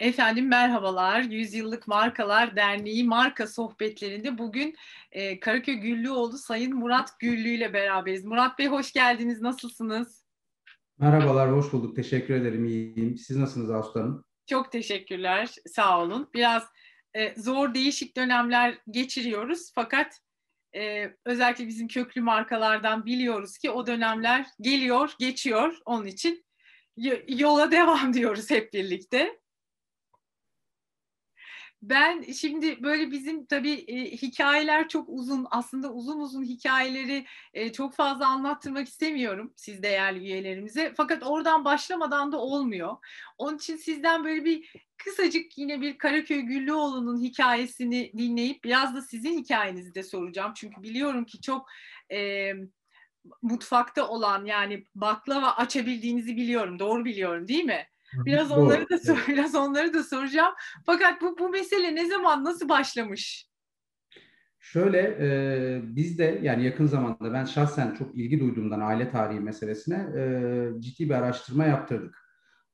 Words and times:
Efendim 0.00 0.48
merhabalar. 0.48 1.22
Yüzyıllık 1.22 1.88
Markalar 1.88 2.56
Derneği 2.56 3.04
marka 3.04 3.46
sohbetlerinde 3.46 4.38
bugün 4.38 4.74
e, 5.12 5.40
Karaköy 5.40 5.74
Güllüoğlu 5.74 6.38
Sayın 6.38 6.74
Murat 6.74 7.18
Güllü 7.18 7.48
ile 7.48 7.72
beraberiz. 7.72 8.24
Murat 8.24 8.58
Bey 8.58 8.66
hoş 8.66 8.92
geldiniz. 8.92 9.40
Nasılsınız? 9.40 10.24
Merhabalar, 10.98 11.52
hoş 11.52 11.72
bulduk. 11.72 11.96
Teşekkür 11.96 12.34
ederim. 12.34 12.64
İyiyim. 12.64 13.16
Siz 13.16 13.36
nasılsınız 13.36 13.70
Aslı 13.70 14.00
Hanım? 14.00 14.24
Çok 14.46 14.72
teşekkürler. 14.72 15.54
Sağ 15.66 16.02
olun. 16.02 16.30
Biraz 16.34 16.62
e, 17.14 17.34
zor, 17.40 17.74
değişik 17.74 18.16
dönemler 18.16 18.78
geçiriyoruz. 18.90 19.72
Fakat 19.74 20.20
e, 20.76 21.10
özellikle 21.24 21.66
bizim 21.66 21.88
köklü 21.88 22.20
markalardan 22.20 23.06
biliyoruz 23.06 23.58
ki 23.58 23.70
o 23.70 23.86
dönemler 23.86 24.46
geliyor, 24.60 25.14
geçiyor. 25.18 25.78
Onun 25.84 26.06
için 26.06 26.44
yola 27.28 27.70
devam 27.70 28.14
diyoruz 28.14 28.50
hep 28.50 28.72
birlikte. 28.72 29.43
Ben 31.88 32.22
şimdi 32.22 32.82
böyle 32.82 33.10
bizim 33.10 33.46
tabii 33.46 33.72
e, 33.72 34.10
hikayeler 34.16 34.88
çok 34.88 35.08
uzun 35.08 35.46
aslında 35.50 35.92
uzun 35.92 36.20
uzun 36.20 36.44
hikayeleri 36.44 37.26
e, 37.54 37.72
çok 37.72 37.94
fazla 37.94 38.26
anlattırmak 38.26 38.88
istemiyorum 38.88 39.52
siz 39.56 39.82
değerli 39.82 40.18
üyelerimize. 40.18 40.94
Fakat 40.96 41.22
oradan 41.22 41.64
başlamadan 41.64 42.32
da 42.32 42.38
olmuyor. 42.38 42.96
Onun 43.38 43.56
için 43.56 43.76
sizden 43.76 44.24
böyle 44.24 44.44
bir 44.44 44.72
kısacık 44.96 45.58
yine 45.58 45.80
bir 45.80 45.98
Karaköy 45.98 46.40
Güllüoğlu'nun 46.40 47.22
hikayesini 47.22 48.12
dinleyip 48.18 48.64
biraz 48.64 48.94
da 48.94 49.02
sizin 49.02 49.38
hikayenizi 49.38 49.94
de 49.94 50.02
soracağım. 50.02 50.52
Çünkü 50.56 50.82
biliyorum 50.82 51.24
ki 51.24 51.40
çok 51.40 51.68
e, 52.12 52.52
mutfakta 53.42 54.08
olan 54.08 54.44
yani 54.44 54.84
baklava 54.94 55.50
açabildiğinizi 55.50 56.36
biliyorum. 56.36 56.78
Doğru 56.78 57.04
biliyorum 57.04 57.48
değil 57.48 57.64
mi? 57.64 57.86
Biraz 58.26 58.50
onları 58.50 58.90
da 58.90 58.98
sor, 58.98 59.24
biraz 59.28 59.54
onları 59.54 59.94
da 59.94 60.02
soracağım. 60.02 60.54
Fakat 60.86 61.22
bu 61.22 61.38
bu 61.38 61.48
mesele 61.48 61.94
ne 61.94 62.08
zaman 62.08 62.44
nasıl 62.44 62.68
başlamış? 62.68 63.48
Şöyle 64.58 64.98
e, 65.20 65.80
biz 65.84 66.18
de 66.18 66.40
yani 66.42 66.64
yakın 66.64 66.86
zamanda 66.86 67.32
ben 67.32 67.44
şahsen 67.44 67.94
çok 67.94 68.14
ilgi 68.14 68.40
duyduğumdan 68.40 68.80
aile 68.80 69.10
tarihi 69.10 69.40
meselesine 69.40 70.06
e, 70.16 70.22
ciddi 70.80 71.08
bir 71.08 71.14
araştırma 71.14 71.64
yaptırdık. 71.64 72.24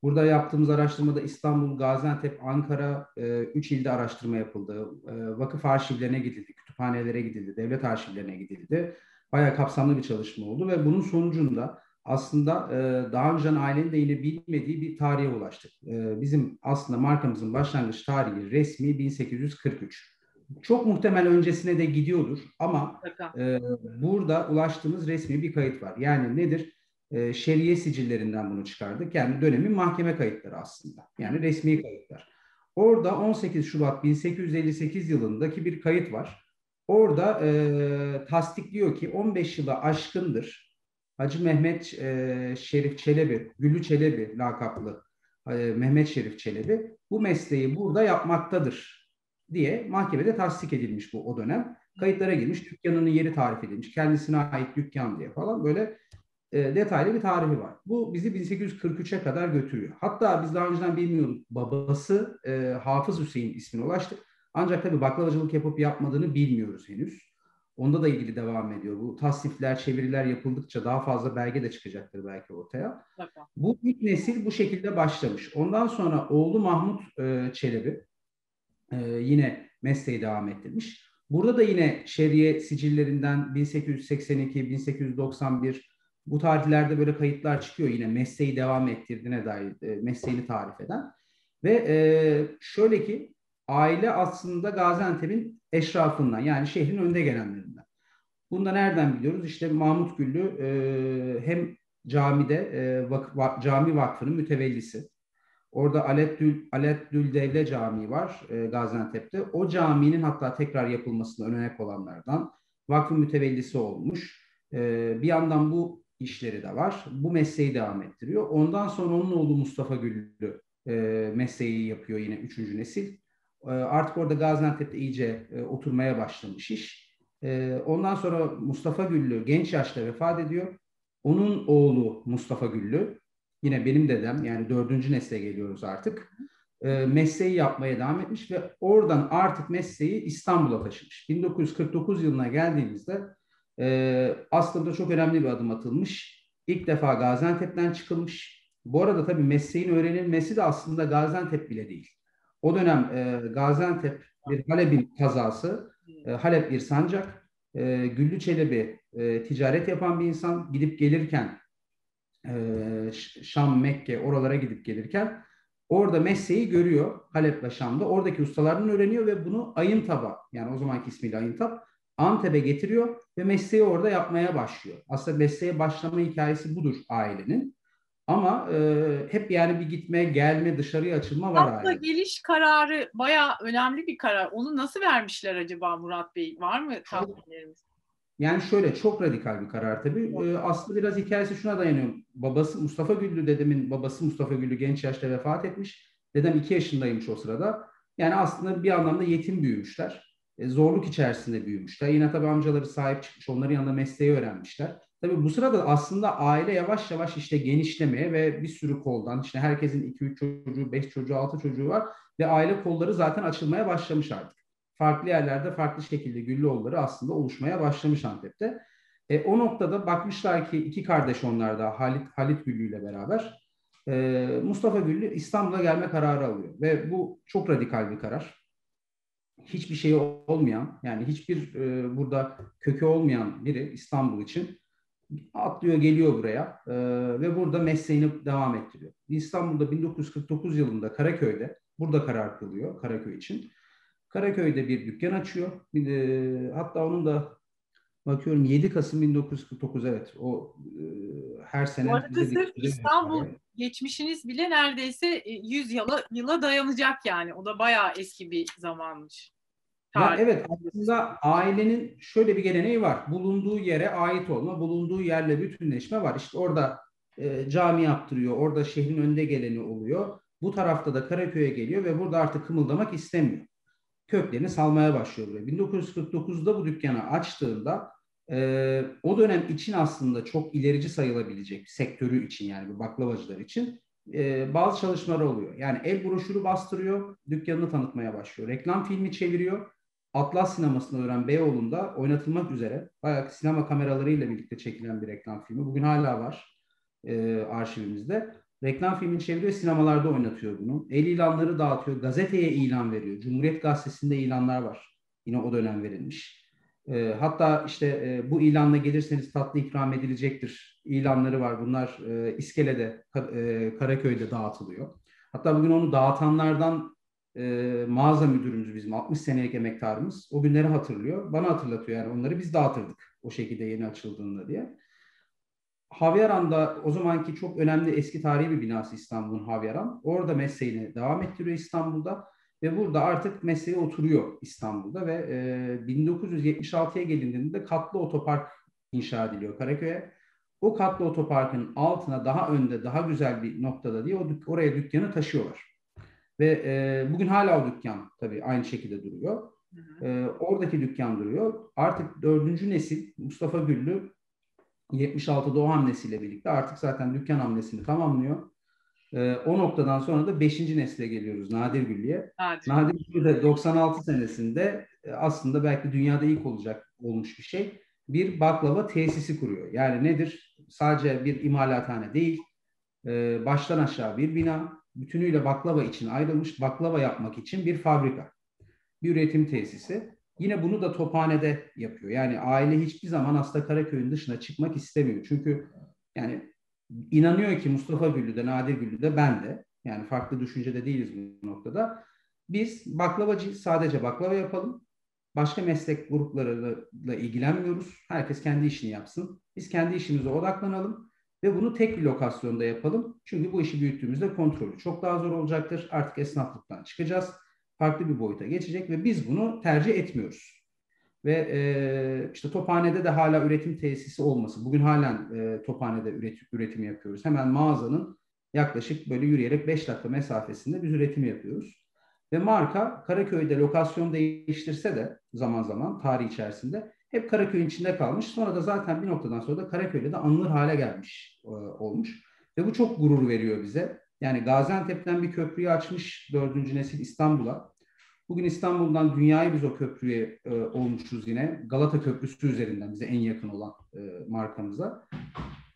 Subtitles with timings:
[0.03, 4.89] Burada yaptığımız araştırmada İstanbul, Gaziantep, Ankara, e, üç ilde araştırma yapıldı.
[5.07, 8.97] E, vakıf arşivlerine gidildi, kütüphanelere gidildi, devlet arşivlerine gidildi.
[9.33, 14.23] Bayağı kapsamlı bir çalışma oldu ve bunun sonucunda aslında e, daha önce ailenin de yine
[14.23, 15.73] bilmediği bir tarihe ulaştık.
[15.87, 20.17] E, bizim aslında markamızın başlangıç tarihi resmi 1843.
[20.63, 23.01] Çok muhtemel öncesine de gidiyordur ama
[23.39, 23.61] e,
[24.03, 25.97] burada ulaştığımız resmi bir kayıt var.
[25.97, 26.73] Yani nedir?
[27.11, 29.15] E, şeriye sicillerinden bunu çıkardık.
[29.15, 31.09] Yani dönemin mahkeme kayıtları aslında.
[31.19, 32.29] Yani resmi kayıtlar.
[32.77, 36.45] Orada 18 Şubat 1858 yılındaki bir kayıt var.
[36.89, 40.70] Orada e, tasdikliyor ki 15 yıla aşkındır
[41.21, 45.03] Hacı Mehmet e, Şerif Çelebi, Güllü Çelebi lakaplı
[45.51, 49.09] e, Mehmet Şerif Çelebi bu mesleği burada yapmaktadır
[49.53, 51.77] diye mahkemede tasdik edilmiş bu o dönem.
[52.01, 55.99] Kayıtlara girmiş, dükkanının yeri tarif edilmiş, kendisine ait dükkan diye falan böyle
[56.53, 57.75] e, detaylı bir tarihi var.
[57.87, 59.93] Bu bizi 1843'e kadar götürüyor.
[60.01, 61.47] Hatta biz daha önceden bilmiyorduk.
[61.51, 62.41] Babası
[62.85, 64.19] Hafız Hüseyin ismine ulaştık.
[64.55, 67.30] Ancak tabii baklavacılık yapıp yapmadığını bilmiyoruz henüz.
[67.81, 69.01] Onda da ilgili devam ediyor.
[69.01, 73.05] Bu tasnifler, çeviriler yapıldıkça daha fazla belge de çıkacaktır belki ortaya.
[73.17, 73.31] Tabii.
[73.57, 75.57] Bu ilk nesil bu şekilde başlamış.
[75.57, 78.05] Ondan sonra oğlu Mahmut e, Çelebi
[78.93, 81.11] e, yine mesleği devam ettirmiş.
[81.31, 85.91] Burada da yine şeriye sicillerinden 1882, 1891
[86.27, 91.11] bu tarihlerde böyle kayıtlar çıkıyor yine mesleği devam ettirdiğine dair e, mesleğini tarif eden.
[91.65, 91.97] Ve e,
[92.61, 93.35] şöyle ki
[93.69, 97.60] aile aslında Gaziantep'in eşrafından yani şehrin önde gelenlerinden.
[98.51, 99.45] Bunu da nereden biliyoruz?
[99.45, 105.09] İşte Mahmut Güllü e, hem camide e, vak, va, cami vakfının mütevellisi.
[105.73, 109.43] Orada Aleddül, Aleddül Devle Camii var e, Gaziantep'te.
[109.43, 112.53] O caminin hatta tekrar yapılmasına önenek olanlardan
[112.89, 114.51] vakfın mütevellisi olmuş.
[114.73, 114.79] E,
[115.23, 117.05] bir yandan bu işleri de var.
[117.13, 118.49] Bu mesleği devam ettiriyor.
[118.49, 120.93] Ondan sonra onun oğlu Mustafa Güllü e,
[121.35, 123.21] mesleği yapıyor yine üçüncü nesil.
[123.65, 127.10] Ee, artık orada Gaziantep'te iyice e, oturmaya başlamış iş.
[127.43, 130.67] Ee, ondan sonra Mustafa Güllü genç yaşta vefat ediyor.
[131.25, 133.21] Onun oğlu Mustafa Güllü,
[133.63, 136.33] yine benim dedem yani dördüncü nesle geliyoruz artık.
[136.83, 141.29] Ee, mesleği yapmaya devam etmiş ve oradan artık mesleği İstanbul'a taşımış.
[141.29, 143.21] 1949 yılına geldiğimizde
[143.81, 146.41] e, aslında çok önemli bir adım atılmış.
[146.67, 148.61] İlk defa Gaziantep'ten çıkılmış.
[148.85, 152.09] Bu arada tabii mesleğin öğrenilmesi de aslında Gaziantep bile değil.
[152.63, 155.91] O dönem e, Gaziantep bir Halep'in kazası,
[156.27, 157.51] e, Halep bir sancak.
[157.75, 161.59] E, Güllü Çelebi e, ticaret yapan bir insan gidip gelirken
[162.47, 162.55] e,
[163.43, 165.43] Şam, Mekke oralara gidip gelirken
[165.89, 168.09] orada mesleği görüyor Halep ve Şam'da.
[168.09, 171.85] Oradaki ustalardan öğreniyor ve bunu Ayıntap'a yani o zamanki ismiyle Ayıntap
[172.17, 174.99] Antep'e getiriyor ve mesleği orada yapmaya başlıyor.
[175.09, 177.77] Aslında mesleğe başlama hikayesi budur ailenin.
[178.31, 178.79] Ama e,
[179.31, 181.73] hep yani bir gitme, gelme, dışarıya açılma var.
[181.73, 184.49] Hatta geliş kararı bayağı önemli bir karar.
[184.53, 186.57] Onu nasıl vermişler acaba Murat Bey?
[186.61, 187.87] Var mı tahminleriniz?
[188.39, 190.35] Yani şöyle çok radikal bir karar tabii.
[190.45, 192.15] Ee, aslında biraz hikayesi şuna dayanıyor.
[192.35, 196.15] Babası Mustafa Güllü dedemin babası Mustafa Güllü genç yaşta vefat etmiş.
[196.35, 197.89] Dedem iki yaşındaymış o sırada.
[198.19, 200.37] Yani aslında bir anlamda yetim büyümüşler.
[200.59, 202.09] E, zorluk içerisinde büyümüşler.
[202.09, 203.49] Yine tabii amcaları sahip çıkmış.
[203.49, 204.97] Onların yanında mesleği öğrenmişler.
[205.21, 210.13] Tabii bu sırada aslında aile yavaş yavaş işte genişlemeye ve bir sürü koldan işte herkesin
[210.13, 212.05] 2-3 çocuğu, 5 çocuğu, 6 çocuğu var
[212.39, 214.59] ve aile kolları zaten açılmaya başlamış artık.
[214.99, 218.79] Farklı yerlerde farklı şekilde Güllüoğulları aslında oluşmaya başlamış Antep'te.
[219.29, 223.61] E, o noktada bakmışlar ki iki kardeş onlar da Halit, Halit Güllü ile beraber
[224.09, 226.75] e, Mustafa Güllü İstanbul'a gelme kararı alıyor.
[226.81, 228.61] Ve bu çok radikal bir karar.
[229.65, 234.81] Hiçbir şey olmayan, yani hiçbir e, burada kökü olmayan biri İstanbul için
[235.55, 236.93] atlıyor geliyor buraya e,
[237.41, 239.13] ve burada mesleğini devam ettiriyor.
[239.29, 243.71] İstanbul'da 1949 yılında Karaköy'de, burada karar kılıyor Karaköy için.
[244.29, 245.73] Karaköy'de bir dükkan açıyor.
[245.95, 247.61] De, hatta onun da
[248.27, 251.05] bakıyorum 7 Kasım 1949 evet o e,
[251.65, 252.11] her sene.
[252.11, 253.45] Bu arada sırf İstanbul
[253.77, 257.55] geçmişiniz bile neredeyse 100 e, yıla, yıla dayanacak yani.
[257.55, 259.53] O da bayağı eski bir zamanmış.
[260.17, 263.31] Ya evet aslında ailenin şöyle bir geleneği var.
[263.31, 266.37] Bulunduğu yere ait olma, bulunduğu yerle bütünleşme var.
[266.37, 267.01] İşte orada
[267.39, 270.41] e, cami yaptırıyor, orada şehrin önde geleni oluyor.
[270.63, 273.67] Bu tarafta da Karaköy'e geliyor ve burada artık kımıldamak istemiyor.
[274.29, 275.67] Köklerini salmaya başlıyor buraya.
[275.67, 278.11] 1949'da bu dükkanı açtığında
[278.51, 284.01] e, o dönem için aslında çok ilerici sayılabilecek sektörü için yani bu baklavacılar için
[284.35, 285.75] e, bazı çalışmalar oluyor.
[285.75, 288.71] Yani el broşürü bastırıyor, dükkanını tanıtmaya başlıyor.
[288.71, 289.91] Reklam filmi çeviriyor
[290.35, 295.87] Atlas sinemasında öğren Beyoğlu'nda oynatılmak üzere bayağı sinema kameralarıyla birlikte çekilen bir reklam filmi.
[295.87, 296.79] Bugün hala var
[297.25, 298.55] e, arşivimizde.
[298.85, 301.07] Reklam filmini çeviriyor, sinemalarda oynatıyor bunu.
[301.11, 303.41] El ilanları dağıtıyor, gazeteye ilan veriyor.
[303.41, 305.17] Cumhuriyet Gazetesi'nde ilanlar var.
[305.47, 306.67] Yine o dönem verilmiş.
[307.09, 311.03] E, hatta işte e, bu ilanla gelirseniz tatlı ikram edilecektir.
[311.05, 311.81] İlanları var.
[311.81, 315.15] Bunlar e, İskele'de, e, Karaköy'de dağıtılıyor.
[315.53, 317.17] Hatta bugün onu dağıtanlardan
[317.57, 321.53] e, mağaza müdürümüz bizim 60 senelik emektarımız o günleri hatırlıyor.
[321.53, 324.97] Bana hatırlatıyor yani onları biz dağıtırdık o şekilde yeni açıldığında diye.
[326.11, 330.21] Havyaran'da o zamanki çok önemli eski tarihi bir binası İstanbul'un Havyaran.
[330.25, 332.45] Orada mesleğini devam ettiriyor İstanbul'da
[332.83, 338.69] ve burada artık mesleği oturuyor İstanbul'da ve e, 1976'ya gelindiğinde katlı otopark
[339.13, 340.33] inşa ediliyor Karaköy'e.
[340.81, 345.90] O katlı otoparkın altına daha önde daha güzel bir noktada diye oraya dükkanı taşıyorlar.
[346.61, 349.73] Ve e, bugün hala o dükkan tabii aynı şekilde duruyor.
[350.23, 351.85] E, oradaki dükkan duruyor.
[351.97, 354.33] Artık dördüncü nesil Mustafa Güllü
[355.13, 358.71] 76 doğu hamlesiyle birlikte artık zaten dükkan hamlesini tamamlıyor.
[359.33, 362.53] E, o noktadan sonra da beşinci nesle geliyoruz Nadir Güllü'ye.
[362.61, 368.01] Nadir, Nadir Güllü de 96 senesinde e, aslında belki dünyada ilk olacak olmuş bir şey.
[368.29, 369.93] Bir baklava tesisi kuruyor.
[369.93, 370.77] Yani nedir?
[370.89, 372.59] Sadece bir imalathane değil,
[373.27, 378.53] e, baştan aşağı bir bina, bütünüyle baklava için ayrılmış baklava yapmak için bir fabrika,
[379.23, 380.31] bir üretim tesisi.
[380.59, 382.33] Yine bunu da Tophane'de yapıyor.
[382.33, 385.47] Yani aile hiçbir zaman aslında Karaköy'ün dışına çıkmak istemiyor.
[385.49, 385.91] Çünkü
[386.37, 386.73] yani
[387.31, 389.85] inanıyor ki Mustafa Güllü de, Nadir Güllü de ben de.
[390.05, 391.31] Yani farklı düşüncede değiliz
[391.63, 392.25] bu noktada.
[392.69, 395.07] Biz baklavacı sadece baklava yapalım.
[395.57, 398.17] Başka meslek gruplarıyla ilgilenmiyoruz.
[398.29, 399.63] Herkes kendi işini yapsın.
[399.77, 401.30] Biz kendi işimize odaklanalım
[401.65, 403.41] ve bunu tek bir lokasyonda yapalım.
[403.45, 406.09] Çünkü bu işi büyüttüğümüzde kontrolü çok daha zor olacaktır.
[406.11, 407.51] Artık esnaflıktan çıkacağız.
[407.99, 410.81] Farklı bir boyuta geçecek ve biz bunu tercih etmiyoruz.
[411.45, 414.85] Ve e, işte Tophane'de de hala üretim tesisi olması.
[414.85, 416.31] Bugün halen e, Tophane'de
[416.73, 417.45] üretim, yapıyoruz.
[417.45, 418.39] Hemen mağazanın
[418.75, 422.01] yaklaşık böyle yürüyerek 5 dakika mesafesinde biz üretim yapıyoruz.
[422.53, 428.47] Ve marka Karaköy'de lokasyon değiştirse de zaman zaman tarih içerisinde hep Karaköy'ün içinde kalmış.
[428.47, 432.43] Sonra da zaten bir noktadan sonra da Karaköy'de de anılır hale gelmiş e, olmuş.
[432.79, 434.21] Ve bu çok gurur veriyor bize.
[434.41, 437.93] Yani Gaziantep'ten bir köprüyü açmış dördüncü nesil İstanbul'a.
[438.49, 441.83] Bugün İstanbul'dan dünyayı biz o köprüye e, olmuşuz yine.
[441.87, 444.19] Galata Köprüsü üzerinden bize en yakın olan e,
[444.49, 445.29] markamıza.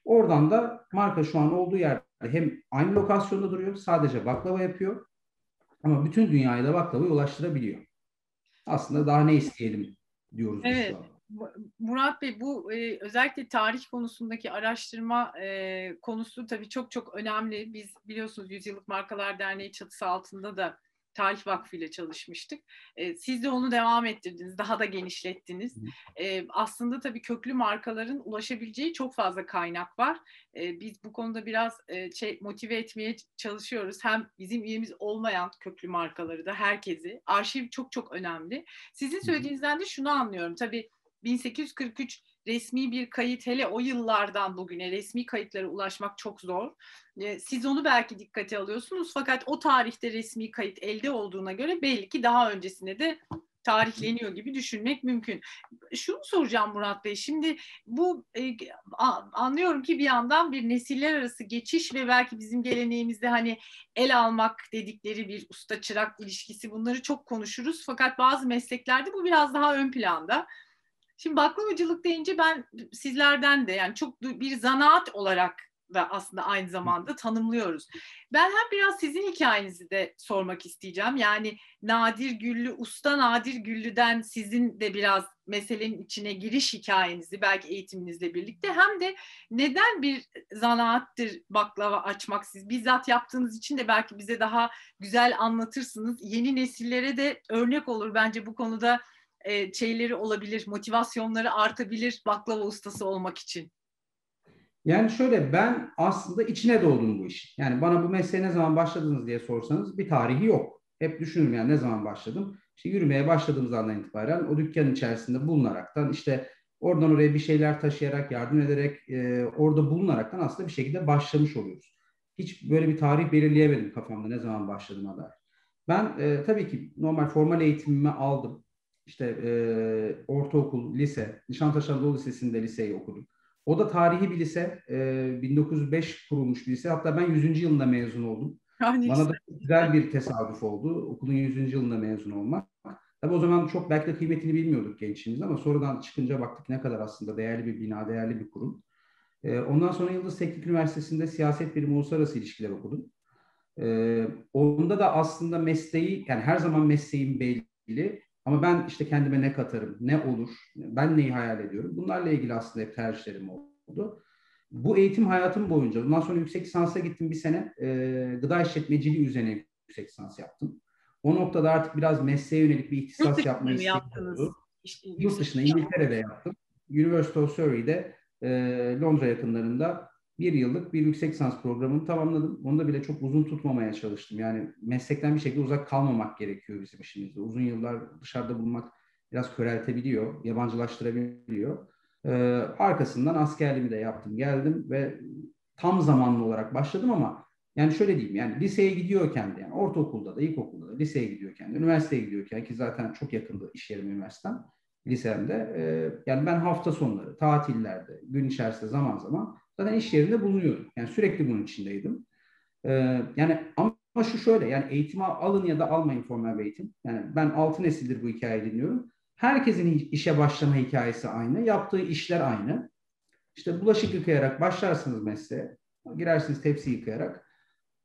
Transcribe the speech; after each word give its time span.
Oradan 0.04 0.50
da 0.50 0.86
marka 0.92 1.24
şu 1.24 1.38
an 1.38 1.52
olduğu 1.52 1.76
yerde 1.76 2.02
hem 2.20 2.52
aynı 2.70 2.94
lokasyonda 2.94 3.50
duruyor, 3.50 3.76
sadece 3.76 4.26
baklava 4.26 4.62
yapıyor. 4.62 5.06
Ama 5.82 6.04
bütün 6.04 6.26
dünyayı 6.26 6.64
da 6.64 6.74
baklavaya 6.74 7.10
ulaştırabiliyor. 7.10 7.80
Aslında 8.66 9.06
daha 9.06 9.24
ne 9.24 9.34
isteyelim 9.34 9.96
diyoruz 10.36 10.62
evet. 10.64 10.90
şu 10.90 10.96
an. 10.96 11.13
Murat 11.78 12.22
Bey 12.22 12.40
bu 12.40 12.72
e, 12.72 12.98
özellikle 13.00 13.48
tarih 13.48 13.84
konusundaki 13.90 14.50
araştırma 14.50 15.32
e, 15.40 15.96
konusu 16.02 16.46
tabii 16.46 16.68
çok 16.68 16.90
çok 16.90 17.14
önemli. 17.14 17.74
Biz 17.74 17.94
biliyorsunuz 18.04 18.50
Yüzyıllık 18.50 18.88
Markalar 18.88 19.38
Derneği 19.38 19.72
çatısı 19.72 20.06
altında 20.06 20.56
da 20.56 20.78
Tarih 21.14 21.46
Vakfı 21.46 21.76
ile 21.76 21.90
çalışmıştık. 21.90 22.60
E, 22.96 23.16
siz 23.16 23.42
de 23.42 23.50
onu 23.50 23.70
devam 23.70 24.06
ettirdiniz, 24.06 24.58
daha 24.58 24.78
da 24.78 24.84
genişlettiniz. 24.84 25.76
E, 26.16 26.46
aslında 26.48 27.00
tabii 27.00 27.22
köklü 27.22 27.52
markaların 27.52 28.22
ulaşabileceği 28.24 28.92
çok 28.92 29.14
fazla 29.14 29.46
kaynak 29.46 29.98
var. 29.98 30.18
E, 30.56 30.80
biz 30.80 31.04
bu 31.04 31.12
konuda 31.12 31.46
biraz 31.46 31.76
e, 31.88 32.12
şey, 32.12 32.38
motive 32.40 32.76
etmeye 32.76 33.16
çalışıyoruz. 33.36 33.98
Hem 34.02 34.28
bizim 34.38 34.64
üyemiz 34.64 34.92
olmayan 34.98 35.50
köklü 35.60 35.88
markaları 35.88 36.46
da 36.46 36.54
herkesi. 36.54 37.22
Arşiv 37.26 37.68
çok 37.68 37.92
çok 37.92 38.12
önemli. 38.12 38.64
Sizin 38.92 39.20
söylediğinizden 39.20 39.80
de 39.80 39.84
şunu 39.84 40.10
anlıyorum. 40.10 40.54
Tabii 40.54 40.90
1843 41.24 42.22
resmi 42.46 42.92
bir 42.92 43.10
kayıt 43.10 43.46
hele 43.46 43.66
o 43.66 43.80
yıllardan 43.80 44.56
bugüne 44.56 44.90
resmi 44.90 45.26
kayıtlara 45.26 45.66
ulaşmak 45.66 46.18
çok 46.18 46.40
zor. 46.40 46.70
E, 47.20 47.38
siz 47.38 47.66
onu 47.66 47.84
belki 47.84 48.18
dikkate 48.18 48.58
alıyorsunuz 48.58 49.10
fakat 49.14 49.42
o 49.46 49.58
tarihte 49.58 50.12
resmi 50.12 50.50
kayıt 50.50 50.78
elde 50.82 51.10
olduğuna 51.10 51.52
göre 51.52 51.82
belli 51.82 52.08
ki 52.08 52.22
daha 52.22 52.50
öncesine 52.50 52.98
de 52.98 53.18
tarihleniyor 53.64 54.34
gibi 54.34 54.54
düşünmek 54.54 55.04
mümkün. 55.04 55.40
Şunu 55.94 56.20
soracağım 56.24 56.72
Murat 56.72 57.04
Bey. 57.04 57.16
Şimdi 57.16 57.56
bu 57.86 58.26
e, 58.38 58.56
anlıyorum 59.32 59.82
ki 59.82 59.98
bir 59.98 60.04
yandan 60.04 60.52
bir 60.52 60.68
nesiller 60.68 61.14
arası 61.14 61.44
geçiş 61.44 61.94
ve 61.94 62.08
belki 62.08 62.38
bizim 62.38 62.62
geleneğimizde 62.62 63.28
hani 63.28 63.58
el 63.96 64.18
almak 64.18 64.60
dedikleri 64.72 65.28
bir 65.28 65.46
usta 65.50 65.80
çırak 65.80 66.20
ilişkisi 66.20 66.70
bunları 66.70 67.02
çok 67.02 67.26
konuşuruz. 67.26 67.82
Fakat 67.86 68.18
bazı 68.18 68.46
mesleklerde 68.46 69.12
bu 69.12 69.24
biraz 69.24 69.54
daha 69.54 69.74
ön 69.74 69.90
planda. 69.90 70.46
Şimdi 71.16 71.36
baklavacılık 71.36 72.04
deyince 72.04 72.38
ben 72.38 72.64
sizlerden 72.92 73.66
de 73.66 73.72
yani 73.72 73.94
çok 73.94 74.22
bir 74.22 74.56
zanaat 74.56 75.14
olarak 75.14 75.74
da 75.94 76.10
aslında 76.10 76.46
aynı 76.46 76.68
zamanda 76.68 77.16
tanımlıyoruz. 77.16 77.86
Ben 78.32 78.44
hem 78.44 78.70
biraz 78.72 79.00
sizin 79.00 79.32
hikayenizi 79.32 79.90
de 79.90 80.14
sormak 80.18 80.66
isteyeceğim. 80.66 81.16
Yani 81.16 81.56
Nadir 81.82 82.30
Güllü, 82.30 82.72
Usta 82.72 83.18
Nadir 83.18 83.54
Güllü'den 83.54 84.20
sizin 84.22 84.80
de 84.80 84.94
biraz 84.94 85.24
meselenin 85.46 85.98
içine 85.98 86.32
giriş 86.32 86.74
hikayenizi 86.74 87.40
belki 87.40 87.68
eğitiminizle 87.68 88.34
birlikte 88.34 88.72
hem 88.72 89.00
de 89.00 89.16
neden 89.50 90.02
bir 90.02 90.24
zanaattır 90.52 91.40
baklava 91.50 92.02
açmak 92.02 92.46
siz 92.46 92.68
bizzat 92.68 93.08
yaptığınız 93.08 93.58
için 93.58 93.78
de 93.78 93.88
belki 93.88 94.18
bize 94.18 94.40
daha 94.40 94.70
güzel 95.00 95.34
anlatırsınız. 95.38 96.18
Yeni 96.22 96.56
nesillere 96.56 97.16
de 97.16 97.40
örnek 97.50 97.88
olur 97.88 98.14
bence 98.14 98.46
bu 98.46 98.54
konuda 98.54 99.00
e, 99.44 99.72
şeyleri 99.72 100.14
olabilir, 100.14 100.64
motivasyonları 100.66 101.52
artabilir 101.52 102.22
baklava 102.26 102.64
ustası 102.64 103.06
olmak 103.06 103.38
için. 103.38 103.70
Yani 104.84 105.10
şöyle 105.10 105.52
ben 105.52 105.90
aslında 105.96 106.42
içine 106.42 106.82
doğdum 106.82 107.18
bu 107.18 107.26
iş. 107.26 107.58
Yani 107.58 107.80
bana 107.80 108.04
bu 108.04 108.08
mesleğe 108.08 108.44
ne 108.44 108.50
zaman 108.50 108.76
başladınız 108.76 109.26
diye 109.26 109.38
sorsanız 109.38 109.98
bir 109.98 110.08
tarihi 110.08 110.46
yok. 110.46 110.82
Hep 110.98 111.20
düşünürüm 111.20 111.54
yani 111.54 111.70
ne 111.70 111.76
zaman 111.76 112.04
başladım. 112.04 112.58
İşte 112.76 112.88
yürümeye 112.88 113.28
başladığımız 113.28 113.72
andan 113.72 114.00
itibaren 114.00 114.44
o 114.44 114.56
dükkanın 114.56 114.92
içerisinde 114.92 115.46
bulunaraktan 115.46 116.12
işte 116.12 116.50
oradan 116.80 117.14
oraya 117.14 117.34
bir 117.34 117.38
şeyler 117.38 117.80
taşıyarak, 117.80 118.30
yardım 118.30 118.60
ederek, 118.60 119.08
e, 119.08 119.44
orada 119.44 119.90
bulunaraktan 119.90 120.40
aslında 120.40 120.68
bir 120.68 120.72
şekilde 120.72 121.06
başlamış 121.06 121.56
oluyoruz. 121.56 121.98
Hiç 122.38 122.70
böyle 122.70 122.88
bir 122.88 122.96
tarih 122.96 123.32
belirleyemedim 123.32 123.92
kafamda 123.92 124.28
ne 124.28 124.38
zaman 124.38 124.68
başladığıma 124.68 125.16
dair. 125.16 125.32
Ben 125.88 126.18
e, 126.18 126.44
tabii 126.46 126.68
ki 126.68 126.92
normal 126.96 127.26
formal 127.26 127.60
eğitimimi 127.60 128.10
aldım. 128.10 128.63
İşte 129.06 129.36
e, 129.44 129.50
ortaokul, 130.28 130.94
lise, 130.94 131.42
Nişantaşı 131.48 131.94
Anadolu 131.94 132.14
Lisesi'nde 132.14 132.62
liseyi 132.62 132.94
okudum. 132.94 133.26
O 133.66 133.78
da 133.78 133.88
tarihi 133.88 134.30
bir 134.30 134.38
lise. 134.38 134.82
E, 134.90 135.38
1905 135.42 136.28
kurulmuş 136.28 136.66
bir 136.66 136.72
lise. 136.72 136.88
Hatta 136.88 137.16
ben 137.16 137.30
100. 137.30 137.62
yılında 137.62 137.86
mezun 137.86 138.24
oldum. 138.24 138.60
Yani 138.80 139.08
Bana 139.08 139.28
da 139.28 139.32
güzel 139.60 139.92
bir 139.92 140.10
tesadüf 140.10 140.62
oldu. 140.62 141.06
Okulun 141.06 141.32
100. 141.32 141.72
yılında 141.72 141.98
mezun 141.98 142.30
olmak. 142.30 142.68
Tabii 143.20 143.34
o 143.34 143.38
zaman 143.38 143.66
çok 143.66 143.90
belki 143.90 144.06
de 144.06 144.16
kıymetini 144.16 144.54
bilmiyorduk 144.54 144.98
gençliğimiz 144.98 145.42
ama 145.42 145.56
sonradan 145.56 146.00
çıkınca 146.00 146.40
baktık 146.40 146.68
ne 146.68 146.80
kadar 146.80 147.00
aslında 147.00 147.36
değerli 147.36 147.66
bir 147.66 147.80
bina, 147.80 148.08
değerli 148.08 148.40
bir 148.40 148.50
kurum. 148.50 148.82
E, 149.44 149.60
ondan 149.60 149.92
sonra 149.92 150.12
Yıldız 150.12 150.38
Teknik 150.38 150.66
Üniversitesi'nde 150.66 151.26
siyaset 151.26 151.76
bilimi 151.76 151.94
uluslararası 151.94 152.38
ilişkiler 152.38 152.70
okudum. 152.70 153.06
E, 153.80 154.28
onda 154.52 154.98
da 154.98 155.12
aslında 155.12 155.58
mesleği, 155.58 156.24
yani 156.28 156.40
her 156.40 156.56
zaman 156.56 156.86
mesleğim 156.86 157.40
belli 157.40 158.22
ama 158.44 158.62
ben 158.62 158.86
işte 158.88 159.08
kendime 159.08 159.40
ne 159.40 159.52
katarım, 159.52 159.96
ne 160.00 160.18
olur, 160.18 160.50
ben 160.76 161.16
neyi 161.16 161.32
hayal 161.32 161.60
ediyorum. 161.60 161.90
Bunlarla 161.96 162.30
ilgili 162.30 162.54
aslında 162.54 162.86
hep 162.86 162.94
tercihlerim 162.94 163.50
oldu. 163.50 164.22
Bu 164.70 164.96
eğitim 164.96 165.26
hayatım 165.26 165.70
boyunca, 165.70 166.04
bundan 166.04 166.20
sonra 166.20 166.38
yüksek 166.38 166.62
lisansa 166.62 166.98
gittim 166.98 167.30
bir 167.30 167.34
sene. 167.34 167.74
E, 167.80 168.38
gıda 168.40 168.62
işletmeciliği 168.62 169.26
üzerine 169.26 169.66
yüksek 169.88 170.08
lisans 170.08 170.38
yaptım. 170.38 170.80
O 171.22 171.34
noktada 171.34 171.70
artık 171.70 171.96
biraz 171.96 172.22
mesleğe 172.22 172.62
yönelik 172.64 172.90
bir 172.90 172.96
ihtisas 173.02 173.46
yapmayı 173.46 173.76
istedim. 173.76 173.92
İşte 174.84 175.08
Yurt 175.18 175.40
dışında 175.40 175.62
İngiltere'de 175.62 176.14
yaptım. 176.14 176.56
University 176.90 177.38
of 177.38 177.56
Surrey'de 177.56 178.14
e, 178.42 178.48
Londra 179.00 179.26
yakınlarında 179.26 180.13
bir 180.38 180.52
yıllık 180.52 180.92
bir 180.92 181.00
yüksek 181.00 181.32
lisans 181.32 181.62
programını 181.62 182.06
tamamladım. 182.06 182.60
Onu 182.64 182.78
da 182.78 182.88
bile 182.88 183.02
çok 183.02 183.22
uzun 183.22 183.44
tutmamaya 183.44 183.92
çalıştım. 183.92 184.38
Yani 184.38 184.70
meslekten 184.82 185.34
bir 185.34 185.40
şekilde 185.40 185.60
uzak 185.60 185.88
kalmamak 185.88 186.38
gerekiyor 186.38 186.82
bizim 186.82 187.00
işimizde. 187.00 187.40
Uzun 187.40 187.60
yıllar 187.60 188.20
dışarıda 188.20 188.58
bulunmak 188.58 188.92
biraz 189.32 189.56
köreltebiliyor, 189.56 190.44
yabancılaştırabiliyor. 190.44 191.86
Ee, 192.24 192.32
arkasından 192.78 193.34
askerliğimi 193.34 193.90
de 193.90 193.96
yaptım, 193.96 194.36
geldim 194.36 194.86
ve 194.90 195.20
tam 195.76 196.02
zamanlı 196.02 196.44
olarak 196.44 196.74
başladım 196.74 197.10
ama 197.10 197.44
yani 197.76 197.94
şöyle 197.94 198.16
diyeyim 198.16 198.36
yani 198.36 198.60
liseye 198.60 198.90
gidiyorken 198.90 199.56
de 199.56 199.60
yani 199.60 199.74
ortaokulda 199.74 200.36
da 200.36 200.42
ilkokulda 200.42 200.88
da 200.88 200.96
liseye 200.96 201.26
gidiyorken 201.26 201.74
de 201.74 201.78
üniversiteye 201.78 202.22
gidiyorken 202.22 202.64
ki 202.64 202.74
zaten 202.74 203.12
çok 203.12 203.32
yakındı 203.32 203.70
iş 203.74 203.90
yerim 203.90 204.10
üniversitem 204.10 204.64
lisemde 205.06 205.74
e, 205.76 205.82
yani 206.30 206.46
ben 206.46 206.60
hafta 206.60 206.92
sonları 206.92 207.36
tatillerde 207.36 208.20
gün 208.28 208.48
içerisinde 208.48 208.90
zaman 208.90 209.18
zaman 209.18 209.56
zaten 209.80 209.94
iş 209.94 210.14
yerinde 210.14 210.42
bulunuyordum. 210.42 210.90
Yani 210.96 211.08
sürekli 211.08 211.48
bunun 211.48 211.62
içindeydim. 211.62 212.26
Ee, 212.84 213.22
yani 213.36 213.72
ama 213.76 214.24
şu 214.32 214.38
şöyle 214.38 214.68
yani 214.68 214.84
eğitimi 214.90 215.24
alın 215.24 215.66
ya 215.66 215.78
da 215.78 215.90
almayın 215.90 216.22
formal 216.22 216.60
eğitim. 216.60 216.94
Yani 217.04 217.36
ben 217.36 217.50
altı 217.50 217.82
nesildir 217.82 218.22
bu 218.22 218.28
hikayeyi 218.28 218.72
dinliyorum. 218.72 219.10
Herkesin 219.36 220.08
işe 220.12 220.38
başlama 220.38 220.76
hikayesi 220.76 221.28
aynı. 221.28 221.60
Yaptığı 221.60 222.00
işler 222.00 222.40
aynı. 222.40 222.90
İşte 223.56 223.80
bulaşık 223.80 224.14
yıkayarak 224.14 224.60
başlarsınız 224.60 225.22
mesleğe. 225.22 225.76
Girersiniz 226.16 226.62
tepsi 226.62 226.90
yıkayarak. 226.90 227.48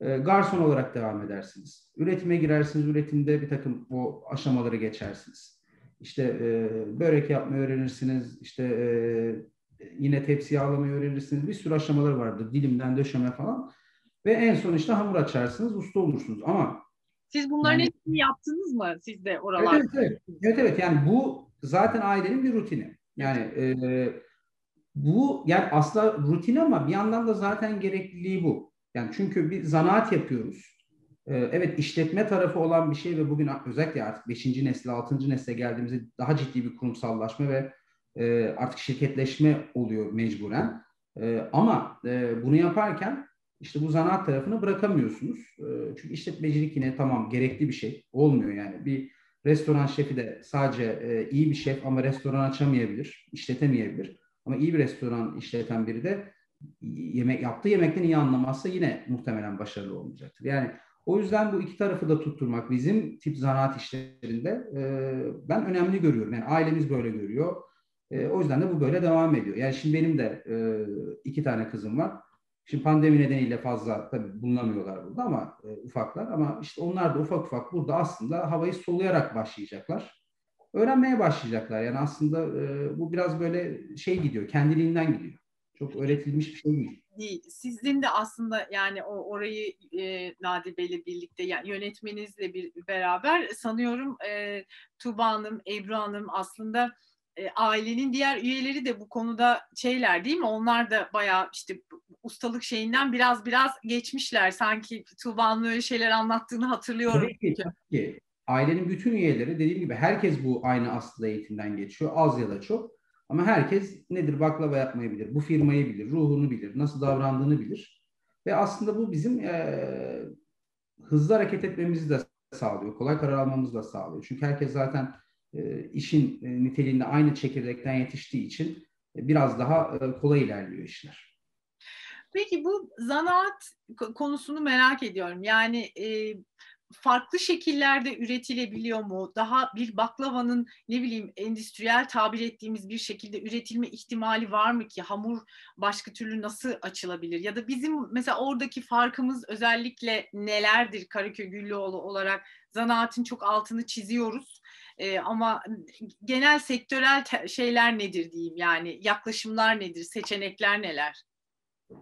E, 0.02 0.18
garson 0.18 0.62
olarak 0.62 0.96
devam 0.96 1.22
edersiniz. 1.22 1.92
Üretime 1.98 2.38
girersiniz. 2.38 2.88
Üretimde 2.88 3.42
bir 3.42 3.50
takım 3.50 3.88
o 3.90 4.24
aşamaları 4.32 4.76
geçersiniz. 4.76 5.60
İşte 6.00 6.24
e, 6.24 6.70
börek 7.00 7.30
yapmayı 7.30 7.64
öğrenirsiniz. 7.64 8.42
İşte 8.42 8.64
e, 8.64 8.86
yine 10.00 10.26
tepsi 10.26 10.56
yağlamayı 10.56 10.94
öğrenirsiniz. 10.94 11.48
Bir 11.48 11.54
sürü 11.54 11.74
aşamaları 11.74 12.20
vardır. 12.20 12.54
Dilimden 12.54 12.98
döşeme 12.98 13.32
falan. 13.32 13.72
Ve 14.26 14.32
en 14.32 14.56
son 14.56 14.74
işte 14.74 14.94
hamur 14.94 15.16
açarsınız, 15.16 15.76
usta 15.76 16.00
olursunuz. 16.00 16.40
Ama 16.46 16.84
siz 17.28 17.50
bunların 17.50 17.80
yani, 17.80 17.86
hepsini 17.86 18.18
yaptınız 18.18 18.74
mı 18.74 18.96
siz 19.02 19.26
de 19.26 19.40
oralarda? 19.40 19.70
Evet, 19.70 19.90
evet, 19.94 20.22
evet, 20.44 20.60
evet. 20.60 20.80
Yani 20.80 21.00
bu 21.10 21.50
zaten 21.64 22.02
ailenin 22.02 22.44
bir 22.44 22.54
rutini. 22.54 22.98
Yani 23.18 23.40
e, 23.40 23.66
bu 24.96 25.44
yani 25.48 25.66
aslında 25.72 26.18
rutin 26.18 26.56
ama 26.56 26.88
bir 26.88 26.92
yandan 26.92 27.28
da 27.28 27.34
zaten 27.34 27.80
gerekliliği 27.80 28.44
bu. 28.44 28.74
Yani 28.94 29.12
çünkü 29.14 29.52
bir 29.52 29.64
zanaat 29.64 30.12
yapıyoruz. 30.12 30.80
E, 31.28 31.36
evet 31.36 31.80
işletme 31.80 32.28
tarafı 32.28 32.60
olan 32.60 32.92
bir 32.92 32.96
şey 32.96 33.18
ve 33.18 33.30
bugün 33.30 33.50
özellikle 33.66 34.04
artık 34.04 34.28
5. 34.28 34.46
nesil, 34.46 34.90
6. 34.90 35.30
nesle 35.30 35.54
geldiğimizde 35.54 36.02
daha 36.18 36.38
ciddi 36.38 36.66
bir 36.66 36.76
kurumsallaşma 36.76 37.50
ve 37.50 37.74
e, 38.16 38.44
artık 38.58 38.80
şirketleşme 38.80 39.66
oluyor 39.74 40.12
mecburen. 40.12 40.82
E, 41.22 41.50
ama 41.54 42.00
e, 42.06 42.44
bunu 42.44 42.56
yaparken 42.56 43.28
işte 43.60 43.82
bu 43.82 43.90
zanaat 43.90 44.26
tarafını 44.26 44.62
bırakamıyorsunuz. 44.62 45.40
E, 45.40 45.66
çünkü 46.02 46.14
işletmecilik 46.14 46.76
yine 46.76 46.96
tamam 46.96 47.30
gerekli 47.30 47.68
bir 47.68 47.74
şey. 47.74 48.06
Olmuyor 48.12 48.52
yani. 48.52 48.86
Bir 48.86 49.12
restoran 49.46 49.86
şefi 49.86 50.16
de 50.16 50.42
sadece 50.44 50.84
e, 50.84 51.30
iyi 51.30 51.50
bir 51.50 51.56
şef 51.56 51.86
ama 51.86 52.04
restoran 52.04 52.50
açamayabilir, 52.50 53.30
işletemeyebilir. 53.32 54.20
Ama 54.46 54.58
iyi 54.58 54.74
bir 54.74 54.80
restoran 54.80 55.38
işleten 55.38 55.88
biri 55.88 56.04
de 56.04 56.34
yemek 56.82 57.42
yaptığı 57.44 57.70
yemekten 57.70 58.04
iyi 58.04 58.18
anlamazsa 58.18 58.70
yine 58.70 59.06
muhtemelen 59.08 59.60
başarılı 59.60 60.00
olmayacaktır. 60.00 60.46
Yani 60.46 60.72
o 61.06 61.20
yüzden 61.20 61.54
bu 61.54 61.62
iki 61.62 61.78
tarafı 61.78 62.10
da 62.10 62.20
tutturmak 62.20 62.72
bizim 62.72 63.18
tip 63.18 63.38
zanaat 63.38 63.82
işlerinde 63.82 64.50
e, 64.76 64.82
ben 65.50 65.66
önemli 65.66 66.02
görüyorum. 66.02 66.34
Yani 66.34 66.46
ailemiz 66.46 66.90
böyle 66.90 67.10
görüyor. 67.10 67.56
E, 68.12 68.28
o 68.28 68.40
yüzden 68.40 68.62
de 68.62 68.72
bu 68.72 68.82
böyle 68.82 69.02
devam 69.02 69.36
ediyor. 69.36 69.56
Yani 69.56 69.74
şimdi 69.74 69.98
benim 69.98 70.18
de 70.18 70.44
e, 70.50 70.56
iki 71.24 71.44
tane 71.44 71.70
kızım 71.70 71.98
var. 71.98 72.12
Şimdi 72.66 72.84
pandemi 72.84 73.20
nedeniyle 73.20 73.58
fazla 73.58 74.10
tabii 74.10 74.42
bulunamıyorlar 74.42 75.06
burada 75.06 75.24
ama 75.24 75.58
e, 75.64 75.68
ufaklar. 75.68 76.28
Ama 76.28 76.60
işte 76.62 76.82
onlar 76.82 77.16
da 77.16 77.20
ufak 77.20 77.46
ufak 77.46 77.74
burada 77.74 77.96
aslında 77.96 78.52
havayı 78.52 78.74
soluyarak 78.74 79.36
başlayacaklar. 79.36 80.20
Öğrenmeye 80.74 81.20
başlayacaklar. 81.20 81.84
Yani 81.84 81.98
aslında 81.98 82.62
e, 82.62 83.00
bu 83.00 83.12
biraz 83.12 83.40
böyle 83.40 83.80
şey 83.98 84.20
gidiyor, 84.22 84.48
kendiliğinden 84.48 85.14
gidiyor. 85.14 85.40
Çok 85.80 85.96
öğretilmiş 85.96 86.48
bir 86.48 86.56
şey 86.56 86.72
değil. 87.20 87.42
Sizin 87.50 88.02
de 88.02 88.10
aslında 88.10 88.68
yani 88.72 89.04
orayı 89.04 89.74
e, 90.00 90.34
Nadir 90.42 90.78
Bey'le 90.78 91.06
birlikte 91.06 91.44
yani 91.44 91.70
yönetmenizle 91.70 92.54
bir 92.54 92.72
beraber 92.88 93.48
sanıyorum 93.48 94.18
e, 94.30 94.64
Tuba 95.00 95.26
Hanım, 95.26 95.62
Ebru 95.68 95.96
Hanım 95.96 96.28
aslında 96.30 96.92
e, 97.38 97.50
ailenin 97.50 98.14
diğer 98.14 98.38
üyeleri 98.38 98.86
de 98.86 99.00
bu 99.00 99.10
konuda 99.10 99.62
şeyler 99.76 100.26
değil 100.26 100.38
mi? 100.38 100.46
Onlar 100.46 100.92
da 100.92 101.10
bayağı 101.14 101.50
işte 101.54 101.82
ustalık 102.24 102.64
şeyinden 102.64 103.14
biraz 103.14 103.46
biraz 103.46 103.72
geçmişler. 103.84 104.52
Sanki 104.52 105.04
Tuğba'nın 105.24 105.64
öyle 105.64 105.82
şeyler 105.82 106.12
anlattığını 106.12 106.66
hatırlıyorum. 106.66 107.22
Tabii 107.22 107.38
ki, 107.38 107.64
tabii 107.64 107.98
ki. 107.98 108.20
Ailenin 108.48 108.90
bütün 108.90 109.12
üyeleri 109.12 109.54
dediğim 109.54 109.80
gibi 109.80 109.94
herkes 109.94 110.44
bu 110.44 110.62
aynı 110.64 110.92
aslında 110.92 111.30
eğitimden 111.30 111.78
geçiyor. 111.78 112.12
Az 112.16 112.40
ya 112.40 112.50
da 112.50 112.62
çok. 112.62 112.92
Ama 113.30 113.46
herkes 113.46 114.10
nedir 114.10 114.40
baklava 114.40 114.78
yapmayı 114.78 115.12
bilir. 115.12 115.36
Bu 115.36 115.40
firmayı 115.40 115.88
bilir, 115.88 116.12
ruhunu 116.12 116.52
bilir, 116.52 116.78
nasıl 116.78 117.02
davrandığını 117.02 117.60
bilir. 117.60 118.04
Ve 118.46 118.56
aslında 118.56 118.98
bu 118.98 119.12
bizim 119.12 119.40
e, 119.40 119.80
hızlı 121.04 121.34
hareket 121.34 121.64
etmemizi 121.64 122.10
de 122.10 122.20
sağlıyor. 122.52 122.96
Kolay 122.96 123.18
karar 123.18 123.38
almamızı 123.38 123.74
da 123.74 123.84
sağlıyor. 123.84 124.26
Çünkü 124.28 124.46
herkes 124.46 124.72
zaten 124.72 125.14
işin 125.94 126.46
e, 126.46 126.64
niteliğinde 126.64 127.06
aynı 127.06 127.36
çekirdekten 127.36 127.94
yetiştiği 127.94 128.46
için 128.46 128.88
e, 129.16 129.28
biraz 129.28 129.60
daha 129.60 129.96
e, 129.96 130.20
kolay 130.20 130.44
ilerliyor 130.44 130.84
işler. 130.84 131.30
Peki 132.34 132.64
bu 132.64 132.90
zanaat 132.98 133.72
konusunu 134.16 134.62
merak 134.62 135.04
ediyorum. 135.04 135.44
Yani 135.44 135.92
e, 136.00 136.36
farklı 136.94 137.40
şekillerde 137.40 138.18
üretilebiliyor 138.18 139.04
mu? 139.04 139.32
Daha 139.36 139.72
bir 139.76 139.98
baklavanın 139.98 140.68
ne 140.90 141.02
bileyim 141.02 141.34
endüstriyel 141.38 142.08
tabir 142.08 142.40
ettiğimiz 142.40 142.90
bir 142.90 142.98
şekilde 142.98 143.42
üretilme 143.42 143.88
ihtimali 143.88 144.52
var 144.52 144.72
mı 144.72 144.88
ki? 144.88 145.02
Hamur 145.02 145.40
başka 145.78 146.14
türlü 146.14 146.42
nasıl 146.42 146.74
açılabilir? 146.82 147.40
Ya 147.40 147.56
da 147.56 147.68
bizim 147.68 148.14
mesela 148.14 148.38
oradaki 148.38 148.82
farkımız 148.82 149.44
özellikle 149.48 150.30
nelerdir 150.34 151.08
Karaköy 151.08 151.46
Güllüoğlu 151.46 152.02
olarak? 152.02 152.44
Zanaatin 152.74 153.24
çok 153.24 153.44
altını 153.44 153.86
çiziyoruz. 153.86 154.59
Ee, 155.00 155.20
ama 155.20 155.62
genel 156.24 156.60
sektörel 156.60 157.24
şeyler 157.48 157.98
nedir 157.98 158.32
diyeyim 158.32 158.58
yani 158.58 159.00
yaklaşımlar 159.02 159.80
nedir, 159.80 160.04
seçenekler 160.04 160.82
neler? 160.82 161.24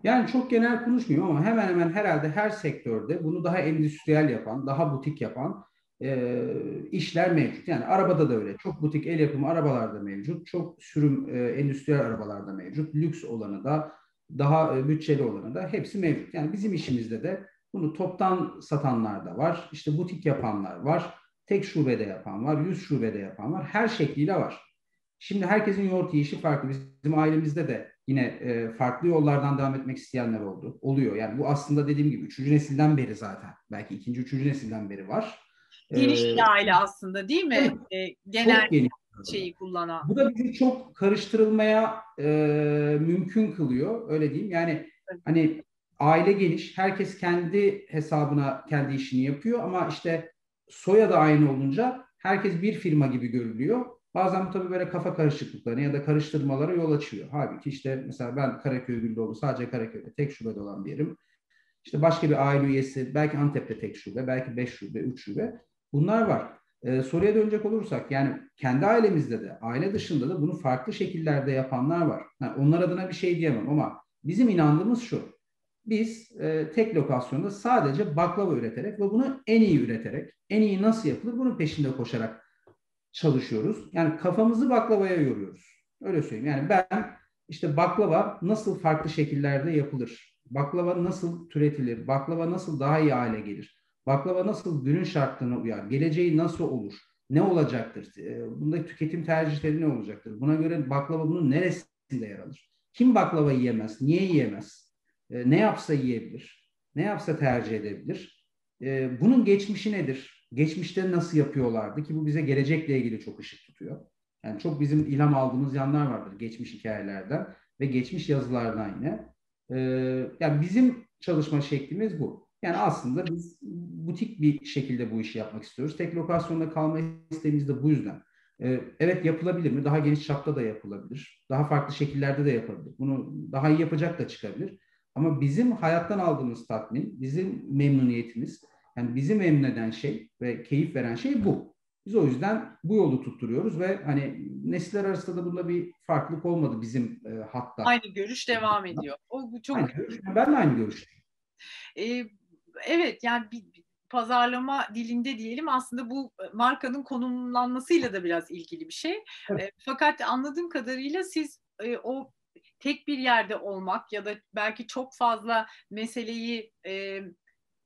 Yani 0.03 0.27
çok 0.27 0.49
genel 0.49 0.83
konuşmuyorum 0.83 1.29
ama 1.29 1.45
hemen 1.45 1.67
hemen 1.67 1.93
herhalde 1.93 2.29
her 2.29 2.49
sektörde 2.49 3.23
bunu 3.23 3.43
daha 3.43 3.57
endüstriyel 3.57 4.29
yapan, 4.29 4.67
daha 4.67 4.93
butik 4.93 5.21
yapan 5.21 5.65
e, 6.01 6.43
işler 6.91 7.31
mevcut. 7.31 7.67
Yani 7.67 7.85
arabada 7.85 8.29
da 8.29 8.33
öyle. 8.33 8.57
Çok 8.57 8.81
butik 8.81 9.07
el 9.07 9.19
yapımı 9.19 9.47
arabalarda 9.47 9.99
mevcut. 9.99 10.47
Çok 10.47 10.83
sürüm 10.83 11.29
e, 11.29 11.49
endüstriyel 11.49 12.01
arabalarda 12.01 12.53
mevcut. 12.53 12.95
Lüks 12.95 13.23
olanı 13.23 13.63
da 13.63 13.91
daha 14.37 14.77
e, 14.77 14.87
bütçeli 14.87 15.23
olanı 15.23 15.55
da 15.55 15.67
hepsi 15.71 15.97
mevcut. 15.97 16.33
Yani 16.33 16.53
bizim 16.53 16.73
işimizde 16.73 17.23
de 17.23 17.43
bunu 17.73 17.93
toptan 17.93 18.59
satanlar 18.59 19.25
da 19.25 19.37
var. 19.37 19.69
İşte 19.71 19.97
butik 19.97 20.25
yapanlar 20.25 20.75
var. 20.75 21.13
Tek 21.47 21.65
şubede 21.65 22.03
yapan 22.03 22.45
var. 22.45 22.61
Yüz 22.61 22.87
şubede 22.87 23.19
yapan 23.19 23.53
var. 23.53 23.65
Her 23.65 23.87
şekliyle 23.87 24.35
var. 24.35 24.61
Şimdi 25.19 25.45
herkesin 25.45 25.89
yoğurt 25.89 26.13
yiyişi 26.13 26.39
farklı. 26.39 26.69
Bizim 26.69 27.19
ailemizde 27.19 27.67
de 27.67 27.91
yine 28.07 28.21
e, 28.21 28.71
farklı 28.71 29.07
yollardan 29.07 29.57
devam 29.57 29.75
etmek 29.75 29.97
isteyenler 29.97 30.39
oldu. 30.39 30.77
Oluyor. 30.81 31.15
Yani 31.15 31.39
bu 31.39 31.47
aslında 31.47 31.87
dediğim 31.87 32.11
gibi 32.11 32.25
üçüncü 32.25 32.51
nesilden 32.51 32.97
beri 32.97 33.15
zaten. 33.15 33.49
Belki 33.71 33.95
ikinci, 33.95 34.21
üçüncü 34.21 34.47
nesilden 34.47 34.89
beri 34.89 35.07
var. 35.07 35.39
Geniş 35.91 36.23
ee, 36.23 36.33
bir 36.33 36.51
aile 36.51 36.73
aslında 36.73 37.27
değil 37.27 37.43
mi? 37.43 37.55
Evet, 37.59 37.73
ee, 37.91 38.15
genel 38.29 38.67
geniş. 38.71 38.91
şeyi 39.31 39.55
kullanan. 39.55 40.09
Bu 40.09 40.15
da 40.15 40.35
bizi 40.35 40.53
çok 40.53 40.95
karıştırılmaya 40.95 42.01
e, 42.19 42.27
mümkün 43.01 43.51
kılıyor. 43.51 44.09
Öyle 44.09 44.33
diyeyim. 44.33 44.51
Yani 44.51 44.71
evet. 44.71 45.21
hani 45.25 45.63
aile 45.99 46.31
geniş. 46.31 46.77
Herkes 46.77 47.17
kendi 47.17 47.85
hesabına 47.89 48.65
kendi 48.69 48.95
işini 48.95 49.21
yapıyor 49.21 49.63
ama 49.63 49.87
işte 49.87 50.31
soya 50.69 51.09
da 51.09 51.17
aynı 51.17 51.51
olunca 51.51 52.05
herkes 52.17 52.61
bir 52.61 52.73
firma 52.73 53.07
gibi 53.07 53.27
görülüyor. 53.27 53.85
Bazen 54.15 54.47
bu 54.47 54.51
tabii 54.51 54.71
böyle 54.71 54.89
kafa 54.89 55.15
karışıklıklarına 55.15 55.81
ya 55.81 55.93
da 55.93 56.03
karıştırmalara 56.05 56.73
yol 56.73 56.91
açıyor. 56.91 57.27
Halbuki 57.31 57.69
işte 57.69 58.03
mesela 58.05 58.35
ben 58.35 58.59
Karaköy 58.59 59.01
Güllüoğlu 59.01 59.35
sadece 59.35 59.69
Karaköy'de 59.69 60.13
tek 60.13 60.31
şubede 60.31 60.59
olan 60.59 60.85
bir 60.85 60.91
yerim. 60.91 61.17
İşte 61.85 62.01
başka 62.01 62.29
bir 62.29 62.47
aile 62.47 62.67
üyesi 62.67 63.15
belki 63.15 63.37
Antep'te 63.37 63.79
tek 63.79 63.97
şube, 63.97 64.27
belki 64.27 64.57
beş 64.57 64.69
şube, 64.69 64.99
üç 64.99 65.25
şube. 65.25 65.61
Bunlar 65.93 66.21
var. 66.21 66.57
Ee, 66.83 67.01
soruya 67.01 67.35
dönecek 67.35 67.65
olursak 67.65 68.11
yani 68.11 68.41
kendi 68.55 68.85
ailemizde 68.85 69.41
de, 69.41 69.59
aile 69.61 69.93
dışında 69.93 70.29
da 70.29 70.41
bunu 70.41 70.53
farklı 70.53 70.93
şekillerde 70.93 71.51
yapanlar 71.51 72.05
var. 72.05 72.23
Yani 72.41 72.53
onlar 72.57 72.81
adına 72.81 73.09
bir 73.09 73.13
şey 73.13 73.37
diyemem 73.37 73.69
ama 73.69 74.01
bizim 74.23 74.49
inandığımız 74.49 75.01
şu. 75.01 75.36
Biz 75.87 76.31
e, 76.39 76.71
tek 76.75 76.95
lokasyonda 76.95 77.51
sadece 77.51 78.15
baklava 78.15 78.53
üreterek 78.53 78.99
ve 78.99 79.03
bunu 79.03 79.41
en 79.47 79.61
iyi 79.61 79.79
üreterek, 79.85 80.33
en 80.49 80.61
iyi 80.61 80.81
nasıl 80.81 81.09
yapılır 81.09 81.37
bunun 81.37 81.57
peşinde 81.57 81.91
koşarak 81.91 82.47
çalışıyoruz. 83.11 83.89
Yani 83.93 84.17
kafamızı 84.17 84.69
baklavaya 84.69 85.21
yoruyoruz. 85.21 85.65
Öyle 86.01 86.21
söyleyeyim. 86.21 86.45
Yani 86.45 86.69
ben 86.69 87.17
işte 87.49 87.77
baklava 87.77 88.39
nasıl 88.41 88.79
farklı 88.79 89.09
şekillerde 89.09 89.71
yapılır? 89.71 90.37
Baklava 90.45 91.03
nasıl 91.03 91.49
türetilir? 91.49 92.07
Baklava 92.07 92.51
nasıl 92.51 92.79
daha 92.79 92.99
iyi 92.99 93.13
hale 93.13 93.39
gelir? 93.39 93.77
Baklava 94.05 94.47
nasıl 94.47 94.85
günün 94.85 95.03
şartlarına 95.03 95.57
uyar? 95.57 95.85
Geleceği 95.85 96.37
nasıl 96.37 96.63
olur? 96.63 96.93
Ne 97.29 97.41
olacaktır? 97.41 98.17
Ee, 98.17 98.51
bunda 98.59 98.85
tüketim 98.85 99.23
tercihleri 99.23 99.81
ne 99.81 99.87
olacaktır? 99.87 100.39
Buna 100.39 100.55
göre 100.55 100.89
baklava 100.89 101.27
bunun 101.27 101.51
neresinde 101.51 102.25
yer 102.27 102.39
alır? 102.39 102.71
Kim 102.93 103.15
baklava 103.15 103.51
yiyemez? 103.51 104.01
Niye 104.01 104.23
yiyemez? 104.23 104.86
Ee, 105.31 105.49
ne 105.49 105.59
yapsa 105.59 105.93
yiyebilir? 105.93 106.71
Ne 106.95 107.01
yapsa 107.03 107.39
tercih 107.39 107.75
edebilir? 107.75 108.47
Ee, 108.81 109.21
bunun 109.21 109.45
geçmişi 109.45 109.91
nedir? 109.91 110.37
geçmişte 110.53 111.11
nasıl 111.11 111.37
yapıyorlardı 111.37 112.03
ki 112.03 112.15
bu 112.15 112.25
bize 112.25 112.41
gelecekle 112.41 112.97
ilgili 112.97 113.19
çok 113.19 113.39
ışık 113.39 113.65
tutuyor. 113.65 114.01
Yani 114.45 114.59
çok 114.59 114.81
bizim 114.81 114.99
ilham 114.99 115.35
aldığımız 115.35 115.75
yanlar 115.75 116.05
vardır 116.05 116.39
geçmiş 116.39 116.73
hikayelerden 116.73 117.47
ve 117.79 117.85
geçmiş 117.85 118.29
yazılardan 118.29 118.95
yine. 118.95 119.25
Ee, 119.71 120.27
yani 120.39 120.61
bizim 120.61 121.07
çalışma 121.19 121.61
şeklimiz 121.61 122.19
bu. 122.19 122.47
Yani 122.63 122.77
aslında 122.77 123.27
biz 123.27 123.57
butik 124.07 124.41
bir 124.41 124.65
şekilde 124.65 125.11
bu 125.11 125.21
işi 125.21 125.37
yapmak 125.37 125.63
istiyoruz. 125.63 125.97
Tek 125.97 126.15
lokasyonda 126.15 126.69
kalma 126.69 126.99
isteğimiz 127.31 127.67
de 127.67 127.83
bu 127.83 127.89
yüzden. 127.89 128.21
Ee, 128.61 128.81
evet 128.99 129.25
yapılabilir 129.25 129.71
mi? 129.71 129.85
Daha 129.85 129.99
geniş 129.99 130.27
çapta 130.27 130.55
da 130.55 130.61
yapılabilir. 130.61 131.45
Daha 131.49 131.67
farklı 131.67 131.95
şekillerde 131.95 132.45
de 132.45 132.51
yapabilir. 132.51 132.95
Bunu 132.99 133.33
daha 133.51 133.69
iyi 133.69 133.81
yapacak 133.81 134.19
da 134.19 134.27
çıkabilir. 134.27 134.79
Ama 135.17 135.41
bizim 135.41 135.71
hayattan 135.71 136.19
aldığımız 136.19 136.67
tatmin, 136.67 137.21
bizim 137.21 137.77
memnuniyetimiz, 137.77 138.61
yani 138.97 139.15
bizi 139.15 139.35
memnun 139.35 139.63
eden 139.63 139.91
şey 139.91 140.29
ve 140.41 140.63
keyif 140.63 140.95
veren 140.95 141.15
şey 141.15 141.45
bu. 141.45 141.77
Biz 142.05 142.15
o 142.15 142.25
yüzden 142.25 142.77
bu 142.83 142.95
yolu 142.95 143.23
tutturuyoruz 143.23 143.79
ve 143.79 144.03
hani 144.03 144.49
nesiller 144.71 145.05
arasında 145.05 145.41
da 145.41 145.45
bunda 145.45 145.69
bir 145.69 145.93
farklılık 146.07 146.45
olmadı 146.45 146.81
bizim 146.81 147.21
e, 147.25 147.29
hatta. 147.51 147.83
Aynı 147.83 148.07
görüş 148.07 148.49
devam 148.49 148.85
ediyor. 148.85 149.17
O 149.29 149.51
çok 149.63 149.77
aynı 149.77 149.91
görüş. 149.91 150.19
Ben 150.35 150.51
de 150.51 150.57
aynı 150.57 150.75
görüşteyim. 150.75 151.23
Ee, 151.97 152.25
evet 152.87 153.23
yani 153.23 153.45
bir, 153.51 153.63
pazarlama 154.09 154.87
dilinde 154.93 155.37
diyelim 155.37 155.69
aslında 155.69 156.09
bu 156.09 156.31
markanın 156.53 157.03
konumlanmasıyla 157.03 158.13
da 158.13 158.23
biraz 158.23 158.51
ilgili 158.51 158.87
bir 158.87 158.93
şey. 158.93 159.23
Evet. 159.49 159.63
E, 159.63 159.71
fakat 159.85 160.21
anladığım 160.21 160.69
kadarıyla 160.69 161.23
siz 161.23 161.59
e, 161.83 161.97
o 161.97 162.31
tek 162.79 163.07
bir 163.07 163.17
yerde 163.17 163.55
olmak 163.55 164.13
ya 164.13 164.25
da 164.25 164.35
belki 164.55 164.87
çok 164.87 165.15
fazla 165.15 165.67
meseleyi 165.91 166.73
e, 166.85 167.21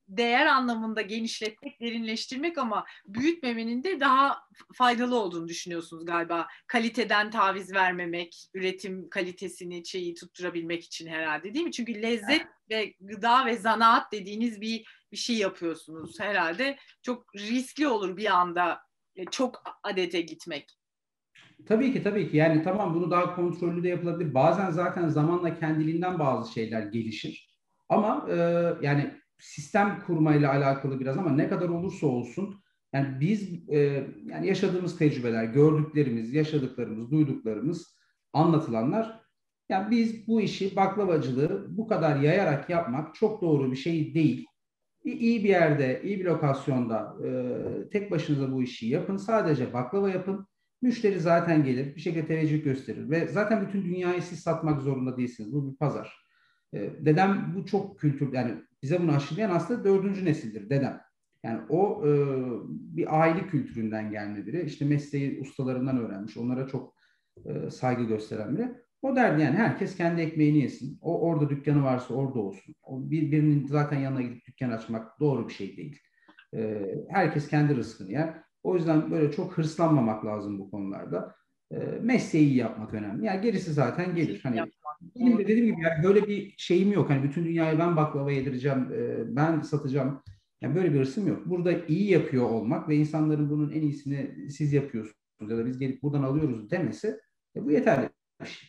değer 0.08 0.46
anlamında 0.46 1.02
genişletmek, 1.02 1.82
derinleştirmek 1.82 2.58
ama 2.58 2.86
büyütmemenin 3.06 3.84
de 3.84 4.00
daha 4.00 4.40
faydalı 4.74 5.20
olduğunu 5.20 5.48
düşünüyorsunuz 5.48 6.06
galiba. 6.06 6.48
Kaliteden 6.68 7.32
taviz 7.32 7.74
vermemek, 7.74 8.48
üretim 8.54 9.10
kalitesini 9.10 9.86
şeyi 9.86 10.16
tutturabilmek 10.16 10.84
için 10.84 11.08
herhalde 11.08 11.54
değil 11.54 11.66
mi? 11.66 11.72
Çünkü 11.72 12.02
lezzet 12.02 12.48
ve 12.70 12.94
gıda 13.00 13.46
ve 13.46 13.58
zanaat 13.58 14.12
dediğiniz 14.12 14.62
bir 14.62 14.86
bir 15.12 15.18
şey 15.18 15.38
yapıyorsunuz 15.38 16.20
herhalde. 16.20 16.78
Çok 17.02 17.36
riskli 17.36 17.88
olur 17.88 18.18
bir 18.18 18.26
anda 18.26 18.82
e, 19.16 19.26
çok 19.26 19.64
adete 19.84 20.22
gitmek. 20.22 20.81
Tabii 21.68 21.94
ki 21.94 22.04
tabii 22.04 22.32
ki. 22.32 22.38
Yani 22.38 22.64
tamam 22.64 22.96
bunu 22.96 23.12
daha 23.12 23.36
kontrollü 23.36 23.84
de 23.84 23.88
yapılabilir. 23.90 24.34
Bazen 24.34 24.72
zaten 24.72 25.08
zamanla 25.08 25.56
kendiliğinden 25.60 26.20
bazı 26.20 26.52
şeyler 26.54 26.82
gelişir. 26.82 27.52
Ama 27.90 28.28
e, 28.30 28.36
yani 28.82 29.12
sistem 29.40 30.04
kurmayla 30.08 30.52
alakalı 30.52 31.00
biraz 31.00 31.18
ama 31.18 31.30
ne 31.32 31.50
kadar 31.50 31.70
olursa 31.70 32.08
olsun 32.08 32.64
yani 32.94 33.20
biz 33.20 33.70
e, 33.70 33.78
yani 34.26 34.48
yaşadığımız 34.48 34.98
tecrübeler, 34.98 35.44
gördüklerimiz, 35.44 36.34
yaşadıklarımız, 36.34 37.12
duyduklarımız, 37.12 37.96
anlatılanlar 38.34 39.22
yani 39.70 39.92
biz 39.92 40.28
bu 40.28 40.42
işi 40.42 40.76
baklavacılığı 40.76 41.78
bu 41.78 41.88
kadar 41.88 42.20
yayarak 42.20 42.70
yapmak 42.70 43.16
çok 43.16 43.42
doğru 43.42 43.72
bir 43.72 43.76
şey 43.78 44.14
değil. 44.14 44.46
İyi 45.04 45.44
bir 45.44 45.50
yerde, 45.50 46.02
iyi 46.04 46.20
bir 46.20 46.26
lokasyonda 46.26 47.16
e, 47.26 47.90
tek 47.90 48.12
başınıza 48.12 48.52
bu 48.52 48.64
işi 48.64 48.88
yapın. 48.88 49.18
Sadece 49.18 49.74
baklava 49.74 50.10
yapın. 50.10 50.48
Müşteri 50.82 51.20
zaten 51.20 51.64
gelir, 51.64 51.96
bir 51.96 52.02
şekilde 52.02 52.26
teveccüh 52.26 52.64
gösterir 52.64 53.10
ve 53.10 53.28
zaten 53.28 53.68
bütün 53.68 53.84
dünyayı 53.86 54.22
siz 54.22 54.40
satmak 54.40 54.82
zorunda 54.82 55.18
değilsiniz. 55.18 55.54
Bu 55.54 55.72
bir 55.72 55.78
pazar. 55.78 56.26
E, 56.74 57.06
dedem 57.06 57.54
bu 57.56 57.66
çok 57.66 58.00
kültür 58.00 58.34
yani 58.34 58.56
bize 58.84 59.02
bunu 59.02 59.12
aşılayan 59.12 59.52
aslında 59.52 59.84
dördüncü 59.84 60.26
nesildir 60.26 60.70
dedem. 60.70 61.02
Yani 61.44 61.62
o 61.70 62.08
e, 62.08 62.12
bir 62.70 63.22
aile 63.22 63.48
kültüründen 63.48 64.12
gelme 64.12 64.46
biri. 64.46 64.66
İşte 64.66 64.86
mesleği 64.86 65.40
ustalarından 65.42 65.98
öğrenmiş. 65.98 66.38
Onlara 66.38 66.68
çok 66.68 66.96
e, 67.46 67.70
saygı 67.70 68.04
gösteren 68.04 68.58
biri. 68.58 68.72
O 69.02 69.16
derdi 69.16 69.42
yani 69.42 69.56
herkes 69.56 69.96
kendi 69.96 70.22
ekmeğini 70.22 70.58
yesin. 70.58 71.00
O 71.02 71.22
orada 71.22 71.50
dükkanı 71.50 71.84
varsa 71.84 72.14
orada 72.14 72.40
olsun. 72.40 72.76
O 72.84 73.12
bir, 73.12 73.32
birinin 73.32 73.68
zaten 73.68 74.00
yanına 74.00 74.22
gidip 74.22 74.48
dükkan 74.48 74.70
açmak 74.70 75.20
doğru 75.20 75.48
bir 75.48 75.54
şey 75.54 75.78
değil. 75.78 76.00
E, 76.56 76.88
herkes 77.10 77.48
kendi 77.48 77.76
rızkını 77.76 78.12
yer. 78.12 78.44
O 78.64 78.76
yüzden 78.76 79.12
böyle 79.12 79.32
çok 79.32 79.58
hırslanmamak 79.58 80.26
lazım 80.26 80.60
bu 80.60 80.72
konularda. 80.72 81.36
E, 81.72 81.78
mesleği 82.02 82.56
yapmak 82.56 82.94
önemli. 82.94 83.26
Yani 83.26 83.42
gerisi 83.42 83.74
zaten 83.74 84.16
gelir. 84.16 84.40
Hani 84.44 84.62
benim 85.16 85.38
de 85.38 85.44
dediğim 85.48 85.66
gibi 85.66 85.82
yani 85.82 86.04
böyle 86.04 86.28
bir 86.28 86.54
şeyim 86.58 86.92
yok. 86.92 87.10
Hani 87.10 87.24
bütün 87.24 87.46
dünyayı 87.46 87.80
ben 87.80 87.96
baklava 87.96 88.32
yedireceğim, 88.32 88.94
e, 88.94 89.36
ben 89.36 89.62
satacağım. 89.62 90.22
Yani 90.62 90.76
böyle 90.76 90.94
bir 90.94 91.00
hırsım 91.00 91.28
yok. 91.28 91.46
Burada 91.46 91.86
iyi 91.88 92.10
yapıyor 92.12 92.50
olmak 92.50 92.90
ve 92.90 92.96
insanların 92.96 93.50
bunun 93.50 93.72
en 93.72 93.82
iyisini 93.82 94.50
siz 94.50 94.74
yapıyorsunuz 94.74 95.16
ya 95.42 95.58
da 95.58 95.66
biz 95.66 95.80
gelip 95.80 96.02
buradan 96.02 96.24
alıyoruz 96.24 96.72
demesi 96.72 97.20
e, 97.56 97.66
bu 97.66 97.72
yeterli. 97.72 98.10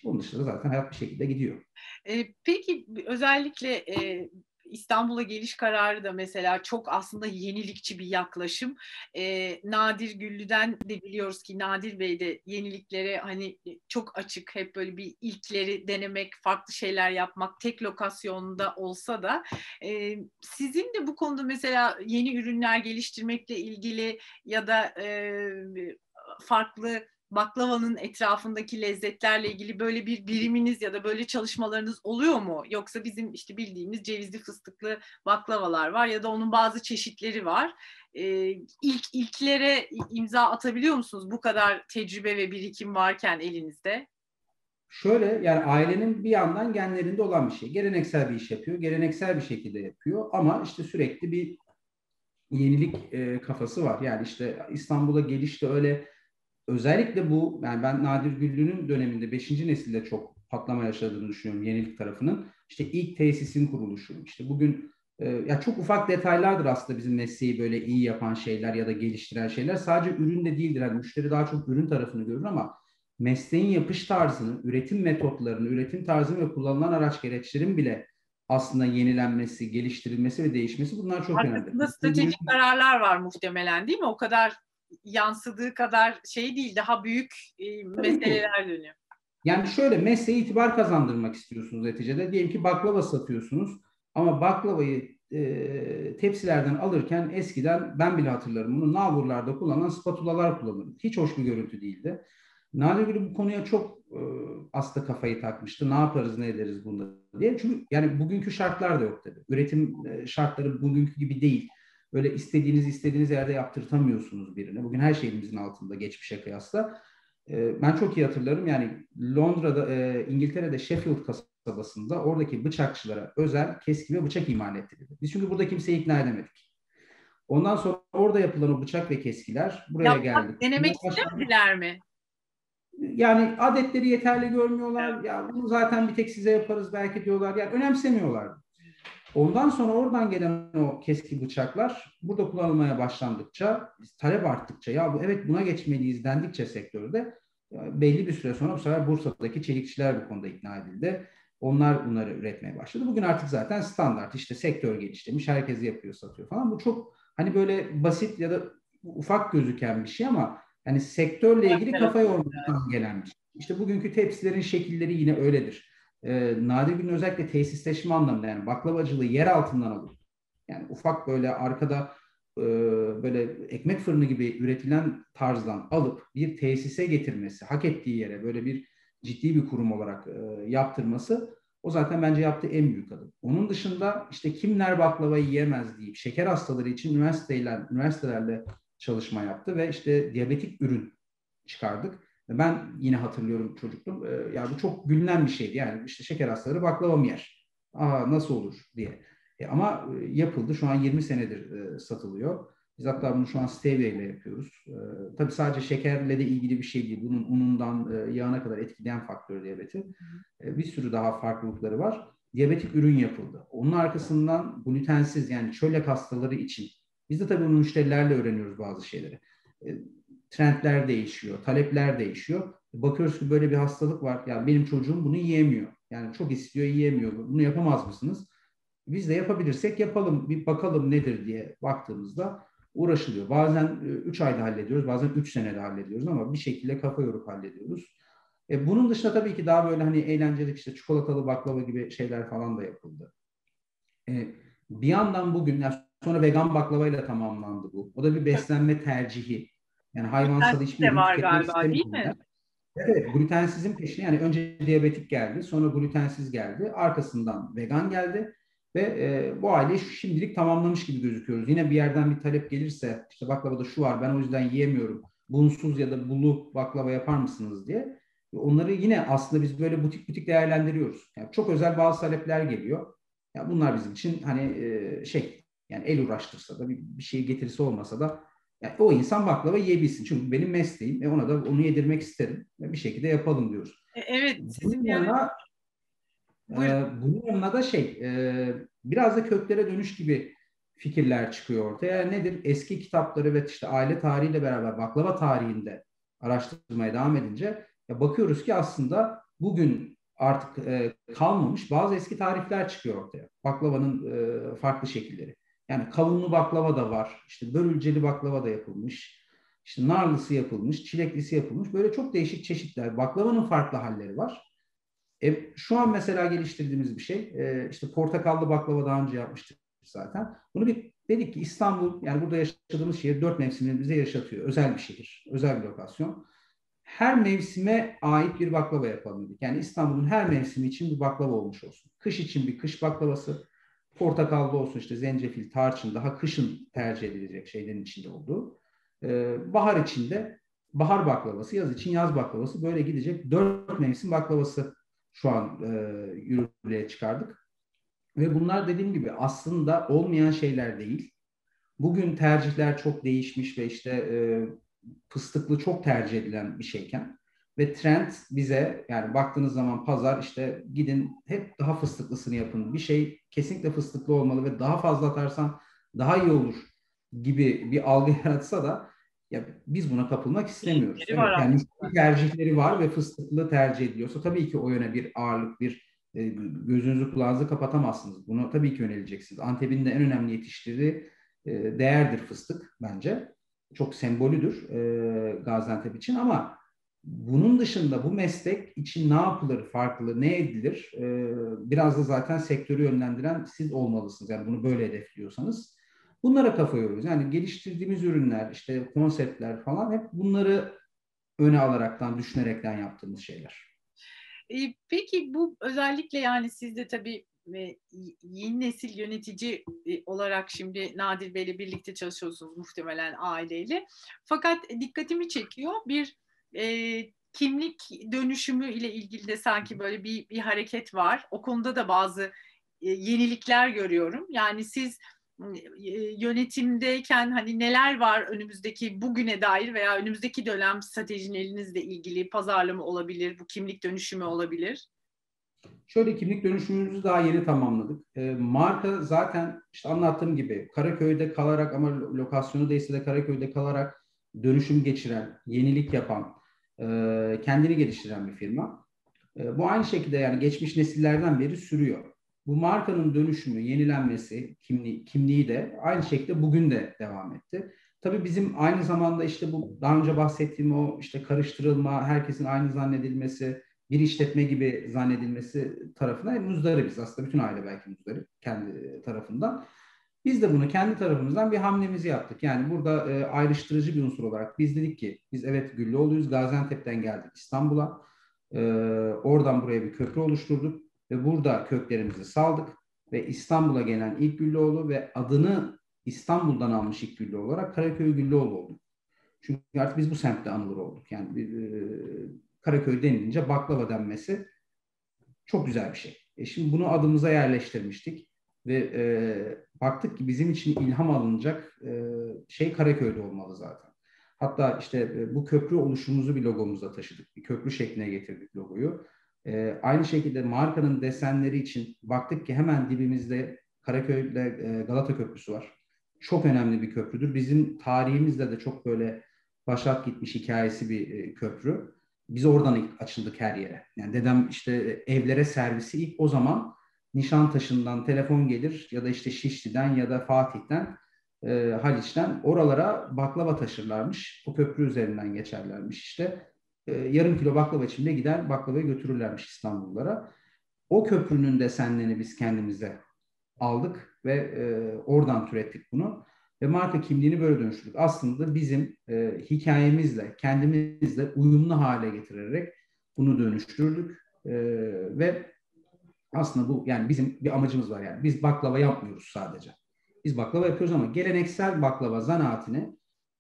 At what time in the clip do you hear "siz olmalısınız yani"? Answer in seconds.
393.65-394.67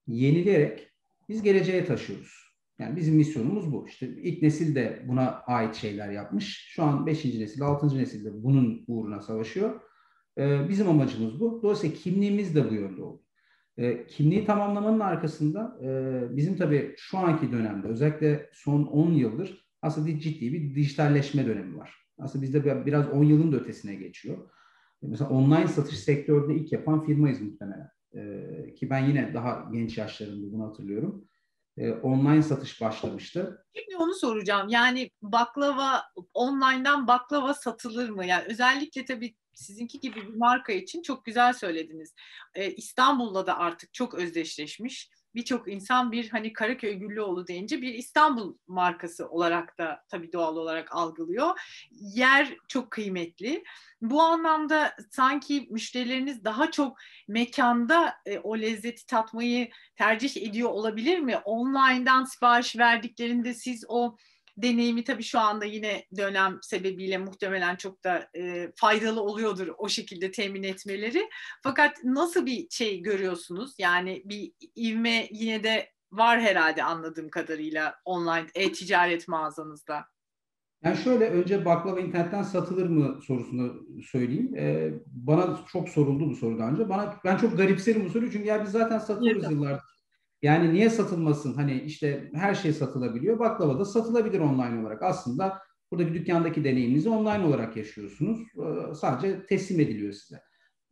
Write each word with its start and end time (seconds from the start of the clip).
yenileyerek 0.06 0.92
biz 1.28 1.42
geleceğe 1.42 1.84
taşıyoruz. 1.84 2.42
Yani 2.78 2.96
bizim 2.96 3.14
misyonumuz 3.14 3.72
bu. 3.72 3.88
İşte 3.88 4.08
ilk 4.08 4.42
nesil 4.42 4.74
de 4.74 5.04
buna 5.08 5.42
ait 5.46 5.74
şeyler 5.74 6.10
yapmış. 6.10 6.68
Şu 6.74 6.82
an 6.82 7.06
5. 7.06 7.24
nesil, 7.24 7.62
6. 7.62 7.98
nesil 7.98 8.24
de 8.24 8.42
bunun 8.42 8.84
uğruna 8.86 9.20
savaşıyor. 9.20 9.80
Ee, 10.38 10.68
bizim 10.68 10.88
amacımız 10.88 11.40
bu. 11.40 11.60
Dolayısıyla 11.62 11.96
kimliğimiz 11.96 12.54
de 12.54 12.70
bu 12.70 12.74
yönde 12.74 13.02
oldu. 13.02 13.22
Ee, 13.78 14.06
kimliği 14.06 14.44
tamamlamanın 14.44 15.00
arkasında 15.00 15.78
e, 15.82 16.36
bizim 16.36 16.56
tabii 16.56 16.94
şu 16.98 17.18
anki 17.18 17.52
dönemde 17.52 17.88
özellikle 17.88 18.50
son 18.52 18.82
10 18.82 19.10
yıldır 19.12 19.68
aslında 19.82 20.20
ciddi 20.20 20.52
bir 20.52 20.74
dijitalleşme 20.74 21.46
dönemi 21.46 21.78
var. 21.78 22.01
Aslında 22.22 22.42
bizde 22.42 22.86
biraz 22.86 23.08
10 23.08 23.24
yılın 23.24 23.52
da 23.52 23.56
ötesine 23.56 23.94
geçiyor. 23.94 24.50
Mesela 25.02 25.30
online 25.30 25.68
satış 25.68 25.98
sektöründe 25.98 26.54
ilk 26.54 26.72
yapan 26.72 27.06
firmayız 27.06 27.40
muhtemelen. 27.40 27.90
Ee, 28.16 28.74
ki 28.74 28.90
ben 28.90 29.06
yine 29.08 29.34
daha 29.34 29.68
genç 29.72 29.98
yaşlarımda 29.98 30.52
bunu 30.52 30.64
hatırlıyorum. 30.68 31.28
e, 31.76 31.90
online 31.92 32.42
satış 32.42 32.80
başlamıştı. 32.80 33.64
Şimdi 33.74 33.96
onu 33.96 34.14
soracağım. 34.14 34.68
Yani 34.68 35.10
baklava 35.22 36.02
online'dan 36.34 37.06
baklava 37.06 37.54
satılır 37.54 38.10
mı? 38.10 38.26
Yani 38.26 38.44
özellikle 38.48 39.04
tabii 39.04 39.34
sizinki 39.54 40.00
gibi 40.00 40.16
bir 40.16 40.34
marka 40.36 40.72
için 40.72 41.02
çok 41.02 41.24
güzel 41.24 41.52
söylediniz. 41.52 42.14
Ee, 42.54 42.70
İstanbul'da 42.72 43.46
da 43.46 43.58
artık 43.58 43.94
çok 43.94 44.14
özdeşleşmiş. 44.14 45.10
Birçok 45.34 45.72
insan 45.72 46.12
bir 46.12 46.28
hani 46.28 46.52
Karaköy 46.52 46.94
Güllüoğlu 46.94 47.46
deyince 47.46 47.82
bir 47.82 47.94
İstanbul 47.94 48.56
markası 48.66 49.28
olarak 49.28 49.78
da 49.78 50.04
tabii 50.08 50.32
doğal 50.32 50.56
olarak 50.56 50.96
algılıyor. 50.96 51.60
Yer 51.90 52.56
çok 52.68 52.90
kıymetli. 52.90 53.64
Bu 54.02 54.22
anlamda 54.22 54.96
sanki 55.10 55.68
müşterileriniz 55.70 56.44
daha 56.44 56.70
çok 56.70 56.98
mekanda 57.28 58.14
e, 58.26 58.38
o 58.38 58.58
lezzeti 58.58 59.06
tatmayı 59.06 59.70
tercih 59.96 60.42
ediyor 60.48 60.68
olabilir 60.68 61.18
mi? 61.18 61.36
Online'dan 61.36 62.24
sipariş 62.24 62.78
verdiklerinde 62.78 63.54
siz 63.54 63.84
o 63.88 64.16
deneyimi 64.56 65.04
tabii 65.04 65.22
şu 65.22 65.38
anda 65.38 65.64
yine 65.64 66.04
dönem 66.16 66.58
sebebiyle 66.62 67.18
muhtemelen 67.18 67.76
çok 67.76 68.04
da 68.04 68.28
e, 68.36 68.72
faydalı 68.76 69.22
oluyordur 69.22 69.68
o 69.78 69.88
şekilde 69.88 70.30
temin 70.30 70.62
etmeleri. 70.62 71.28
Fakat 71.62 72.04
nasıl 72.04 72.46
bir 72.46 72.66
şey 72.70 73.02
görüyorsunuz? 73.02 73.74
Yani 73.78 74.22
bir 74.24 74.52
ivme 74.76 75.28
yine 75.30 75.64
de 75.64 75.92
var 76.12 76.40
herhalde 76.40 76.84
anladığım 76.84 77.28
kadarıyla 77.30 77.94
online 78.04 78.46
e-ticaret 78.54 79.28
mağazanızda. 79.28 80.04
Yani 80.84 80.96
şöyle 80.96 81.30
önce 81.30 81.64
baklava 81.64 82.00
internetten 82.00 82.42
satılır 82.42 82.86
mı 82.86 83.20
sorusunu 83.22 83.86
söyleyeyim. 84.02 84.54
Ee, 84.56 84.92
bana 85.06 85.60
çok 85.72 85.88
soruldu 85.88 86.30
bu 86.30 86.34
soru 86.34 86.58
daha 86.58 86.70
önce. 86.70 86.88
Bana 86.88 87.16
ben 87.24 87.36
çok 87.36 87.56
garipserim 87.56 88.04
bu 88.04 88.10
soruyu 88.10 88.32
çünkü 88.32 88.48
ya 88.48 88.64
biz 88.64 88.70
zaten 88.70 88.98
satıyoruz 88.98 89.50
yıllardır. 89.50 89.91
Yani 90.42 90.74
niye 90.74 90.90
satılmasın? 90.90 91.54
Hani 91.54 91.80
işte 91.80 92.30
her 92.34 92.54
şey 92.54 92.72
satılabiliyor. 92.72 93.38
Baklava 93.38 93.78
da 93.78 93.84
satılabilir 93.84 94.40
online 94.40 94.80
olarak. 94.80 95.02
Aslında 95.02 95.58
burada 95.90 96.06
bir 96.06 96.14
dükkandaki 96.14 96.64
deneyiminizi 96.64 97.08
online 97.08 97.44
olarak 97.44 97.76
yaşıyorsunuz. 97.76 98.40
Ee, 98.40 98.94
sadece 98.94 99.46
teslim 99.46 99.80
ediliyor 99.80 100.12
size. 100.12 100.40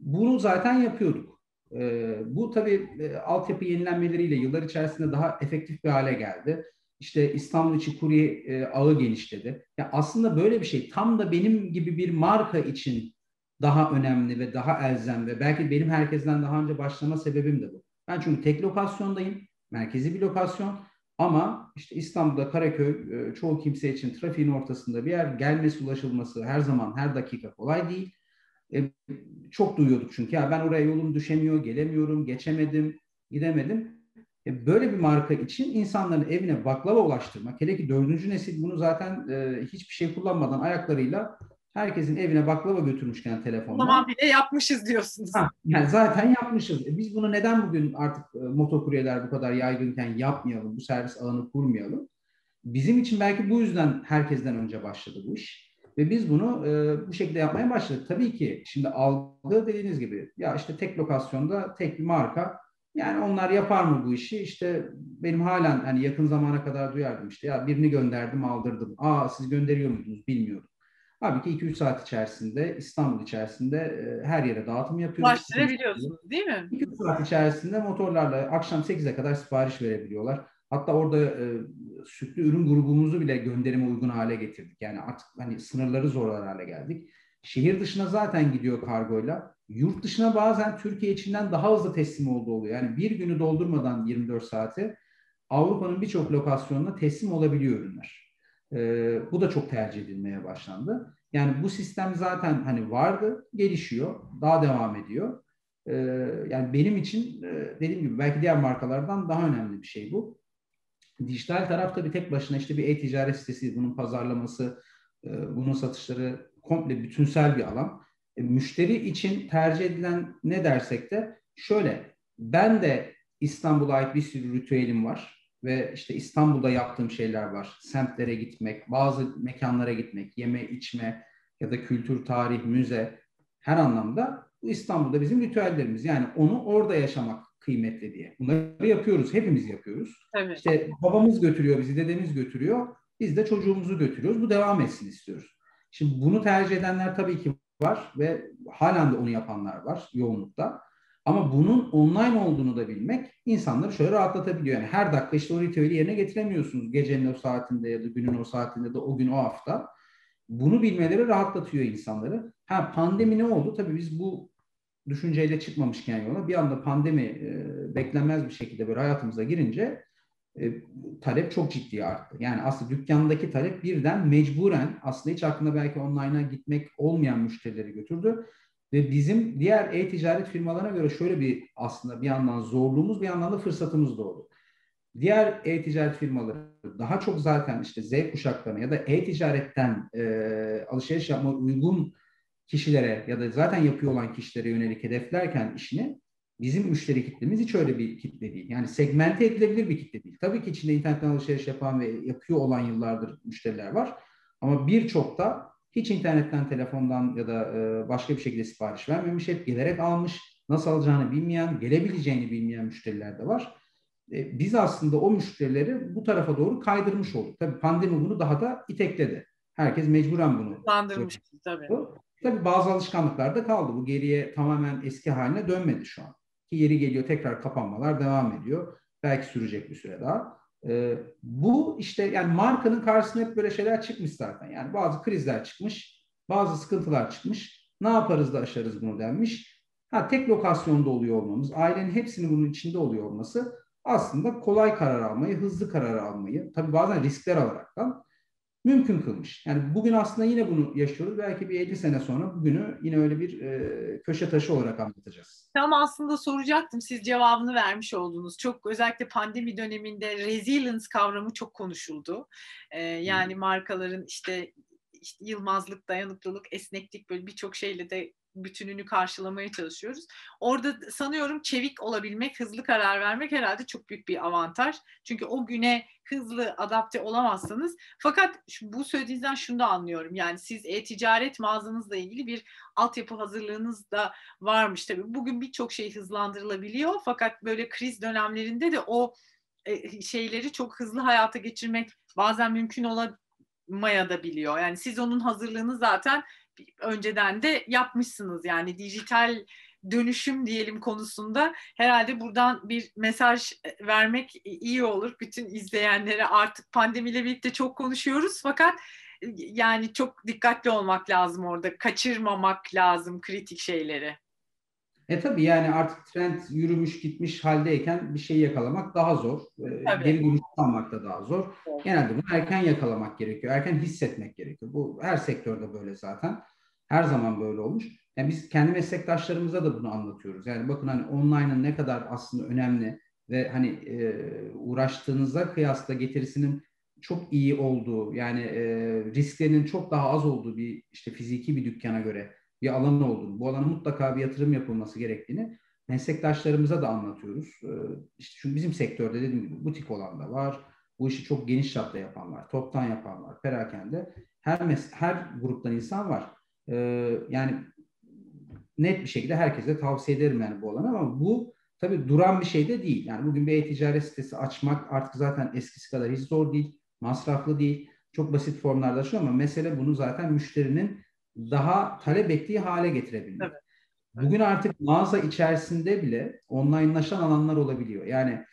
Bunu 0.00 0.38
zaten 0.38 0.74
yapıyorduk. 0.74 1.40
Ee, 1.74 2.18
bu 2.26 2.50
tabii 2.50 2.88
e, 3.00 3.16
altyapı 3.16 3.64
yenilenmeleriyle 3.64 4.34
yıllar 4.34 4.62
içerisinde 4.62 5.12
daha 5.12 5.38
efektif 5.40 5.84
bir 5.84 5.88
hale 5.88 6.12
geldi. 6.12 6.64
İşte 7.00 7.32
İstanbul 7.32 7.76
içi 7.76 7.98
kurye 7.98 8.26
e, 8.26 8.64
ağı 8.64 8.98
genişledi. 8.98 9.66
Ya 9.78 9.90
aslında 9.92 10.36
böyle 10.36 10.60
bir 10.60 10.66
şey 10.66 10.88
tam 10.88 11.18
da 11.18 11.32
benim 11.32 11.72
gibi 11.72 11.96
bir 11.96 12.10
marka 12.10 12.58
için 12.58 13.14
daha 13.62 13.90
önemli 13.90 14.38
ve 14.38 14.54
daha 14.54 14.88
elzem 14.88 15.26
ve 15.26 15.40
belki 15.40 15.70
benim 15.70 15.90
herkesten 15.90 16.42
daha 16.42 16.62
önce 16.62 16.78
başlama 16.78 17.16
sebebim 17.16 17.62
de 17.62 17.72
bu. 17.72 17.82
Ben 18.10 18.20
çünkü 18.20 18.42
tek 18.42 18.62
lokasyondayım. 18.62 19.40
Merkezi 19.70 20.14
bir 20.14 20.20
lokasyon. 20.20 20.80
Ama 21.18 21.72
işte 21.76 21.96
İstanbul'da 21.96 22.50
Karaköy 22.50 22.90
e, 22.90 23.34
çoğu 23.34 23.62
kimse 23.62 23.94
için 23.94 24.14
trafiğin 24.14 24.52
ortasında 24.52 25.06
bir 25.06 25.10
yer. 25.10 25.34
Gelmesi, 25.34 25.84
ulaşılması 25.84 26.44
her 26.44 26.60
zaman, 26.60 26.96
her 26.96 27.14
dakika 27.14 27.54
kolay 27.54 27.90
değil. 27.90 28.14
E, 28.74 28.90
çok 29.50 29.76
duyuyorduk 29.76 30.12
çünkü. 30.12 30.36
Ya 30.36 30.50
ben 30.50 30.60
oraya 30.60 30.84
yolum 30.84 31.14
düşemiyor, 31.14 31.64
gelemiyorum, 31.64 32.26
geçemedim, 32.26 32.98
gidemedim. 33.30 33.88
E, 34.46 34.66
böyle 34.66 34.92
bir 34.92 34.98
marka 34.98 35.34
için 35.34 35.74
insanların 35.74 36.30
evine 36.30 36.64
baklava 36.64 37.00
ulaştırmak, 37.00 37.60
hele 37.60 37.76
ki 37.76 37.88
dördüncü 37.88 38.30
nesil 38.30 38.62
bunu 38.62 38.76
zaten 38.76 39.28
e, 39.28 39.62
hiçbir 39.62 39.94
şey 39.94 40.14
kullanmadan 40.14 40.60
ayaklarıyla 40.60 41.38
herkesin 41.74 42.16
evine 42.16 42.46
baklava 42.46 42.80
götürmüşken 42.80 43.42
telefonla. 43.42 43.78
Tamam 43.78 44.06
bile 44.06 44.26
yapmışız 44.26 44.86
diyorsunuz. 44.86 45.30
Ha, 45.34 45.50
yani 45.64 45.90
zaten 45.90 46.28
yapmışız. 46.28 46.86
E 46.86 46.98
biz 46.98 47.14
bunu 47.14 47.32
neden 47.32 47.68
bugün 47.68 47.92
artık 47.92 48.24
e, 48.34 48.38
motokuryeler 48.38 49.26
bu 49.26 49.30
kadar 49.30 49.52
yaygınken 49.52 50.16
yapmayalım, 50.16 50.76
bu 50.76 50.80
servis 50.80 51.22
ağını 51.22 51.50
kurmayalım? 51.52 52.08
Bizim 52.64 52.98
için 52.98 53.20
belki 53.20 53.50
bu 53.50 53.60
yüzden 53.60 54.02
herkesten 54.04 54.56
önce 54.56 54.82
başladı 54.82 55.18
bu 55.26 55.34
iş. 55.34 55.70
Ve 55.98 56.10
biz 56.10 56.30
bunu 56.30 56.66
e, 56.66 56.98
bu 57.08 57.12
şekilde 57.12 57.38
yapmaya 57.38 57.70
başladık. 57.70 58.04
Tabii 58.08 58.32
ki 58.32 58.62
şimdi 58.66 58.88
algı 58.88 59.66
dediğiniz 59.66 60.00
gibi 60.00 60.30
ya 60.36 60.54
işte 60.54 60.76
tek 60.76 60.98
lokasyonda 60.98 61.74
tek 61.74 61.98
bir 61.98 62.04
marka 62.04 62.60
yani 62.94 63.24
onlar 63.24 63.50
yapar 63.50 63.84
mı 63.84 64.02
bu 64.06 64.14
işi? 64.14 64.38
İşte 64.38 64.88
benim 64.94 65.40
halen 65.40 65.80
hani 65.80 66.04
yakın 66.04 66.26
zamana 66.26 66.64
kadar 66.64 66.94
duyardım 66.94 67.28
işte 67.28 67.46
ya 67.46 67.66
birini 67.66 67.90
gönderdim 67.90 68.44
aldırdım. 68.44 68.94
Aa 68.98 69.28
siz 69.28 69.48
gönderiyor 69.48 69.90
muydunuz 69.90 70.26
bilmiyordum. 70.26 70.69
Halbuki 71.20 71.50
2-3 71.50 71.74
saat 71.74 72.02
içerisinde 72.02 72.76
İstanbul 72.78 73.22
içerisinde 73.22 73.76
e, 73.76 74.26
her 74.26 74.44
yere 74.44 74.66
dağıtım 74.66 74.98
yapıyoruz. 74.98 75.30
Ulaştırabiliyorsunuz 75.30 76.30
değil 76.30 76.44
mi? 76.44 76.68
2-3 76.72 76.96
saat 76.96 77.26
içerisinde 77.26 77.78
motorlarla 77.78 78.36
akşam 78.36 78.80
8'e 78.80 79.14
kadar 79.14 79.34
sipariş 79.34 79.82
verebiliyorlar. 79.82 80.46
Hatta 80.70 80.92
orada 80.92 81.24
e, 81.24 81.46
sütlü 82.06 82.42
ürün 82.42 82.68
grubumuzu 82.68 83.20
bile 83.20 83.36
gönderime 83.36 83.86
uygun 83.86 84.08
hale 84.08 84.36
getirdik. 84.36 84.82
Yani 84.82 85.00
artık 85.00 85.26
hani 85.38 85.60
sınırları 85.60 86.08
zorlar 86.08 86.46
hale 86.46 86.64
geldik. 86.64 87.10
Şehir 87.42 87.80
dışına 87.80 88.06
zaten 88.06 88.52
gidiyor 88.52 88.80
kargoyla. 88.80 89.54
Yurt 89.68 90.02
dışına 90.02 90.34
bazen 90.34 90.78
Türkiye 90.78 91.12
içinden 91.12 91.52
daha 91.52 91.72
hızlı 91.72 91.94
teslim 91.94 92.28
olduğu 92.28 92.52
oluyor. 92.52 92.82
Yani 92.82 92.96
bir 92.96 93.10
günü 93.10 93.38
doldurmadan 93.38 94.06
24 94.06 94.44
saati 94.44 94.96
Avrupa'nın 95.50 96.00
birçok 96.00 96.32
lokasyonuna 96.32 96.94
teslim 96.94 97.32
olabiliyor 97.32 97.78
ürünler. 97.78 98.29
E, 98.72 99.18
bu 99.32 99.40
da 99.40 99.50
çok 99.50 99.70
tercih 99.70 100.02
edilmeye 100.02 100.44
başlandı. 100.44 101.16
Yani 101.32 101.62
bu 101.62 101.68
sistem 101.68 102.14
zaten 102.14 102.62
hani 102.62 102.90
vardı, 102.90 103.48
gelişiyor, 103.54 104.20
daha 104.40 104.62
devam 104.62 104.96
ediyor. 104.96 105.42
E, 105.86 105.94
yani 106.48 106.72
benim 106.72 106.96
için 106.96 107.42
e, 107.42 107.76
dediğim 107.80 108.00
gibi 108.00 108.18
belki 108.18 108.42
diğer 108.42 108.56
markalardan 108.56 109.28
daha 109.28 109.48
önemli 109.48 109.82
bir 109.82 109.86
şey 109.86 110.12
bu. 110.12 110.40
Dijital 111.26 111.66
tarafta 111.66 112.04
bir 112.04 112.12
tek 112.12 112.30
başına 112.30 112.56
işte 112.56 112.76
bir 112.76 112.88
e-ticaret 112.88 113.36
sitesi, 113.36 113.76
bunun 113.76 113.96
pazarlaması, 113.96 114.82
e, 115.24 115.56
bunun 115.56 115.72
satışları 115.72 116.50
komple 116.62 117.02
bütünsel 117.02 117.56
bir 117.56 117.64
alan. 117.64 118.02
E, 118.36 118.42
müşteri 118.42 119.08
için 119.08 119.48
tercih 119.48 119.84
edilen 119.84 120.34
ne 120.44 120.64
dersek 120.64 121.10
de 121.10 121.40
şöyle, 121.56 122.14
ben 122.38 122.82
de 122.82 123.14
İstanbul'a 123.40 123.94
ait 123.94 124.14
bir 124.14 124.22
sürü 124.22 124.52
ritüelim 124.52 125.04
var 125.04 125.39
ve 125.64 125.92
işte 125.94 126.14
İstanbul'da 126.14 126.70
yaptığım 126.70 127.10
şeyler 127.10 127.42
var. 127.42 127.78
Semtlere 127.80 128.34
gitmek, 128.34 128.90
bazı 128.90 129.42
mekanlara 129.42 129.92
gitmek, 129.92 130.38
yeme 130.38 130.64
içme 130.64 131.24
ya 131.60 131.70
da 131.70 131.84
kültür, 131.84 132.24
tarih, 132.24 132.64
müze 132.64 133.20
her 133.60 133.76
anlamda 133.76 134.50
bu 134.62 134.68
İstanbul'da 134.68 135.20
bizim 135.20 135.40
ritüellerimiz. 135.40 136.04
Yani 136.04 136.26
onu 136.36 136.64
orada 136.64 136.94
yaşamak 136.94 137.44
kıymetli 137.60 138.14
diye. 138.14 138.36
Bunları 138.38 138.86
yapıyoruz, 138.86 139.34
hepimiz 139.34 139.68
yapıyoruz. 139.68 140.28
Evet. 140.34 140.56
İşte 140.56 140.90
babamız 141.02 141.40
götürüyor 141.40 141.78
bizi, 141.78 141.96
dedemiz 141.96 142.34
götürüyor. 142.34 142.96
Biz 143.20 143.36
de 143.36 143.46
çocuğumuzu 143.46 143.98
götürüyoruz. 143.98 144.42
Bu 144.42 144.50
devam 144.50 144.80
etsin 144.80 145.08
istiyoruz. 145.08 145.56
Şimdi 145.90 146.20
bunu 146.20 146.42
tercih 146.42 146.76
edenler 146.76 147.16
tabii 147.16 147.42
ki 147.42 147.54
var 147.82 148.12
ve 148.18 148.50
halen 148.72 149.12
de 149.12 149.16
onu 149.16 149.30
yapanlar 149.30 149.82
var 149.82 150.08
yoğunlukta. 150.14 150.80
Ama 151.30 151.52
bunun 151.52 151.90
online 151.90 152.40
olduğunu 152.40 152.76
da 152.76 152.88
bilmek 152.88 153.26
insanları 153.46 153.92
şöyle 153.92 154.10
rahatlatabiliyor. 154.10 154.80
Yani 154.80 154.88
her 154.90 155.12
dakika 155.12 155.36
işte 155.36 155.54
o 155.54 155.60
ritüeli 155.60 155.94
yerine 155.94 156.14
getiremiyorsunuz. 156.14 156.92
Gecenin 156.92 157.32
o 157.32 157.34
saatinde 157.34 157.88
ya 157.88 158.04
da 158.04 158.08
günün 158.08 158.40
o 158.40 158.44
saatinde 158.44 158.94
de 158.94 158.98
o 158.98 159.16
gün 159.16 159.28
o 159.28 159.36
hafta. 159.36 159.88
Bunu 160.48 160.82
bilmeleri 160.82 161.28
rahatlatıyor 161.28 161.84
insanları. 161.84 162.52
Ha 162.66 162.92
pandemi 162.94 163.38
ne 163.38 163.44
oldu? 163.44 163.74
Tabii 163.74 163.96
biz 163.96 164.18
bu 164.18 164.50
düşünceyle 165.08 165.60
çıkmamışken 165.60 166.22
yola 166.22 166.48
bir 166.48 166.54
anda 166.54 166.82
pandemi 166.82 167.22
e, 167.22 167.94
beklenmez 167.94 168.44
bir 168.44 168.54
şekilde 168.54 168.88
böyle 168.88 169.00
hayatımıza 169.00 169.42
girince 169.42 170.04
e, 170.60 170.72
talep 171.20 171.52
çok 171.52 171.72
ciddi 171.72 172.04
arttı. 172.04 172.36
Yani 172.40 172.62
aslında 172.62 172.90
dükkandaki 172.90 173.50
talep 173.50 173.84
birden 173.84 174.28
mecburen 174.28 174.98
aslında 175.02 175.34
hiç 175.34 175.44
aklında 175.44 175.74
belki 175.74 176.00
online'a 176.00 176.42
gitmek 176.42 176.88
olmayan 176.98 177.38
müşterileri 177.38 177.92
götürdü. 177.92 178.46
Ve 178.92 179.10
bizim 179.10 179.60
diğer 179.60 179.94
e-ticaret 179.94 180.48
firmalarına 180.48 180.90
göre 180.90 181.08
şöyle 181.08 181.40
bir 181.40 181.68
aslında 181.76 182.22
bir 182.22 182.26
yandan 182.26 182.60
zorluğumuz 182.60 183.20
bir 183.20 183.26
yandan 183.26 183.52
da 183.52 183.58
fırsatımız 183.58 184.18
doğdu. 184.18 184.48
Diğer 185.20 185.60
e-ticaret 185.64 186.16
firmaları 186.16 186.58
daha 186.98 187.20
çok 187.20 187.40
zaten 187.40 187.82
işte 187.82 188.02
Z 188.02 188.30
kuşaklarına 188.32 188.78
ya 188.78 188.90
da 188.90 188.96
e-ticaretten 188.96 190.10
e, 190.14 190.84
alışveriş 190.88 191.30
yapma 191.30 191.50
uygun 191.50 192.14
kişilere 192.66 193.24
ya 193.28 193.40
da 193.40 193.50
zaten 193.50 193.84
yapıyor 193.84 194.12
olan 194.12 194.32
kişilere 194.32 194.68
yönelik 194.68 195.04
hedeflerken 195.04 195.74
işini 195.76 196.20
bizim 196.60 196.88
müşteri 196.88 197.24
kitlemiz 197.24 197.60
hiç 197.60 197.74
öyle 197.74 197.98
bir 197.98 198.18
kitle 198.18 198.54
değil. 198.54 198.70
Yani 198.70 198.88
segmente 198.88 199.44
edilebilir 199.44 199.88
bir 199.88 199.98
kitle 199.98 200.22
değil. 200.22 200.36
Tabii 200.40 200.62
ki 200.62 200.70
içinde 200.70 200.94
internetten 200.94 201.30
alışveriş 201.30 201.66
yapan 201.66 202.00
ve 202.00 202.06
yapıyor 202.24 202.58
olan 202.58 202.80
yıllardır 202.80 203.38
müşteriler 203.44 203.92
var. 203.92 204.14
Ama 204.60 204.86
birçok 204.86 205.38
da 205.38 205.69
hiç 205.96 206.10
internetten, 206.10 206.68
telefondan 206.68 207.34
ya 207.36 207.48
da 207.48 207.72
e, 207.76 208.08
başka 208.08 208.36
bir 208.36 208.40
şekilde 208.40 208.64
sipariş 208.64 209.08
vermemiş. 209.08 209.48
Hep 209.48 209.66
gelerek 209.66 210.00
almış. 210.00 210.40
Nasıl 210.68 210.90
alacağını 210.90 211.32
bilmeyen, 211.32 211.80
gelebileceğini 211.80 212.50
bilmeyen 212.50 212.84
müşteriler 212.84 213.38
de 213.38 213.46
var. 213.46 213.74
E, 214.32 214.58
biz 214.58 214.74
aslında 214.74 215.20
o 215.20 215.30
müşterileri 215.30 216.14
bu 216.14 216.24
tarafa 216.24 216.56
doğru 216.56 216.80
kaydırmış 216.80 217.34
olduk. 217.34 217.58
Tabii 217.58 217.80
pandemi 217.80 218.24
bunu 218.24 218.40
daha 218.40 218.60
da 218.60 218.84
itekledi. 218.88 219.46
Herkes 219.74 220.08
mecburen 220.08 220.58
bunu. 220.58 220.84
Kandırmış 220.84 221.40
tabii. 221.64 221.88
Tabii 222.42 222.64
bazı 222.64 222.90
alışkanlıklar 222.90 223.54
da 223.54 223.66
kaldı. 223.66 223.92
Bu 223.92 224.04
geriye 224.04 224.54
tamamen 224.54 225.02
eski 225.04 225.30
haline 225.30 225.68
dönmedi 225.68 226.06
şu 226.06 226.22
an. 226.22 226.34
Ki 226.72 226.76
yeri 226.76 226.98
geliyor 226.98 227.26
tekrar 227.26 227.62
kapanmalar 227.62 228.20
devam 228.20 228.60
ediyor. 228.60 228.98
Belki 229.22 229.46
sürecek 229.46 229.90
bir 229.90 229.94
süre 229.94 230.20
daha. 230.20 230.59
E, 230.88 231.18
bu 231.42 231.96
işte 231.98 232.24
yani 232.24 232.54
markanın 232.54 233.00
karşısına 233.00 233.42
hep 233.42 233.56
böyle 233.56 233.70
şeyler 233.70 234.02
çıkmış 234.02 234.32
zaten. 234.32 234.70
Yani 234.70 234.94
bazı 234.94 235.22
krizler 235.22 235.64
çıkmış, 235.64 236.24
bazı 236.48 236.76
sıkıntılar 236.82 237.30
çıkmış. 237.30 237.90
Ne 238.00 238.08
yaparız 238.08 238.54
da 238.54 238.58
aşarız 238.58 239.02
bunu 239.02 239.18
denmiş. 239.18 239.80
Ha 240.10 240.28
tek 240.28 240.48
lokasyonda 240.48 241.10
oluyor 241.10 241.36
olmamız, 241.36 241.72
ailenin 241.72 242.10
hepsinin 242.10 242.50
bunun 242.50 242.70
içinde 242.70 242.98
oluyor 242.98 243.24
olması 243.24 243.80
aslında 244.04 244.60
kolay 244.60 244.94
karar 244.94 245.20
almayı, 245.20 245.56
hızlı 245.56 245.90
karar 245.90 246.16
almayı, 246.16 246.72
tabii 246.72 246.92
bazen 246.92 247.22
riskler 247.22 247.56
alaraktan 247.56 248.24
mümkün 248.84 249.20
kılmış. 249.20 249.66
Yani 249.66 249.94
bugün 249.94 250.12
aslında 250.12 250.48
yine 250.48 250.70
bunu 250.70 250.98
yaşıyoruz. 250.98 251.38
Belki 251.38 251.68
bir 251.68 251.80
50 251.80 251.96
sene 251.96 252.20
sonra 252.20 252.54
bugünü 252.54 252.98
yine 253.02 253.18
öyle 253.18 253.40
bir 253.40 253.60
e, 253.60 254.22
köşe 254.22 254.50
taşı 254.50 254.74
olarak 254.74 255.00
anlatacağız. 255.00 255.70
Tam 255.74 255.92
aslında 255.92 256.36
soracaktım. 256.36 257.00
Siz 257.00 257.22
cevabını 257.22 257.74
vermiş 257.74 258.14
oldunuz. 258.14 258.56
Çok 258.58 258.86
özellikle 258.86 259.28
pandemi 259.28 259.76
döneminde 259.76 260.36
resilience 260.36 261.04
kavramı 261.12 261.52
çok 261.52 261.74
konuşuldu. 261.74 262.48
Ee, 262.90 263.02
yani 263.02 263.54
markaların 263.54 264.24
işte, 264.26 264.72
işte 265.12 265.44
yılmazlık, 265.44 266.08
dayanıklılık, 266.08 266.66
esneklik 266.72 267.30
böyle 267.30 267.46
birçok 267.46 267.76
şeyle 267.76 268.10
de 268.10 268.32
bütününü 268.54 269.04
karşılamaya 269.04 269.72
çalışıyoruz. 269.72 270.26
Orada 270.60 270.96
sanıyorum 271.10 271.62
çevik 271.62 272.02
olabilmek, 272.02 272.60
hızlı 272.60 272.82
karar 272.82 273.20
vermek 273.20 273.52
herhalde 273.52 273.86
çok 273.86 274.08
büyük 274.08 274.28
bir 274.28 274.46
avantaj. 274.46 274.96
Çünkü 275.24 275.44
o 275.44 275.66
güne 275.66 276.06
hızlı 276.24 276.74
adapte 276.78 277.20
olamazsanız. 277.20 277.96
Fakat 278.18 278.58
bu 278.82 279.04
söylediğinizden 279.04 279.54
şunu 279.54 279.78
da 279.78 279.86
anlıyorum. 279.86 280.34
Yani 280.34 280.58
siz 280.58 280.86
e-ticaret 280.86 281.60
mağazanızla 281.60 282.16
ilgili 282.16 282.46
bir 282.46 282.64
altyapı 282.96 283.34
hazırlığınız 283.34 284.10
da 284.10 284.32
varmış 284.60 285.06
tabii. 285.06 285.22
Bugün 285.24 285.60
birçok 285.60 285.92
şey 285.92 286.14
hızlandırılabiliyor. 286.14 287.14
Fakat 287.24 287.62
böyle 287.62 287.88
kriz 287.88 288.22
dönemlerinde 288.22 288.92
de 288.92 289.00
o 289.06 289.34
e, 289.86 290.22
şeyleri 290.22 290.72
çok 290.72 291.00
hızlı 291.00 291.20
hayata 291.20 291.58
geçirmek 291.58 292.10
bazen 292.36 292.72
mümkün 292.72 293.04
biliyor. 294.42 294.78
Yani 294.78 294.96
siz 294.96 295.18
onun 295.18 295.40
hazırlığını 295.40 295.98
zaten 295.98 296.42
önceden 297.00 297.62
de 297.62 297.84
yapmışsınız. 297.88 298.64
Yani 298.64 298.98
dijital 298.98 299.64
dönüşüm 300.10 300.66
diyelim 300.66 301.00
konusunda 301.00 301.74
herhalde 301.96 302.40
buradan 302.40 302.88
bir 302.88 303.12
mesaj 303.16 303.72
vermek 304.00 304.52
iyi 304.64 305.04
olur 305.04 305.36
bütün 305.40 305.66
izleyenlere. 305.66 306.46
Artık 306.46 306.92
pandemiyle 306.92 307.44
birlikte 307.44 307.72
çok 307.72 307.96
konuşuyoruz 307.96 308.60
fakat 308.62 308.94
yani 309.56 310.12
çok 310.12 310.46
dikkatli 310.46 310.90
olmak 310.90 311.30
lazım 311.30 311.64
orada. 311.64 311.98
Kaçırmamak 311.98 312.94
lazım 312.94 313.40
kritik 313.40 313.78
şeyleri. 313.78 314.38
E 315.30 315.40
tabii 315.40 315.62
yani 315.62 315.90
artık 315.90 316.26
trend 316.26 316.60
yürümüş 316.70 317.20
gitmiş 317.20 317.64
haldeyken 317.64 318.34
bir 318.34 318.38
şeyi 318.38 318.60
yakalamak 318.60 319.14
daha 319.14 319.36
zor. 319.36 319.60
E, 319.60 320.04
tabii. 320.04 320.24
Geri 320.24 320.44
dönüş 320.44 320.60
almak 320.76 321.12
da 321.12 321.24
daha 321.24 321.42
zor. 321.44 321.66
Evet. 321.86 322.04
Genelde 322.04 322.32
bunu 322.32 322.44
erken 322.52 322.82
yakalamak 322.82 323.38
gerekiyor. 323.38 323.72
Erken 323.72 323.94
hissetmek 323.94 324.56
gerekiyor. 324.56 324.92
Bu 324.94 325.18
her 325.22 325.36
sektörde 325.36 325.92
böyle 325.92 326.16
zaten. 326.16 326.60
Her 327.08 327.22
zaman 327.22 327.60
böyle 327.60 327.80
olmuş. 327.80 328.04
Yani 328.36 328.48
biz 328.48 328.68
kendi 328.68 328.92
meslektaşlarımıza 328.92 329.84
da 329.84 329.94
bunu 329.98 330.14
anlatıyoruz. 330.14 330.66
Yani 330.66 330.88
bakın 330.88 331.08
hani 331.08 331.26
online'ın 331.26 331.82
ne 331.82 331.96
kadar 331.96 332.24
aslında 332.30 332.66
önemli 332.66 333.20
ve 333.50 333.68
hani 333.68 333.88
e, 333.88 334.34
uğraştığınızda 334.74 335.72
kıyasla 335.72 336.14
getirisinin 336.14 336.82
çok 337.20 337.52
iyi 337.52 337.74
olduğu 337.74 338.34
yani 338.34 338.60
e, 338.60 338.84
risklerinin 339.34 339.84
çok 339.84 340.10
daha 340.10 340.30
az 340.30 340.46
olduğu 340.46 340.76
bir 340.76 341.02
işte 341.12 341.30
fiziki 341.30 341.76
bir 341.76 341.84
dükkana 341.84 342.20
göre 342.20 342.54
bir 342.82 342.94
alan 342.94 343.22
olduğunu, 343.22 343.60
bu 343.60 343.68
alana 343.68 343.86
mutlaka 343.86 344.36
bir 344.36 344.40
yatırım 344.40 344.72
yapılması 344.72 345.18
gerektiğini 345.18 345.78
meslektaşlarımıza 346.08 347.02
da 347.02 347.08
anlatıyoruz. 347.08 347.66
E, 347.82 347.90
işte 348.38 348.58
çünkü 348.62 348.76
bizim 348.76 348.92
sektörde 348.92 349.42
dediğim 349.42 349.62
gibi 349.62 349.84
butik 349.84 350.10
olan 350.10 350.40
da 350.40 350.50
var, 350.50 350.80
bu 351.18 351.28
işi 351.28 351.44
çok 351.44 351.68
geniş 351.68 351.92
çapta 351.92 352.18
yapan 352.18 352.52
var, 352.52 352.68
toptan 352.68 353.04
yapan 353.04 353.42
var, 353.42 353.62
perakende. 353.62 354.34
Her 354.60 354.86
mes 354.86 355.12
her 355.12 355.46
gruptan 355.60 355.92
insan 355.92 356.30
var. 356.30 356.50
E, 356.88 356.96
yani 357.48 357.74
net 358.98 359.20
bir 359.20 359.26
şekilde 359.26 359.56
herkese 359.56 360.00
tavsiye 360.00 360.38
ederim 360.38 360.60
yani 360.60 360.82
bu 360.82 360.90
alanı 360.90 361.08
ama 361.08 361.40
bu 361.40 361.74
tabii 362.00 362.28
duran 362.28 362.60
bir 362.60 362.66
şey 362.66 362.88
de 362.88 363.02
değil. 363.02 363.26
Yani 363.26 363.46
bugün 363.46 363.66
bir 363.66 363.72
e-ticaret 363.72 364.24
sitesi 364.24 364.56
açmak 364.56 365.12
artık 365.12 365.34
zaten 365.34 365.70
eskisi 365.74 366.10
kadar 366.10 366.32
hiç 366.32 366.40
zor 366.40 366.72
değil, 366.72 367.00
masraflı 367.20 367.78
değil. 367.78 368.10
Çok 368.32 368.52
basit 368.52 368.80
formlarda 368.80 369.24
şu 369.24 369.38
ama 369.38 369.52
mesele 369.52 369.98
bunu 369.98 370.14
zaten 370.14 370.52
müşterinin 370.52 371.20
daha 371.56 372.18
talep 372.18 372.50
ettiği 372.50 372.78
hale 372.78 373.08
getirebilmek. 373.08 373.70
Evet. 373.72 373.82
Bugün 374.34 374.60
artık 374.60 375.00
mağaza 375.00 375.38
içerisinde 375.38 376.22
bile 376.22 376.60
onlinelaşan 376.68 377.42
alanlar 377.42 377.76
olabiliyor. 377.76 378.26
Yani 378.26 378.64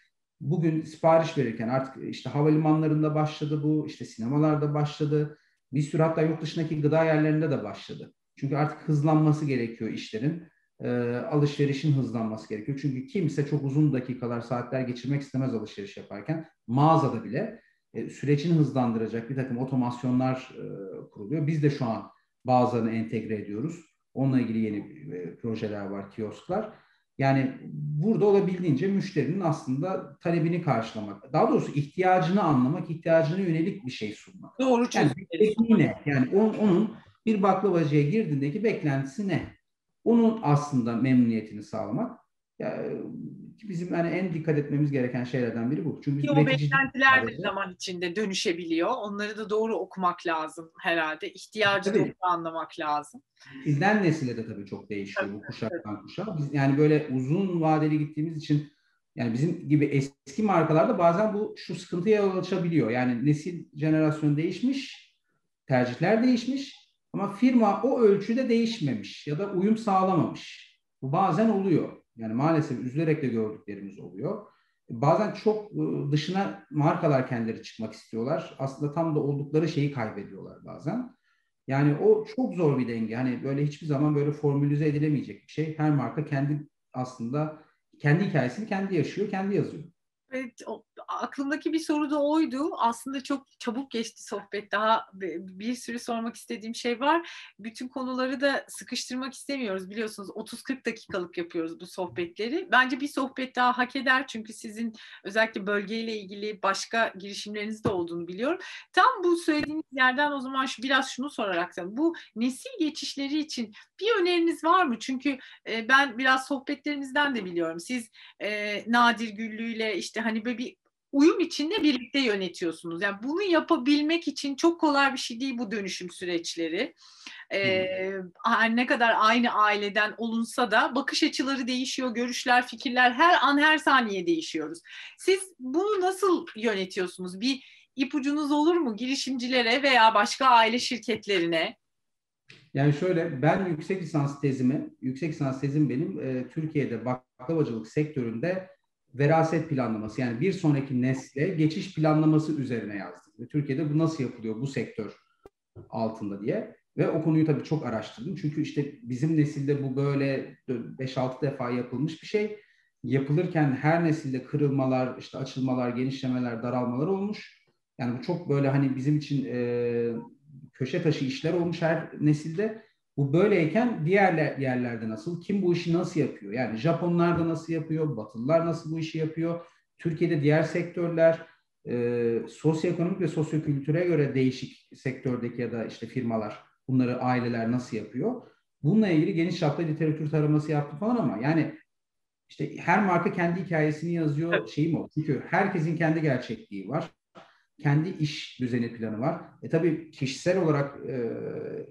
bugün 0.42 0.82
sipariş 0.82 1.38
verirken 1.38 1.70
artık 1.70 2.04
işte 2.04 2.30
havalimanlarında 2.30 3.16
başladı 3.16 3.64
bu, 3.64 3.88
işte 3.88 4.06
sinemalarda 4.06 4.74
başladı. 4.74 5.38
Bir 5.74 5.82
sürü 5.82 6.02
hatta 6.02 6.22
yurt 6.22 6.42
dışındaki 6.42 6.82
gıda 6.82 7.04
yerlerinde 7.04 7.52
de 7.52 7.64
başladı. 7.64 8.14
Çünkü 8.36 8.56
artık 8.56 8.90
hızlanması 8.90 9.46
gerekiyor 9.46 9.92
işlerin. 9.92 10.44
E, 10.80 10.90
alışverişin 11.32 11.94
hızlanması 11.94 12.50
gerekiyor. 12.50 12.80
Çünkü 12.82 13.08
kimse 13.08 13.48
çok 13.48 13.64
uzun 13.64 13.94
dakikalar, 13.94 14.42
saatler 14.42 14.82
geçirmek 14.82 15.22
istemez 15.22 15.54
alışveriş 15.54 15.98
yaparken. 15.98 16.48
Mağazada 16.68 17.24
bile 17.24 17.62
e, 17.94 18.10
sürecini 18.10 18.54
hızlandıracak 18.54 19.30
bir 19.30 19.36
takım 19.36 19.58
otomasyonlar 19.58 20.52
e, 20.58 20.66
kuruluyor. 21.12 21.48
Biz 21.48 21.64
de 21.64 21.70
şu 21.70 21.86
an 21.86 22.12
bazılarını 22.48 22.92
entegre 22.92 23.36
ediyoruz. 23.36 23.86
Onunla 24.14 24.42
ilgili 24.42 24.60
yeni 24.60 24.78
e, 25.16 25.36
projeler 25.36 25.86
var, 25.86 26.12
kiosklar. 26.12 26.74
Yani 27.18 27.58
burada 27.74 28.26
olabildiğince 28.26 28.88
müşterinin 28.88 29.40
aslında 29.40 30.18
talebini 30.18 30.62
karşılamak, 30.62 31.34
daha 31.34 31.50
doğrusu 31.50 31.72
ihtiyacını 31.72 32.44
anlamak, 32.44 32.90
ihtiyacına 32.90 33.40
yönelik 33.40 33.86
bir 33.86 33.92
şey 33.92 34.14
sunmak. 34.14 34.60
Doğru. 34.60 34.88
Yani 34.94 35.12
ne? 35.70 36.02
Yani 36.06 36.30
onun, 36.36 36.54
onun 36.54 36.96
bir 37.26 37.42
baklavacıya 37.42 38.02
girdiğindeki 38.02 38.64
beklentisi 38.64 39.28
ne? 39.28 39.58
Onun 40.04 40.40
aslında 40.44 40.96
memnuniyetini 40.96 41.64
sağlamak. 41.64 42.20
Yani 42.60 43.02
bizim 43.64 43.94
yani 43.94 44.10
en 44.10 44.34
dikkat 44.34 44.58
etmemiz 44.58 44.92
gereken 44.92 45.24
şeylerden 45.24 45.72
biri 45.72 45.86
bu. 45.86 46.02
Çünkü 46.04 46.24
biz 46.24 46.30
o 46.30 46.36
beklentiler 46.36 47.28
de 47.28 47.38
zaman 47.42 47.74
içinde 47.74 48.16
dönüşebiliyor. 48.16 48.90
Onları 48.90 49.38
da 49.38 49.50
doğru 49.50 49.76
okumak 49.76 50.28
lazım 50.28 50.72
herhalde. 50.82 51.34
İhtiyacı 51.34 51.92
tabii. 51.92 52.00
doğru 52.00 52.14
anlamak 52.22 52.80
lazım. 52.80 53.22
Sizden 53.64 54.04
nesile 54.04 54.38
de 54.38 54.46
tabii 54.48 54.66
çok 54.66 54.90
değişiyor 54.90 55.28
tabii, 55.28 55.38
bu 55.38 55.42
kuşaktan 55.42 55.96
tabii. 55.96 56.02
kuşağa. 56.02 56.38
Biz 56.38 56.54
yani 56.54 56.78
böyle 56.78 57.08
uzun 57.16 57.62
vadeli 57.62 58.00
gittiğimiz 58.00 58.38
için 58.38 58.74
yani 59.16 59.34
bizim 59.34 59.70
gibi 59.70 59.86
eski 59.86 60.44
markalarda 60.44 60.98
bazen 60.98 61.34
bu 61.34 61.56
şu 61.58 61.76
sıkıntıya 61.76 62.22
yol 62.22 62.38
açabiliyor. 62.38 62.90
Yani 62.90 63.26
nesil 63.26 63.66
jenerasyon 63.74 64.38
değişmiş, 64.38 65.14
tercihler 65.68 66.24
değişmiş 66.24 66.76
ama 67.14 67.34
firma 67.34 67.82
o 67.84 68.00
ölçüde 68.00 68.50
değişmemiş 68.50 69.28
ya 69.28 69.40
da 69.40 69.52
uyum 69.52 69.78
sağlamamış. 69.78 70.68
Bu 71.02 71.12
bazen 71.12 71.50
oluyor. 71.50 71.97
Yani 72.18 72.34
maalesef 72.34 72.80
üzülerek 72.80 73.22
de 73.22 73.28
gördüklerimiz 73.28 74.00
oluyor. 74.00 74.46
Bazen 74.90 75.34
çok 75.34 75.72
ıı, 75.72 76.12
dışına 76.12 76.66
markalar 76.72 77.28
kendileri 77.28 77.64
çıkmak 77.64 77.94
istiyorlar. 77.94 78.56
Aslında 78.60 78.92
tam 78.92 79.16
da 79.16 79.20
oldukları 79.20 79.68
şeyi 79.68 79.92
kaybediyorlar 79.92 80.66
bazen. 80.66 81.18
Yani 81.68 81.96
o 81.98 82.26
çok 82.26 82.54
zor 82.54 82.80
bir 82.80 82.88
denge. 82.88 83.16
Hani 83.16 83.44
böyle 83.44 83.66
hiçbir 83.66 83.88
zaman 83.88 84.16
böyle 84.16 84.32
formülize 84.32 84.88
edilemeyecek 84.88 85.44
bir 85.44 85.52
şey. 85.52 85.78
Her 85.78 85.92
marka 85.92 86.26
kendi 86.26 86.68
aslında 86.94 87.64
kendi 88.00 88.26
hikayesini 88.26 88.68
kendi 88.68 88.96
yaşıyor, 88.96 89.30
kendi 89.30 89.56
yazıyor. 89.56 89.84
Evet, 90.32 90.62
aklımdaki 91.08 91.74
bir 91.74 91.80
soru 91.80 92.12
da 92.12 92.24
oydu. 92.24 92.70
Aslında 92.78 93.24
çok 93.24 93.60
çabuk 93.60 93.92
geçti 93.92 94.24
sohbet. 94.24 94.72
Daha 94.72 95.06
bir 95.14 95.76
sürü 95.76 96.00
sormak 96.00 96.36
istediğim 96.36 96.76
şey 96.76 97.00
var. 97.00 97.30
Bütün 97.60 97.88
konuları 97.88 98.42
da 98.42 98.66
sıkıştırmak 98.68 99.34
istemiyoruz. 99.34 99.90
Biliyorsunuz 99.90 100.30
30-40 100.30 100.86
dakikalık 100.86 101.38
yapıyoruz 101.38 101.80
bu 101.80 101.86
sohbetleri. 101.88 102.68
Bence 102.72 103.00
bir 103.00 103.08
sohbet 103.08 103.56
daha 103.56 103.78
hak 103.78 103.96
eder. 103.96 104.28
Çünkü 104.28 104.54
sizin 104.54 104.94
özellikle 105.24 105.68
bölgeyle 105.68 106.18
ilgili 106.18 106.62
başka 106.64 107.14
girişimleriniz 107.20 107.84
de 107.84 107.90
olduğunu 107.90 108.28
biliyorum. 108.28 108.60
Tam 108.94 109.24
bu 109.24 109.38
söylediğiniz 109.38 109.84
yerden 109.92 110.32
o 110.32 110.40
zaman 110.40 110.66
şu, 110.66 110.84
biraz 110.84 111.10
şunu 111.10 111.30
sorarak 111.30 111.74
bu 111.84 112.16
nesil 112.36 112.70
geçişleri 112.80 113.40
için 113.40 113.74
bir 114.00 114.22
öneriniz 114.22 114.64
var 114.64 114.86
mı? 114.86 115.00
Çünkü 115.00 115.38
e, 115.70 115.88
ben 115.90 116.18
biraz 116.18 116.48
sohbetlerimizden 116.48 117.36
de 117.36 117.46
biliyorum. 117.46 117.80
Siz 117.80 118.10
e, 118.40 118.84
Nadir 118.92 119.30
Güllü 119.30 119.74
ile 119.74 119.98
işte 119.98 120.22
hani 120.22 120.46
böyle 120.46 120.58
bir 120.58 120.76
uyum 121.12 121.40
içinde 121.40 121.84
birlikte 121.84 122.20
yönetiyorsunuz. 122.20 123.02
Yani 123.02 123.18
bunu 123.24 123.42
yapabilmek 123.42 124.28
için 124.28 124.56
çok 124.56 124.82
kolay 124.82 125.14
bir 125.14 125.18
şey 125.18 125.40
değil 125.40 125.58
bu 125.58 125.72
dönüşüm 125.72 126.10
süreçleri. 126.10 126.94
Ee, 127.54 128.12
her 128.46 128.76
ne 128.76 128.86
kadar 128.86 129.16
aynı 129.18 129.54
aileden 129.54 130.14
olunsa 130.18 130.72
da 130.72 130.96
bakış 130.96 131.24
açıları 131.24 131.68
değişiyor, 131.68 132.14
görüşler, 132.14 132.68
fikirler 132.68 133.12
her 133.12 133.38
an 133.42 133.58
her 133.58 133.78
saniye 133.78 134.28
değişiyoruz. 134.28 134.80
Siz 135.18 135.40
bunu 135.60 136.02
nasıl 136.02 136.46
yönetiyorsunuz? 136.56 137.42
Bir 137.42 137.64
ipucunuz 137.96 138.52
olur 138.52 138.76
mu 138.76 138.96
girişimcilere 138.96 139.84
veya 139.84 140.14
başka 140.14 140.46
aile 140.46 140.80
şirketlerine? 140.80 141.78
Yani 142.74 142.94
şöyle 142.94 143.42
ben 143.42 143.66
yüksek 143.66 144.02
lisans 144.02 144.42
tezimi, 144.42 144.90
yüksek 145.02 145.30
lisans 145.30 145.62
tezim 145.62 145.90
benim 145.90 146.20
e, 146.20 146.50
Türkiye'de 146.50 147.06
baklavacılık 147.06 147.88
sektöründe 147.88 148.77
veraset 149.20 149.70
planlaması 149.70 150.22
yani 150.22 150.42
bir 150.42 150.54
sonraki 150.54 151.02
nesle 151.02 151.48
geçiş 151.48 151.96
planlaması 151.96 152.62
üzerine 152.62 152.96
yazdık. 152.96 153.40
Ve 153.40 153.48
Türkiye'de 153.48 153.94
bu 153.94 153.98
nasıl 153.98 154.24
yapılıyor 154.24 154.62
bu 154.62 154.68
sektör 154.68 155.14
altında 155.90 156.42
diye. 156.42 156.76
Ve 156.98 157.10
o 157.10 157.24
konuyu 157.24 157.46
tabii 157.46 157.64
çok 157.64 157.86
araştırdım. 157.86 158.36
Çünkü 158.36 158.62
işte 158.62 158.94
bizim 159.02 159.38
nesilde 159.38 159.84
bu 159.84 159.96
böyle 159.96 160.58
5-6 160.70 161.42
defa 161.42 161.70
yapılmış 161.70 162.22
bir 162.22 162.28
şey. 162.28 162.60
Yapılırken 163.04 163.72
her 163.72 164.04
nesilde 164.04 164.44
kırılmalar, 164.44 165.18
işte 165.18 165.38
açılmalar, 165.38 165.90
genişlemeler, 165.90 166.64
daralmalar 166.64 167.08
olmuş. 167.08 167.68
Yani 168.00 168.18
bu 168.20 168.22
çok 168.22 168.50
böyle 168.50 168.70
hani 168.70 168.96
bizim 168.96 169.18
için 169.18 169.46
e, 169.46 170.12
köşe 170.74 171.04
taşı 171.04 171.26
işler 171.26 171.54
olmuş 171.54 171.82
her 171.82 172.10
nesilde. 172.20 172.87
Bu 173.18 173.34
böyleyken 173.34 174.06
diğer 174.06 174.58
yerlerde 174.60 175.10
nasıl? 175.10 175.42
Kim 175.42 175.62
bu 175.62 175.74
işi 175.74 175.94
nasıl 175.94 176.20
yapıyor? 176.20 176.54
Yani 176.54 176.78
Japonlar 176.78 177.40
da 177.40 177.48
nasıl 177.48 177.74
yapıyor? 177.74 178.18
Batılılar 178.18 178.66
nasıl 178.66 178.92
bu 178.92 179.00
işi 179.00 179.18
yapıyor? 179.18 179.66
Türkiye'de 179.98 180.42
diğer 180.42 180.64
sektörler 180.64 181.46
e, 181.88 182.40
sosyoekonomik 182.50 183.22
ve 183.22 183.28
sosyokültüre 183.28 184.06
göre 184.06 184.36
değişik 184.36 184.90
sektördeki 184.96 185.62
ya 185.62 185.72
da 185.72 185.86
işte 185.86 186.08
firmalar 186.08 186.64
bunları 186.88 187.22
aileler 187.22 187.72
nasıl 187.72 187.98
yapıyor? 187.98 188.42
Bununla 188.84 189.08
ilgili 189.08 189.34
geniş 189.34 189.60
çapta 189.60 189.84
literatür 189.84 190.30
taraması 190.30 190.72
yaptı 190.72 190.98
falan 190.98 191.16
ama 191.16 191.38
yani 191.38 191.76
işte 192.50 192.78
her 192.78 193.06
marka 193.06 193.34
kendi 193.34 193.66
hikayesini 193.66 194.14
yazıyor 194.14 194.68
şeyim 194.68 194.98
o. 194.98 195.10
Çünkü 195.14 195.44
herkesin 195.50 195.98
kendi 195.98 196.22
gerçekliği 196.22 196.88
var 196.90 197.12
kendi 197.80 198.10
iş 198.10 198.60
düzeni 198.60 198.94
planı 198.94 199.20
var. 199.20 199.42
E 199.64 199.70
tabii 199.70 200.12
kişisel 200.12 200.62
olarak 200.62 201.10
e, 201.10 201.30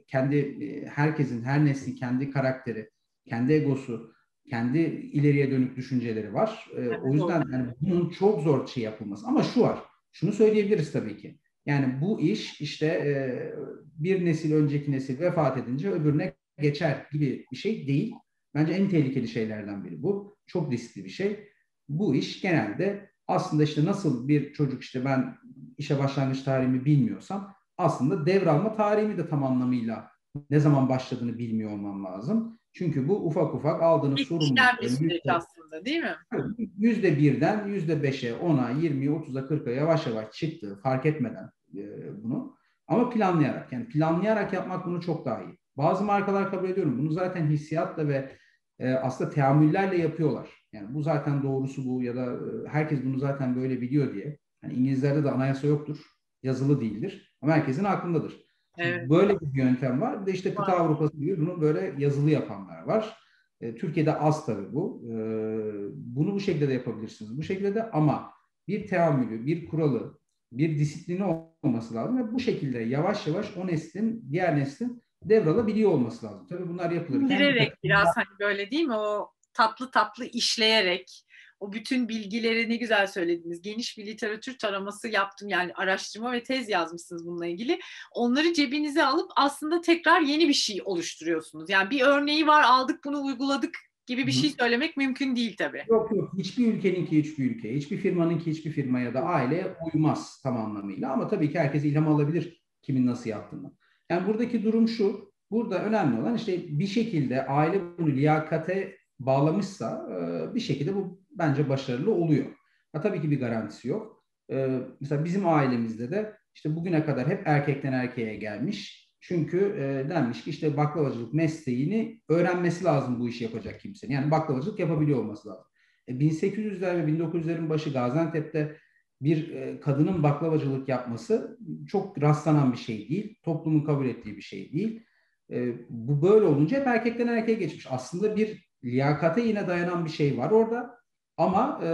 kendi 0.07 0.37
e, 0.37 0.87
herkesin 0.87 1.43
her 1.43 1.65
neslin 1.65 1.95
kendi 1.95 2.31
karakteri, 2.31 2.91
kendi 3.29 3.53
egosu, 3.53 4.13
kendi 4.51 4.79
ileriye 5.13 5.51
dönük 5.51 5.77
düşünceleri 5.77 6.35
var. 6.35 6.67
E, 6.77 6.89
o 6.89 7.13
yüzden 7.13 7.45
yani 7.53 7.69
bunun 7.81 8.11
çok 8.11 8.41
zor 8.41 8.67
şey 8.67 8.83
yapılması. 8.83 9.27
Ama 9.27 9.43
şu 9.43 9.61
var. 9.61 9.79
Şunu 10.13 10.33
söyleyebiliriz 10.33 10.93
tabii 10.93 11.17
ki. 11.17 11.39
Yani 11.67 12.01
bu 12.01 12.21
iş 12.21 12.61
işte 12.61 12.87
e, 12.87 13.13
bir 13.97 14.25
nesil 14.25 14.53
önceki 14.53 14.93
nesil 14.93 15.21
vefat 15.21 15.59
edince 15.59 15.91
öbürüne 15.91 16.35
geçer 16.59 17.07
gibi 17.13 17.47
bir 17.53 17.57
şey 17.57 17.87
değil. 17.87 18.15
Bence 18.55 18.73
en 18.73 18.89
tehlikeli 18.89 19.29
şeylerden 19.29 19.85
biri 19.85 20.03
bu. 20.03 20.37
Çok 20.47 20.73
riskli 20.73 21.05
bir 21.05 21.11
şey. 21.11 21.49
Bu 21.89 22.15
iş 22.15 22.41
genelde 22.41 23.11
aslında 23.29 23.63
işte 23.63 23.85
nasıl 23.85 24.29
bir 24.29 24.53
çocuk 24.53 24.83
işte 24.83 25.05
ben 25.05 25.39
işe 25.79 25.99
başlangıç 25.99 26.43
tarihimi 26.43 26.85
bilmiyorsam 26.85 27.55
aslında 27.79 28.27
devralma 28.27 28.77
tarihimi 28.77 29.19
de 29.19 29.29
tam 29.29 29.45
anlamıyla 29.45 30.11
ne 30.51 30.61
zaman 30.61 30.89
başladığını 30.89 31.39
bilmiyor 31.39 31.71
olmam 31.71 32.05
lazım. 32.05 32.59
Çünkü 32.73 33.09
bu 33.09 33.27
ufak 33.27 33.55
ufak 33.55 33.83
aldığınız 33.83 34.21
sorumlulukların 34.21 35.21
aslında 35.29 35.85
değil 35.85 36.03
mi? 36.03 36.17
Yüzde 36.79 37.19
birden 37.19 37.69
yüzde 37.69 38.03
beşe, 38.03 38.35
ona, 38.35 38.71
yirmiye, 38.71 39.11
otuza, 39.11 39.47
kırka 39.47 39.71
yavaş 39.71 40.07
yavaş 40.07 40.33
çıktı 40.33 40.79
fark 40.83 41.07
etmeden 41.07 41.51
e, 41.77 41.83
bunu. 42.23 42.57
Ama 42.89 43.11
planlayarak 43.11 43.73
yani 43.73 43.89
planlayarak 43.89 44.53
yapmak 44.53 44.87
bunu 44.87 45.01
çok 45.03 45.25
daha 45.27 45.43
iyi. 45.43 45.59
Bazı 45.77 46.05
markalar 46.05 46.51
kabul 46.51 46.69
ediyorum. 46.69 46.99
Bunu 46.99 47.13
zaten 47.13 47.47
hissiyatla 47.47 48.09
ve 48.09 48.37
e, 48.79 48.93
aslında 48.93 49.31
teamüllerle 49.31 49.97
yapıyorlar. 49.99 50.49
Yani 50.77 50.95
bu 50.95 51.03
zaten 51.03 51.43
doğrusu 51.43 51.87
bu 51.87 52.03
ya 52.03 52.17
da 52.17 52.25
e, 52.25 52.69
herkes 52.69 53.05
bunu 53.05 53.19
zaten 53.19 53.57
böyle 53.57 53.81
biliyor 53.81 54.15
diye. 54.15 54.39
Yani 54.63 54.75
İngilizlerde 54.75 55.25
de 55.25 55.31
anayasa 55.31 55.67
yoktur. 55.67 55.99
Yazılı 56.43 56.81
değildir. 56.81 57.35
Ama 57.43 57.53
herkesin 57.53 57.85
aklındadır. 57.85 58.47
Evet. 58.79 59.11
Böyle 59.11 59.41
bir 59.41 59.59
yöntem 59.59 60.01
var. 60.01 60.23
Bir 60.23 60.27
de 60.27 60.33
işte 60.33 60.55
kıta 60.55 60.73
Avrupası 60.73 61.17
gibi 61.17 61.41
bunu 61.41 61.61
böyle 61.61 61.95
yazılı 61.99 62.31
yapanlar 62.31 62.83
var. 62.83 63.17
E, 63.61 63.75
Türkiye'de 63.75 64.15
az 64.15 64.47
tabii 64.47 64.73
bu. 64.73 65.03
E, 65.11 65.15
bunu 65.95 66.35
bu 66.35 66.41
şekilde 66.41 66.69
de 66.69 66.73
yapabilirsiniz. 66.73 67.39
Bu 67.39 67.43
şekilde 67.43 67.75
de 67.75 67.91
ama 67.91 68.33
bir 68.69 68.87
teamülü, 68.87 69.47
bir 69.47 69.67
kuralı, 69.67 70.19
bir 70.53 70.79
disiplini 70.79 71.25
olması 71.63 71.95
lazım 71.95 72.19
ve 72.19 72.33
bu 72.33 72.41
şekilde 72.41 72.79
yavaş 72.79 73.27
yavaş 73.27 73.57
o 73.57 73.67
neslin, 73.67 74.25
diğer 74.31 74.57
neslin 74.57 75.03
devralabiliyor 75.25 75.91
olması 75.91 76.27
lazım. 76.27 76.47
Tabii 76.47 76.69
bunlar 76.69 76.91
yapılırken... 76.91 77.29
Girerek 77.29 77.73
biraz 77.85 78.09
hani 78.17 78.39
böyle 78.41 78.71
değil 78.71 78.85
mi? 78.85 78.95
O 78.95 79.36
tatlı 79.57 79.91
tatlı 79.91 80.25
işleyerek 80.25 81.27
o 81.61 81.73
bütün 81.73 82.09
bilgileri 82.09 82.69
ne 82.69 82.77
güzel 82.77 83.07
söylediniz. 83.07 83.63
Geniş 83.63 83.99
bir 83.99 84.07
literatür 84.07 84.59
taraması 84.59 85.09
yaptım. 85.09 85.49
Yani 85.49 85.73
araştırma 85.75 86.33
ve 86.33 86.43
tez 86.43 86.69
yazmışsınız 86.69 87.27
bununla 87.27 87.47
ilgili. 87.47 87.79
Onları 88.13 88.53
cebinize 88.53 89.05
alıp 89.05 89.31
aslında 89.37 89.81
tekrar 89.81 90.21
yeni 90.21 90.49
bir 90.49 90.55
şey 90.55 90.81
oluşturuyorsunuz. 90.85 91.71
Yani 91.71 91.91
bir 91.91 92.01
örneği 92.01 92.47
var 92.47 92.63
aldık 92.63 93.05
bunu 93.05 93.25
uyguladık 93.25 93.75
gibi 94.07 94.27
bir 94.27 94.33
şey 94.33 94.51
söylemek 94.51 94.97
mümkün 94.97 95.37
değil 95.37 95.57
tabii. 95.59 95.85
Yok 95.89 96.13
yok. 96.17 96.33
Hiçbir 96.39 96.75
ülkeninki 96.75 97.19
hiçbir 97.19 97.51
ülke, 97.51 97.75
hiçbir 97.75 97.97
firmanınki 97.97 98.51
hiçbir 98.51 98.71
firmaya 98.71 99.15
da 99.15 99.21
aile 99.21 99.77
uymaz 99.93 100.41
tam 100.43 100.57
anlamıyla. 100.57 101.13
Ama 101.13 101.29
tabii 101.29 101.53
ki 101.53 101.59
herkes 101.59 101.85
ilham 101.85 102.09
alabilir 102.09 102.63
kimin 102.83 103.07
nasıl 103.07 103.31
yaptığını. 103.31 103.73
Yani 104.11 104.27
buradaki 104.27 104.65
durum 104.65 104.89
şu. 104.89 105.33
Burada 105.51 105.85
önemli 105.85 106.21
olan 106.21 106.35
işte 106.35 106.79
bir 106.79 106.87
şekilde 106.87 107.47
aile 107.47 107.81
bunu 107.99 108.11
liyakate 108.11 108.96
bağlamışsa 109.19 110.09
e, 110.11 110.55
bir 110.55 110.61
şekilde 110.61 110.95
bu 110.95 111.21
bence 111.31 111.69
başarılı 111.69 112.15
oluyor. 112.15 112.47
Ha, 112.93 113.01
tabii 113.01 113.23
ki 113.23 113.31
bir 113.31 113.41
garantisi 113.41 113.89
yok. 113.89 114.25
E, 114.51 114.81
mesela 115.01 115.25
bizim 115.25 115.49
ailemizde 115.49 116.11
de 116.11 116.37
işte 116.55 116.77
bugüne 116.77 117.05
kadar 117.05 117.29
hep 117.29 117.43
erkekten 117.47 117.93
erkeğe 117.93 118.37
gelmiş. 118.37 119.11
Çünkü 119.21 119.59
e, 119.59 120.09
denmiş 120.09 120.45
ki 120.45 120.51
işte 120.51 120.77
baklavacılık 120.77 121.35
mesleğini 121.35 122.21
öğrenmesi 122.29 122.85
lazım 122.85 123.21
bu 123.21 123.29
işi 123.29 123.45
yapacak 123.45 123.81
kimsenin. 123.81 124.13
Yani 124.13 124.31
baklavacılık 124.31 124.79
yapabiliyor 124.79 125.19
olması 125.19 125.49
lazım. 125.49 125.65
E, 126.09 126.13
1800'ler 126.13 127.07
ve 127.07 127.13
1900'lerin 127.13 127.69
başı 127.69 127.93
Gaziantep'te 127.93 128.77
bir 129.21 129.51
e, 129.51 129.81
kadının 129.81 130.23
baklavacılık 130.23 130.89
yapması 130.89 131.59
çok 131.89 132.23
rastlanan 132.23 132.73
bir 132.73 132.79
şey 132.79 133.09
değil. 133.09 133.39
Toplumun 133.43 133.85
kabul 133.85 134.07
ettiği 134.07 134.37
bir 134.37 134.43
şey 134.43 134.73
değil. 134.73 135.03
Bu 135.89 136.23
böyle 136.23 136.45
olunca 136.45 136.81
hep 136.81 136.87
erkekten 136.87 137.27
erkeğe 137.27 137.55
geçmiş. 137.55 137.87
Aslında 137.91 138.37
bir 138.37 138.66
liyakate 138.85 139.41
yine 139.41 139.69
dayanan 139.69 140.05
bir 140.05 140.11
şey 140.11 140.39
var 140.39 140.51
orada. 140.51 140.97
Ama 141.37 141.81
e, 141.83 141.89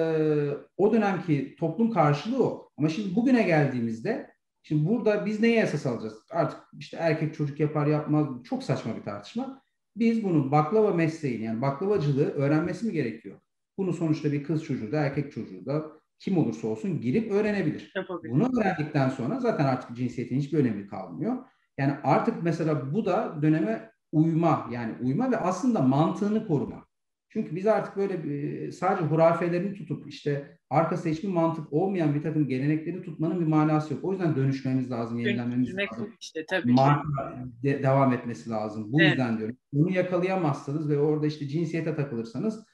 o 0.76 0.93
dönemki 0.93 1.57
toplum 1.57 1.91
karşılığı 1.91 2.45
o. 2.45 2.70
Ama 2.78 2.89
şimdi 2.89 3.16
bugüne 3.16 3.43
geldiğimizde 3.43 4.30
şimdi 4.62 4.89
burada 4.89 5.26
biz 5.26 5.41
neye 5.41 5.62
esas 5.62 5.87
alacağız? 5.87 6.14
Artık 6.30 6.61
işte 6.78 6.97
erkek 7.01 7.35
çocuk 7.35 7.61
yapar 7.61 7.87
yapmaz 7.87 8.26
çok 8.45 8.62
saçma 8.62 8.97
bir 8.97 9.03
tartışma. 9.03 9.62
Biz 9.97 10.24
bunu 10.24 10.51
baklava 10.51 10.95
mesleğini 10.95 11.45
yani 11.45 11.62
baklavacılığı 11.62 12.30
öğrenmesi 12.30 12.87
mi 12.87 12.93
gerekiyor? 12.93 13.41
Bunu 13.78 13.93
sonuçta 13.93 14.33
bir 14.33 14.45
kız 14.45 14.64
çocuğu 14.64 14.93
da 14.93 15.01
erkek 15.01 15.33
çocuğu 15.33 15.66
da 15.66 15.87
kim 16.18 16.39
olursa 16.39 16.68
olsun 16.68 17.01
girip 17.01 17.33
öğrenebilir. 17.33 17.93
Yapabilir. 17.97 18.33
Bunu 18.33 18.51
öğrendikten 18.61 19.09
sonra 19.09 19.41
zaten 19.41 19.64
artık 19.64 19.97
cinsiyetin 19.97 20.37
hiçbir 20.37 20.59
önemi 20.59 20.87
kalmıyor. 20.87 21.37
Yani 21.78 21.95
artık 22.05 22.43
mesela 22.43 22.93
bu 22.93 23.07
da 23.07 23.43
döneme 23.43 23.91
uyma 24.13 24.69
yani 24.73 24.95
uyma 25.03 25.31
ve 25.31 25.37
aslında 25.37 25.81
mantığını 25.81 26.47
koruma. 26.47 26.87
Çünkü 27.29 27.57
biz 27.57 27.67
artık 27.67 27.97
böyle 27.97 28.73
sadece 28.73 29.07
hurafelerini 29.07 29.75
tutup 29.75 30.09
işte 30.09 30.59
arkasında 30.71 31.13
hiçbir 31.13 31.29
mantık 31.29 31.73
olmayan 31.73 32.15
bir 32.15 32.23
takım 32.23 32.49
gelenekleri 32.49 33.03
tutmanın 33.03 33.41
bir 33.41 33.47
manası 33.47 33.95
yok. 33.95 34.05
O 34.05 34.13
yüzden 34.13 34.37
dönüşmemiz 34.37 34.91
lazım, 34.91 35.19
yenilenmemiz 35.19 35.77
lazım. 35.77 36.15
Işte, 36.21 36.45
tabii 36.51 36.73
Marka 36.73 37.39
de, 37.63 37.83
devam 37.83 38.13
etmesi 38.13 38.51
lazım. 38.51 38.93
Bu 38.93 39.01
evet. 39.01 39.11
yüzden 39.11 39.39
diyorum. 39.39 39.57
Bunu 39.73 39.93
yakalayamazsanız 39.93 40.91
ve 40.91 40.99
orada 40.99 41.27
işte 41.27 41.49
cinsiyete 41.49 41.95
takılırsanız 41.95 42.67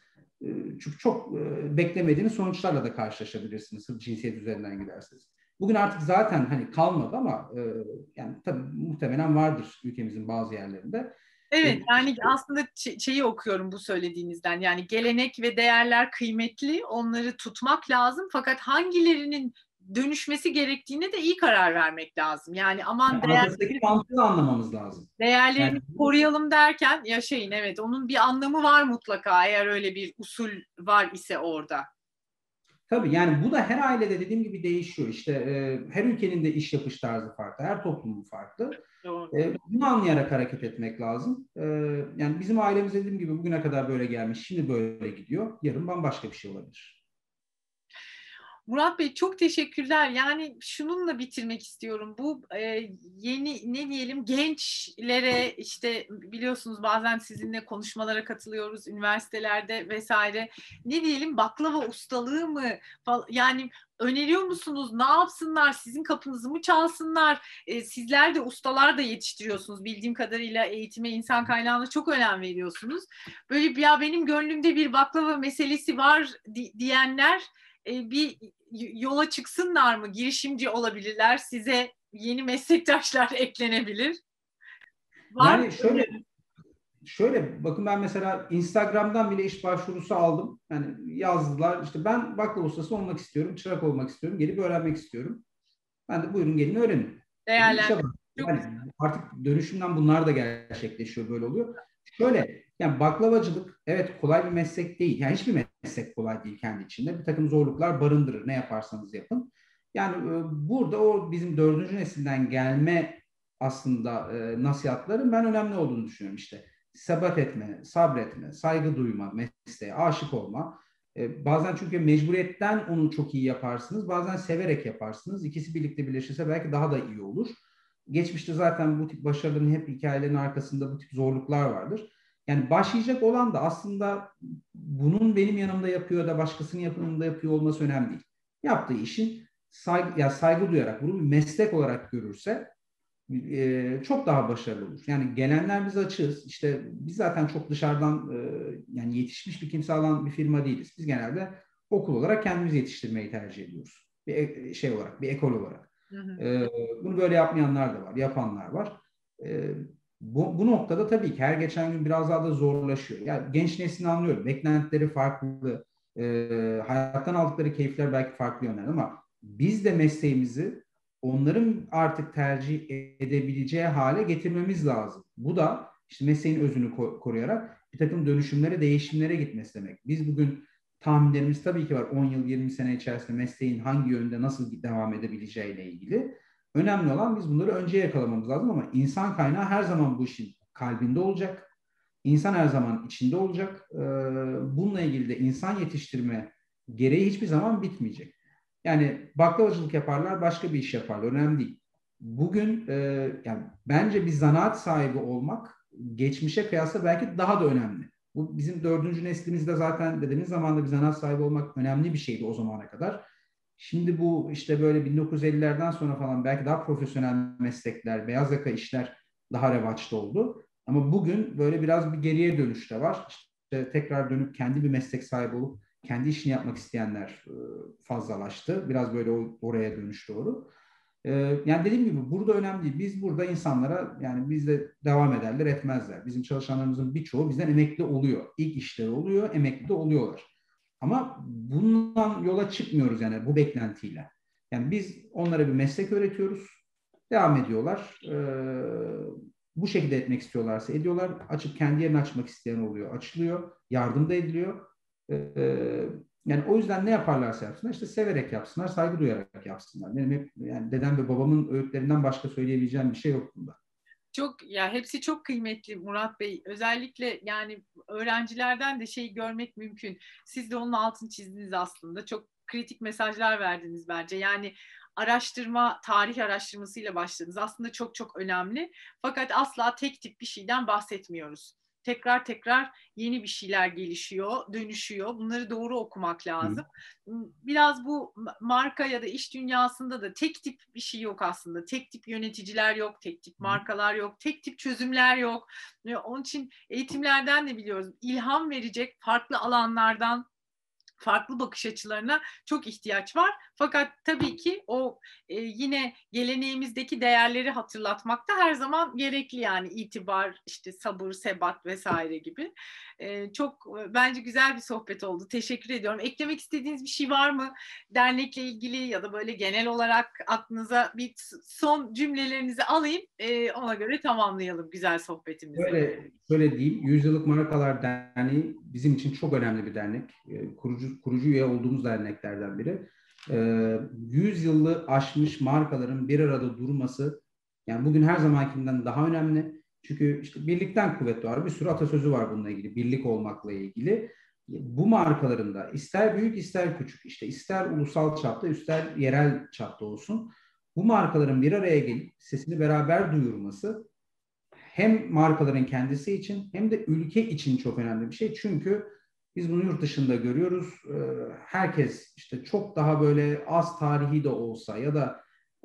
çünkü 0.80 0.98
çok 0.98 1.34
beklemediğiniz 1.76 2.32
sonuçlarla 2.32 2.84
da 2.84 2.94
karşılaşabilirsiniz 2.94 3.84
sırf 3.84 4.00
cinsiyet 4.00 4.36
üzerinden 4.36 4.80
giderseniz. 4.80 5.28
Bugün 5.60 5.74
artık 5.74 6.02
zaten 6.02 6.46
hani 6.46 6.70
kalmadı 6.70 7.16
ama 7.16 7.52
yani 8.16 8.36
tabii 8.44 8.62
muhtemelen 8.76 9.36
vardır 9.36 9.80
ülkemizin 9.84 10.28
bazı 10.28 10.54
yerlerinde. 10.54 11.14
Evet 11.50 11.82
yani 11.90 12.16
aslında 12.24 12.60
şeyi 12.98 13.24
okuyorum 13.24 13.72
bu 13.72 13.78
söylediğinizden 13.78 14.60
yani 14.60 14.86
gelenek 14.86 15.40
ve 15.40 15.56
değerler 15.56 16.10
kıymetli 16.10 16.84
onları 16.84 17.36
tutmak 17.36 17.90
lazım 17.90 18.28
fakat 18.32 18.60
hangilerinin 18.60 19.54
dönüşmesi 19.94 20.52
gerektiğine 20.52 21.12
de 21.12 21.20
iyi 21.20 21.36
karar 21.36 21.74
vermek 21.74 22.18
lazım. 22.18 22.54
Yani 22.54 22.84
aman 22.84 23.12
yani 23.12 23.28
değerleri 23.28 23.78
mantığı 23.82 24.22
anlamamız 24.22 24.74
lazım. 24.74 25.08
Değerlerini 25.20 25.66
yani, 25.66 25.96
koruyalım 25.98 26.50
derken 26.50 27.02
yaşayın 27.04 27.50
evet 27.50 27.80
onun 27.80 28.08
bir 28.08 28.16
anlamı 28.16 28.62
var 28.62 28.82
mutlaka 28.82 29.46
eğer 29.46 29.66
öyle 29.66 29.94
bir 29.94 30.14
usul 30.18 30.50
var 30.78 31.10
ise 31.12 31.38
orada. 31.38 31.84
Tabii 32.90 33.14
yani 33.14 33.44
bu 33.44 33.52
da 33.52 33.62
her 33.70 33.88
ailede 33.90 34.20
dediğim 34.20 34.42
gibi 34.42 34.62
değişiyor. 34.62 35.08
İşte 35.08 35.32
e, 35.32 35.80
her 35.92 36.04
ülkenin 36.04 36.44
de 36.44 36.54
iş 36.54 36.72
yapış 36.72 37.00
tarzı 37.00 37.34
farklı, 37.36 37.64
her 37.64 37.82
toplumun 37.82 38.22
farklı. 38.22 38.70
E, 39.38 39.54
bunu 39.70 39.86
anlayarak 39.86 40.32
hareket 40.32 40.64
etmek 40.64 41.00
lazım. 41.00 41.48
E, 41.56 41.64
yani 42.16 42.40
bizim 42.40 42.60
ailemiz 42.60 42.94
dediğim 42.94 43.18
gibi 43.18 43.38
bugüne 43.38 43.62
kadar 43.62 43.88
böyle 43.88 44.06
gelmiş, 44.06 44.46
şimdi 44.46 44.68
böyle 44.68 45.10
gidiyor. 45.10 45.58
Yarın 45.62 45.86
bambaşka 45.86 46.28
bir 46.28 46.36
şey 46.36 46.50
olabilir. 46.50 46.97
Murat 48.68 48.98
Bey 48.98 49.14
çok 49.14 49.38
teşekkürler. 49.38 50.10
Yani 50.10 50.56
şununla 50.60 51.18
bitirmek 51.18 51.62
istiyorum. 51.62 52.14
Bu 52.18 52.42
e, 52.56 52.90
yeni 53.16 53.72
ne 53.72 53.90
diyelim 53.90 54.24
gençlere 54.24 55.50
işte 55.50 56.06
biliyorsunuz 56.10 56.82
bazen 56.82 57.18
sizinle 57.18 57.64
konuşmalara 57.64 58.24
katılıyoruz 58.24 58.88
üniversitelerde 58.88 59.88
vesaire. 59.88 60.48
Ne 60.84 61.04
diyelim 61.04 61.36
baklava 61.36 61.78
ustalığı 61.78 62.48
mı? 62.48 62.64
Yani 63.30 63.70
öneriyor 63.98 64.42
musunuz? 64.42 64.92
Ne 64.92 65.04
yapsınlar? 65.04 65.72
Sizin 65.72 66.02
kapınızı 66.02 66.50
mı 66.50 66.60
çalsınlar? 66.60 67.62
E, 67.66 67.80
sizler 67.80 68.34
de 68.34 68.40
ustalar 68.40 68.98
da 68.98 69.02
yetiştiriyorsunuz. 69.02 69.84
Bildiğim 69.84 70.14
kadarıyla 70.14 70.64
eğitime, 70.64 71.10
insan 71.10 71.44
kaynağına 71.46 71.86
çok 71.86 72.08
önem 72.08 72.40
veriyorsunuz. 72.40 73.04
Böyle 73.50 73.80
ya 73.80 74.00
benim 74.00 74.26
gönlümde 74.26 74.76
bir 74.76 74.92
baklava 74.92 75.36
meselesi 75.36 75.96
var 75.96 76.28
di- 76.54 76.72
diyenler 76.78 77.42
e, 77.86 78.10
bir 78.10 78.38
yola 78.72 79.30
çıksınlar 79.30 79.98
mı? 79.98 80.08
Girişimci 80.08 80.68
olabilirler. 80.68 81.38
Size 81.38 81.92
yeni 82.12 82.42
meslektaşlar 82.42 83.30
eklenebilir. 83.34 84.16
Var 85.32 85.58
yani 85.58 85.72
şöyle 85.72 86.06
şöyle 87.04 87.64
bakın 87.64 87.86
ben 87.86 88.00
mesela 88.00 88.48
Instagram'dan 88.50 89.30
bile 89.30 89.44
iş 89.44 89.64
başvurusu 89.64 90.14
aldım. 90.14 90.60
Yani 90.70 91.18
yazdılar 91.18 91.82
işte 91.84 92.04
ben 92.04 92.38
baklava 92.38 92.66
ustası 92.66 92.94
olmak 92.94 93.18
istiyorum, 93.18 93.54
çırak 93.54 93.82
olmak 93.82 94.10
istiyorum, 94.10 94.38
gelip 94.38 94.58
öğrenmek 94.58 94.96
istiyorum. 94.96 95.44
Ben 96.08 96.22
de 96.22 96.34
buyurun 96.34 96.56
gelin 96.56 96.74
öğrenin. 96.74 97.20
Değerlendirin. 97.48 98.12
Yani 98.36 98.60
artık 98.98 99.22
dönüşümden 99.44 99.96
bunlar 99.96 100.26
da 100.26 100.30
gerçekleşiyor 100.30 101.28
böyle 101.28 101.44
oluyor. 101.44 101.74
Şöyle 102.04 102.67
yani 102.78 103.00
baklavacılık 103.00 103.80
evet 103.86 104.20
kolay 104.20 104.44
bir 104.44 104.50
meslek 104.50 105.00
değil. 105.00 105.20
Yani 105.20 105.34
hiçbir 105.34 105.66
meslek 105.82 106.16
kolay 106.16 106.44
değil 106.44 106.58
kendi 106.60 106.84
içinde. 106.84 107.18
Bir 107.18 107.24
takım 107.24 107.48
zorluklar 107.48 108.00
barındırır 108.00 108.46
ne 108.46 108.54
yaparsanız 108.54 109.14
yapın. 109.14 109.52
Yani 109.94 110.16
e, 110.16 110.42
burada 110.52 111.00
o 111.00 111.32
bizim 111.32 111.56
dördüncü 111.56 111.96
nesilden 111.96 112.50
gelme 112.50 113.22
aslında 113.60 114.32
e, 114.32 114.62
nasihatların 114.62 115.32
ben 115.32 115.46
önemli 115.46 115.76
olduğunu 115.76 116.06
düşünüyorum 116.06 116.36
işte. 116.36 116.64
Sebat 116.94 117.38
etme, 117.38 117.80
sabretme, 117.84 118.52
saygı 118.52 118.96
duyma, 118.96 119.32
mesleğe 119.32 119.94
aşık 119.94 120.34
olma. 120.34 120.78
E, 121.16 121.44
bazen 121.44 121.76
çünkü 121.76 121.98
mecburiyetten 121.98 122.84
onu 122.88 123.10
çok 123.10 123.34
iyi 123.34 123.44
yaparsınız. 123.44 124.08
Bazen 124.08 124.36
severek 124.36 124.86
yaparsınız. 124.86 125.44
İkisi 125.44 125.74
birlikte 125.74 126.06
birleşirse 126.06 126.48
belki 126.48 126.72
daha 126.72 126.92
da 126.92 126.98
iyi 126.98 127.20
olur. 127.20 127.48
Geçmişte 128.10 128.54
zaten 128.54 129.00
bu 129.00 129.08
tip 129.08 129.24
başarıların 129.24 129.70
hep 129.70 129.88
hikayelerin 129.88 130.34
arkasında 130.34 130.92
bu 130.92 130.98
tip 130.98 131.10
zorluklar 131.12 131.70
vardır. 131.70 132.12
Yani 132.48 132.70
başlayacak 132.70 133.22
olan 133.22 133.54
da 133.54 133.62
aslında 133.62 134.28
bunun 134.74 135.36
benim 135.36 135.58
yanımda 135.58 135.88
yapıyor 135.88 136.26
da 136.26 136.38
başkasının 136.38 136.82
yanımda 136.82 137.24
yapıyor 137.24 137.52
olması 137.52 137.84
önemli 137.84 138.10
değil. 138.10 138.22
Yaptığı 138.62 138.94
işin 138.94 139.42
saygı, 139.70 140.20
ya 140.20 140.30
saygı 140.30 140.70
duyarak 140.70 141.02
bunu 141.02 141.14
bir 141.14 141.26
meslek 141.26 141.74
olarak 141.74 142.12
görürse 142.12 142.68
e, 143.50 144.00
çok 144.04 144.26
daha 144.26 144.48
başarılı 144.48 144.86
olur. 144.86 145.02
Yani 145.06 145.34
gelenler 145.34 145.86
biz 145.86 145.96
açığız. 145.96 146.46
İşte 146.46 146.80
biz 146.84 147.16
zaten 147.16 147.46
çok 147.46 147.70
dışarıdan 147.70 148.30
e, 148.32 148.38
yani 148.92 149.18
yetişmiş 149.18 149.62
bir 149.62 149.70
kimse 149.70 149.92
alan 149.92 150.26
bir 150.26 150.30
firma 150.30 150.64
değiliz. 150.64 150.94
Biz 150.98 151.06
genelde 151.06 151.54
okul 151.90 152.14
olarak 152.14 152.42
kendimizi 152.42 152.76
yetiştirmeyi 152.76 153.30
tercih 153.30 153.64
ediyoruz. 153.64 154.08
Bir 154.26 154.34
e, 154.34 154.74
şey 154.74 154.92
olarak, 154.92 155.22
bir 155.22 155.28
ekol 155.28 155.52
olarak. 155.52 155.90
Hı 156.08 156.16
hı. 156.16 156.42
E, 156.42 156.68
bunu 157.04 157.16
böyle 157.18 157.34
yapmayanlar 157.34 157.94
da 157.94 158.02
var, 158.02 158.16
yapanlar 158.16 158.68
var. 158.68 158.92
E, 159.44 159.74
bu, 160.20 160.58
bu 160.58 160.66
noktada 160.66 161.06
tabii 161.06 161.34
ki 161.34 161.38
her 161.38 161.54
geçen 161.54 161.92
gün 161.92 162.04
biraz 162.04 162.30
daha 162.30 162.44
da 162.44 162.50
zorlaşıyor. 162.50 163.20
Yani 163.20 163.52
genç 163.52 163.78
neslin 163.78 164.04
anlıyorum. 164.04 164.46
Beklentileri 164.46 165.08
farklı. 165.08 165.84
E, 166.16 166.82
hayattan 166.86 167.34
aldıkları 167.34 167.72
keyifler 167.72 168.12
belki 168.12 168.36
farklı 168.36 168.66
yönler 168.66 168.84
ama 168.84 169.22
biz 169.42 169.84
de 169.84 169.92
mesleğimizi 169.92 170.84
onların 171.22 171.88
artık 171.92 172.34
tercih 172.34 172.90
edebileceği 173.20 173.84
hale 173.84 174.22
getirmemiz 174.22 174.86
lazım. 174.86 175.24
Bu 175.36 175.56
da 175.56 175.88
işte 176.08 176.24
mesleğin 176.24 176.60
özünü 176.60 176.94
koruyarak 177.20 177.78
bir 177.92 177.98
takım 177.98 178.26
dönüşümlere, 178.26 178.80
değişimlere 178.80 179.36
gitmesi 179.36 179.74
demek. 179.74 180.06
Biz 180.06 180.28
bugün 180.28 180.64
tahminlerimiz 181.00 181.62
tabii 181.62 181.88
ki 181.88 181.94
var 181.94 182.02
10 182.02 182.24
yıl, 182.24 182.46
20 182.46 182.70
sene 182.70 182.94
içerisinde 182.94 183.36
mesleğin 183.36 183.78
hangi 183.78 184.10
yönde 184.10 184.42
nasıl 184.42 184.82
devam 184.82 185.14
edebileceğiyle 185.14 185.84
ilgili. 185.84 186.34
Önemli 186.78 187.12
olan 187.12 187.36
biz 187.36 187.50
bunları 187.50 187.70
önce 187.70 187.98
yakalamamız 187.98 188.48
lazım 188.48 188.70
ama 188.70 188.86
insan 188.92 189.36
kaynağı 189.36 189.64
her 189.64 189.82
zaman 189.82 190.18
bu 190.18 190.24
işin 190.24 190.56
kalbinde 190.74 191.20
olacak. 191.20 191.64
İnsan 192.24 192.54
her 192.54 192.66
zaman 192.66 193.04
içinde 193.06 193.36
olacak. 193.36 193.88
Ee, 193.94 193.98
bununla 194.76 195.00
ilgili 195.00 195.28
de 195.28 195.38
insan 195.38 195.80
yetiştirme 195.80 196.52
gereği 196.94 197.26
hiçbir 197.26 197.46
zaman 197.46 197.82
bitmeyecek. 197.82 198.34
Yani 198.84 199.32
baklavacılık 199.34 199.94
yaparlar, 199.94 200.40
başka 200.40 200.72
bir 200.72 200.78
iş 200.78 200.94
yaparlar. 200.94 201.32
Önemli 201.32 201.58
değil. 201.58 201.80
Bugün 202.20 202.84
e, 202.88 202.94
yani 203.44 203.62
bence 203.86 204.26
bir 204.26 204.30
zanaat 204.30 204.80
sahibi 204.80 205.18
olmak 205.18 205.86
geçmişe 206.14 206.68
kıyasla 206.68 207.04
belki 207.04 207.38
daha 207.38 207.60
da 207.60 207.64
önemli. 207.64 208.10
Bu 208.34 208.58
bizim 208.58 208.82
dördüncü 208.82 209.24
neslimizde 209.24 209.76
zaten 209.76 210.22
dediğimiz 210.22 210.48
zamanda 210.48 210.82
bir 210.82 210.88
zanaat 210.88 211.18
sahibi 211.18 211.42
olmak 211.42 211.76
önemli 211.76 212.12
bir 212.12 212.18
şeydi 212.18 212.44
o 212.44 212.54
zamana 212.54 212.90
kadar. 212.90 213.27
Şimdi 213.78 214.18
bu 214.18 214.50
işte 214.52 214.82
böyle 214.82 214.98
1950'lerden 214.98 215.90
sonra 215.90 216.16
falan 216.16 216.44
belki 216.44 216.64
daha 216.64 216.84
profesyonel 216.86 217.34
meslekler, 217.58 218.28
beyaz 218.28 218.52
yaka 218.52 218.70
işler 218.70 219.16
daha 219.52 219.74
revaçta 219.74 220.16
oldu. 220.16 220.62
Ama 220.86 221.12
bugün 221.12 221.58
böyle 221.58 221.82
biraz 221.82 222.12
bir 222.12 222.18
geriye 222.18 222.58
dönüş 222.58 222.90
de 222.90 223.00
var. 223.00 223.26
İşte 223.62 223.90
tekrar 223.90 224.30
dönüp 224.30 224.54
kendi 224.54 224.84
bir 224.84 224.88
meslek 224.88 225.24
sahibi 225.24 225.56
olup 225.56 225.80
kendi 226.02 226.28
işini 226.28 226.52
yapmak 226.52 226.76
isteyenler 226.76 227.44
e, 227.46 227.54
fazlalaştı. 228.04 228.88
Biraz 228.88 229.14
böyle 229.14 229.30
oraya 229.62 229.96
dönüş 229.96 230.28
doğru. 230.28 230.70
E, 231.24 231.32
yani 231.66 231.84
dediğim 231.84 232.04
gibi 232.04 232.30
burada 232.30 232.52
önemli 232.52 232.82
değil. 232.82 232.98
Biz 232.98 233.22
burada 233.22 233.44
insanlara 233.44 234.18
yani 234.20 234.50
bizde 234.50 234.92
devam 235.04 235.32
ederler 235.32 235.66
etmezler. 235.66 236.26
Bizim 236.26 236.42
çalışanlarımızın 236.42 237.14
birçoğu 237.14 237.50
bizden 237.50 237.70
emekli 237.70 238.04
oluyor. 238.04 238.46
İlk 238.58 238.76
işleri 238.76 239.10
oluyor, 239.10 239.54
emekli 239.54 239.88
de 239.88 239.92
oluyorlar. 239.92 240.57
Ama 241.00 241.44
bundan 241.46 242.42
yola 242.42 242.70
çıkmıyoruz 242.70 243.20
yani 243.20 243.46
bu 243.46 243.56
beklentiyle. 243.56 244.30
Yani 244.72 244.90
biz 244.90 245.16
onlara 245.32 245.68
bir 245.68 245.72
meslek 245.72 246.12
öğretiyoruz. 246.12 246.66
Devam 247.32 247.56
ediyorlar. 247.56 248.20
Ee, 248.30 248.36
bu 249.76 249.86
şekilde 249.86 250.16
etmek 250.16 250.42
istiyorlarsa 250.42 250.92
ediyorlar. 250.92 251.30
Açıp 251.48 251.76
kendi 251.76 252.02
yerini 252.02 252.18
açmak 252.18 252.48
isteyen 252.48 252.80
oluyor. 252.80 253.16
Açılıyor. 253.16 253.70
Yardım 253.90 254.28
da 254.28 254.34
ediliyor. 254.34 254.86
Ee, 255.30 256.08
yani 256.46 256.64
o 256.68 256.76
yüzden 256.76 257.06
ne 257.06 257.10
yaparlarsa 257.10 257.64
yapsınlar 257.64 257.92
işte 257.92 258.06
severek 258.06 258.52
yapsınlar, 258.52 258.88
saygı 258.88 259.18
duyarak 259.18 259.66
yapsınlar. 259.66 260.16
Benim 260.16 260.30
hep 260.30 260.50
yani 260.56 260.92
dedem 260.92 261.18
ve 261.18 261.28
babamın 261.28 261.68
öğütlerinden 261.68 262.22
başka 262.24 262.48
söyleyebileceğim 262.48 263.10
bir 263.10 263.16
şey 263.16 263.32
yok 263.32 263.56
bunda. 263.56 263.76
Çok 264.38 264.70
ya 264.70 264.92
hepsi 264.92 265.20
çok 265.20 265.44
kıymetli 265.44 265.96
Murat 265.96 266.40
Bey. 266.40 266.62
Özellikle 266.64 267.40
yani 267.42 267.84
öğrencilerden 268.08 269.00
de 269.00 269.06
şey 269.06 269.32
görmek 269.32 269.76
mümkün. 269.76 270.18
Siz 270.44 270.70
de 270.70 270.76
onun 270.76 270.92
altını 270.92 271.28
çizdiniz 271.28 271.72
aslında. 271.72 272.26
Çok 272.26 272.48
kritik 272.66 273.00
mesajlar 273.00 273.60
verdiniz 273.60 274.08
bence. 274.08 274.36
Yani 274.36 274.74
araştırma, 275.16 276.00
tarih 276.04 276.44
araştırmasıyla 276.44 277.14
başladınız. 277.14 277.58
Aslında 277.58 277.92
çok 277.92 278.14
çok 278.14 278.36
önemli. 278.36 278.92
Fakat 279.22 279.50
asla 279.54 279.94
tek 279.94 280.20
tip 280.20 280.40
bir 280.40 280.46
şeyden 280.46 280.86
bahsetmiyoruz 280.86 281.74
tekrar 282.08 282.44
tekrar 282.44 282.90
yeni 283.16 283.42
bir 283.42 283.48
şeyler 283.48 283.88
gelişiyor, 283.88 284.72
dönüşüyor. 284.72 285.34
Bunları 285.34 285.70
doğru 285.70 285.98
okumak 285.98 286.46
lazım. 286.46 286.84
Biraz 287.62 288.04
bu 288.04 288.34
marka 288.60 289.06
ya 289.06 289.22
da 289.22 289.26
iş 289.26 289.54
dünyasında 289.54 290.22
da 290.22 290.32
tek 290.32 290.62
tip 290.62 290.80
bir 290.94 291.00
şey 291.00 291.20
yok 291.20 291.42
aslında. 291.42 291.84
Tek 291.84 292.10
tip 292.10 292.28
yöneticiler 292.28 292.96
yok, 292.96 293.20
tek 293.20 293.42
tip 293.42 293.60
markalar 293.60 294.14
yok, 294.14 294.40
tek 294.40 294.62
tip 294.62 294.78
çözümler 294.78 295.36
yok. 295.36 295.68
Onun 296.24 296.42
için 296.42 296.70
eğitimlerden 296.90 297.68
de 297.68 297.76
biliyoruz. 297.76 298.14
ilham 298.20 298.70
verecek 298.70 299.16
farklı 299.20 299.58
alanlardan 299.58 300.46
farklı 301.18 301.58
bakış 301.58 301.86
açılarına 301.86 302.40
çok 302.66 302.86
ihtiyaç 302.86 303.36
var. 303.36 303.50
Fakat 303.76 304.12
tabii 304.24 304.56
ki 304.56 304.84
o 304.86 305.18
e, 305.48 305.60
yine 305.60 306.14
geleneğimizdeki 306.32 307.20
değerleri 307.20 307.70
hatırlatmak 307.70 308.48
da 308.48 308.52
her 308.56 308.74
zaman 308.74 309.16
gerekli 309.16 309.60
yani 309.60 309.88
itibar, 309.88 310.62
işte 310.66 310.92
sabır, 310.92 311.32
sebat 311.32 311.86
vesaire 311.86 312.38
gibi. 312.38 312.72
E, 313.18 313.52
çok 313.52 313.86
e, 314.00 314.14
bence 314.14 314.40
güzel 314.40 314.76
bir 314.76 314.80
sohbet 314.80 315.24
oldu. 315.24 315.48
Teşekkür 315.48 315.94
ediyorum. 315.94 316.20
Eklemek 316.22 316.60
istediğiniz 316.60 317.02
bir 317.02 317.08
şey 317.08 317.30
var 317.30 317.50
mı? 317.50 317.74
Dernekle 318.10 318.62
ilgili 318.62 318.96
ya 318.96 319.22
da 319.22 319.32
böyle 319.32 319.52
genel 319.52 319.86
olarak 319.86 320.30
aklınıza 320.46 321.12
bir 321.16 321.34
son 321.62 322.14
cümlelerinizi 322.14 322.84
alayım. 322.84 323.22
E, 323.38 323.72
ona 323.72 323.94
göre 323.94 324.20
tamamlayalım 324.20 324.90
güzel 324.90 325.18
sohbetimizi. 325.18 325.82
Böyle, 325.82 326.30
şöyle 326.48 326.78
diyeyim. 326.78 327.02
Yüzyıllık 327.02 327.46
Markalar 327.46 328.02
Derneği 328.02 328.76
bizim 328.82 329.14
için 329.14 329.32
çok 329.32 329.52
önemli 329.52 329.86
bir 329.86 329.94
dernek. 329.94 330.30
E, 330.48 330.76
kurucu, 330.76 331.07
kurucu 331.24 331.48
üye 331.48 331.64
olduğumuz 331.64 332.04
derneklerden 332.04 332.78
biri. 332.78 333.08
100 334.30 334.64
yıllı 334.64 335.04
aşmış 335.08 335.60
markaların 335.60 336.28
bir 336.28 336.40
arada 336.40 336.78
durması 336.78 337.42
yani 337.86 338.04
bugün 338.04 338.22
her 338.22 338.36
zamankinden 338.36 339.04
daha 339.04 339.26
önemli. 339.26 339.82
Çünkü 340.02 340.40
işte 340.42 340.66
birlikten 340.66 341.18
kuvvet 341.18 341.44
var. 341.44 341.64
Bir 341.64 341.70
sürü 341.70 341.88
atasözü 341.88 342.32
var 342.32 342.50
bununla 342.50 342.70
ilgili. 342.70 342.96
Birlik 342.96 343.26
olmakla 343.26 343.72
ilgili. 343.72 344.32
bu 344.68 345.06
markaların 345.06 345.74
da 345.74 345.90
ister 345.90 346.36
büyük 346.36 346.58
ister 346.58 346.98
küçük 346.98 347.26
işte 347.26 347.46
ister 347.46 347.90
ulusal 347.90 348.36
çapta 348.36 348.68
ister 348.68 349.16
yerel 349.16 349.70
çapta 349.72 350.04
olsun 350.04 350.52
bu 350.96 351.04
markaların 351.04 351.62
bir 351.62 351.72
araya 351.72 351.98
gelip 351.98 352.34
sesini 352.38 352.80
beraber 352.80 353.32
duyurması 353.32 354.08
hem 354.74 355.32
markaların 355.32 355.86
kendisi 355.86 356.34
için 356.34 356.68
hem 356.72 356.90
de 356.90 357.04
ülke 357.04 357.48
için 357.48 357.76
çok 357.76 357.98
önemli 357.98 358.30
bir 358.30 358.34
şey. 358.34 358.54
Çünkü 358.54 359.06
biz 359.58 359.72
bunu 359.72 359.84
yurt 359.84 360.02
dışında 360.02 360.34
görüyoruz. 360.34 360.94
Herkes 361.66 362.34
işte 362.36 362.64
çok 362.64 362.96
daha 362.96 363.20
böyle 363.20 363.64
az 363.66 363.98
tarihi 363.98 364.44
de 364.44 364.48
olsa 364.48 364.98
ya 364.98 365.14
da 365.14 365.40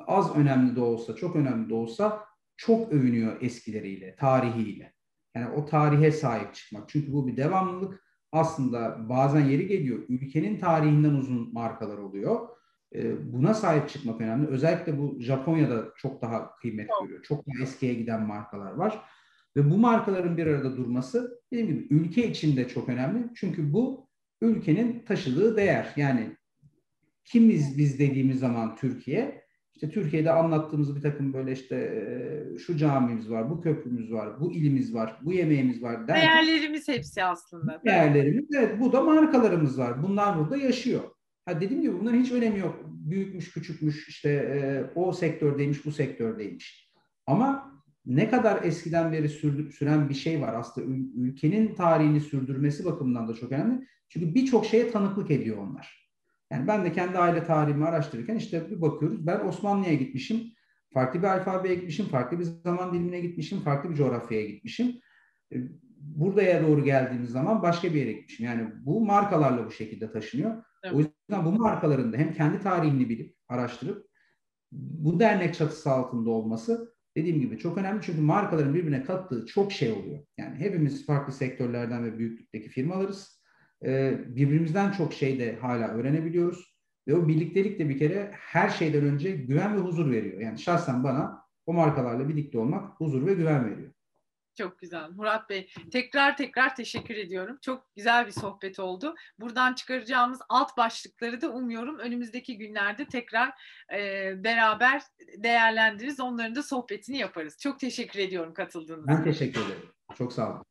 az 0.07 0.35
önemli 0.35 0.75
de 0.75 0.81
olsa, 0.81 1.15
çok 1.15 1.35
önemli 1.35 1.69
de 1.69 1.73
olsa 1.73 2.25
çok 2.57 2.91
övünüyor 2.91 3.41
eskileriyle, 3.41 4.15
tarihiyle. 4.15 4.93
Yani 5.35 5.49
o 5.55 5.65
tarihe 5.65 6.11
sahip 6.11 6.55
çıkmak. 6.55 6.89
Çünkü 6.89 7.13
bu 7.13 7.27
bir 7.27 7.37
devamlılık. 7.37 8.03
Aslında 8.31 9.09
bazen 9.09 9.45
yeri 9.45 9.67
geliyor. 9.67 9.99
Ülkenin 10.09 10.59
tarihinden 10.59 11.13
uzun 11.13 11.53
markalar 11.53 11.97
oluyor. 11.97 12.47
Ee, 12.95 13.33
buna 13.33 13.53
sahip 13.53 13.89
çıkmak 13.89 14.21
önemli. 14.21 14.47
Özellikle 14.47 14.99
bu 14.99 15.19
Japonya'da 15.19 15.85
çok 15.97 16.21
daha 16.21 16.55
kıymet 16.55 16.89
görüyor. 17.01 17.23
Çok 17.23 17.45
daha 17.47 17.63
eskiye 17.63 17.93
giden 17.93 18.27
markalar 18.27 18.71
var. 18.71 19.01
Ve 19.55 19.71
bu 19.71 19.77
markaların 19.77 20.37
bir 20.37 20.47
arada 20.47 20.77
durması 20.77 21.41
dediğim 21.51 21.67
gibi 21.67 21.87
ülke 21.89 22.29
için 22.29 22.57
de 22.57 22.67
çok 22.67 22.89
önemli. 22.89 23.27
Çünkü 23.35 23.73
bu 23.73 24.07
ülkenin 24.41 25.05
taşıdığı 25.05 25.57
değer. 25.57 25.93
Yani 25.95 26.37
kimiz 27.25 27.77
biz 27.77 27.99
dediğimiz 27.99 28.39
zaman 28.39 28.75
Türkiye 28.75 29.43
işte 29.75 29.89
Türkiye'de 29.89 30.31
anlattığımız 30.31 30.95
bir 30.95 31.01
takım 31.01 31.33
böyle 31.33 31.51
işte 31.51 32.03
şu 32.65 32.77
camimiz 32.77 33.29
var, 33.29 33.49
bu 33.49 33.61
köprümüz 33.61 34.11
var, 34.11 34.39
bu 34.39 34.51
ilimiz 34.51 34.93
var, 34.93 35.19
bu 35.21 35.33
yemeğimiz 35.33 35.83
var. 35.83 36.07
Derken, 36.07 36.15
değerlerimiz 36.15 36.87
hepsi 36.87 37.23
aslında. 37.23 37.81
Değerlerimiz 37.85 38.45
evet 38.57 38.79
bu 38.79 38.93
da 38.93 39.01
markalarımız 39.01 39.79
var. 39.79 40.03
Bunlar 40.03 40.39
burada 40.39 40.57
yaşıyor. 40.57 41.03
Ha 41.45 41.61
dediğim 41.61 41.81
gibi 41.81 41.99
bunların 41.99 42.19
hiç 42.19 42.31
önemi 42.31 42.59
yok. 42.59 42.85
Büyükmüş, 42.85 43.53
küçükmüş, 43.53 44.07
işte 44.07 44.29
e, 44.29 44.59
o 44.99 45.13
sektördeymiş, 45.13 45.85
bu 45.85 45.91
sektördeymiş. 45.91 46.91
Ama 47.27 47.72
ne 48.05 48.29
kadar 48.29 48.63
eskiden 48.63 49.11
beri 49.11 49.29
sürdü, 49.29 49.71
süren 49.71 50.09
bir 50.09 50.13
şey 50.13 50.41
var 50.41 50.53
aslında 50.53 50.87
ülkenin 51.15 51.75
tarihini 51.75 52.21
sürdürmesi 52.21 52.85
bakımından 52.85 53.27
da 53.27 53.33
çok 53.33 53.51
önemli. 53.51 53.87
Çünkü 54.09 54.35
birçok 54.35 54.65
şeye 54.65 54.91
tanıklık 54.91 55.31
ediyor 55.31 55.57
onlar. 55.57 56.09
Yani 56.51 56.67
ben 56.67 56.85
de 56.85 56.91
kendi 56.91 57.17
aile 57.17 57.43
tarihimi 57.43 57.85
araştırırken 57.85 58.35
işte 58.35 58.71
bir 58.71 58.81
bakıyoruz. 58.81 59.27
Ben 59.27 59.39
Osmanlı'ya 59.39 59.93
gitmişim. 59.93 60.41
Farklı 60.93 61.19
bir 61.19 61.27
alfabeye 61.27 61.75
gitmişim. 61.75 62.05
Farklı 62.05 62.39
bir 62.39 62.43
zaman 62.43 62.93
dilimine 62.93 63.19
gitmişim. 63.19 63.59
Farklı 63.59 63.89
bir 63.89 63.95
coğrafyaya 63.95 64.45
gitmişim. 64.47 64.99
E, 65.53 65.57
Buradaya 66.03 66.67
doğru 66.67 66.83
geldiğimiz 66.83 67.29
zaman 67.29 67.61
başka 67.61 67.93
bir 67.93 67.99
yere 67.99 68.11
gitmişim. 68.13 68.45
Yani 68.45 68.71
bu 68.85 69.05
markalarla 69.05 69.65
bu 69.65 69.71
şekilde 69.71 70.11
taşınıyor. 70.11 70.63
Evet. 70.83 70.95
O 70.95 70.99
yüzden 70.99 71.45
bu 71.45 71.51
markaların 71.51 72.13
da 72.13 72.17
hem 72.17 72.33
kendi 72.33 72.59
tarihini 72.59 73.09
bilip 73.09 73.35
araştırıp 73.47 74.07
bu 74.71 75.19
dernek 75.19 75.55
çatısı 75.55 75.91
altında 75.91 76.29
olması 76.29 76.92
dediğim 77.17 77.39
gibi 77.39 77.57
çok 77.57 77.77
önemli. 77.77 78.01
Çünkü 78.01 78.21
markaların 78.21 78.73
birbirine 78.73 79.03
kattığı 79.03 79.45
çok 79.45 79.71
şey 79.71 79.91
oluyor. 79.91 80.19
Yani 80.37 80.59
hepimiz 80.59 81.05
farklı 81.05 81.33
sektörlerden 81.33 82.05
ve 82.05 82.17
büyüklükteki 82.17 82.69
firmalarız 82.69 83.43
e, 83.85 84.17
birbirimizden 84.27 84.91
çok 84.91 85.13
şey 85.13 85.39
de 85.39 85.55
hala 85.55 85.87
öğrenebiliyoruz. 85.87 86.73
Ve 87.07 87.15
o 87.15 87.27
birliktelik 87.27 87.79
de 87.79 87.89
bir 87.89 87.97
kere 87.97 88.31
her 88.33 88.69
şeyden 88.69 89.03
önce 89.03 89.31
güven 89.31 89.75
ve 89.75 89.79
huzur 89.79 90.11
veriyor. 90.11 90.41
Yani 90.41 90.59
şahsen 90.59 91.03
bana 91.03 91.43
o 91.65 91.73
markalarla 91.73 92.29
birlikte 92.29 92.59
olmak 92.59 92.99
huzur 92.99 93.25
ve 93.25 93.33
güven 93.33 93.71
veriyor. 93.71 93.92
Çok 94.57 94.79
güzel. 94.79 95.09
Murat 95.09 95.49
Bey 95.49 95.69
tekrar 95.91 96.37
tekrar 96.37 96.75
teşekkür 96.75 97.15
ediyorum. 97.15 97.57
Çok 97.61 97.95
güzel 97.95 98.27
bir 98.27 98.31
sohbet 98.31 98.79
oldu. 98.79 99.15
Buradan 99.39 99.73
çıkaracağımız 99.73 100.39
alt 100.49 100.77
başlıkları 100.77 101.41
da 101.41 101.49
umuyorum 101.49 101.99
önümüzdeki 101.99 102.57
günlerde 102.57 103.05
tekrar 103.05 103.53
e, 103.93 104.31
beraber 104.43 105.01
değerlendiririz. 105.37 106.19
Onların 106.19 106.55
da 106.55 106.63
sohbetini 106.63 107.17
yaparız. 107.17 107.57
Çok 107.59 107.79
teşekkür 107.79 108.19
ediyorum 108.19 108.53
katıldığınız 108.53 109.03
için. 109.03 109.17
Ben 109.17 109.23
teşekkür 109.23 109.65
ederim. 109.65 109.89
Çok 110.17 110.33
sağ 110.33 110.49
olun. 110.49 110.65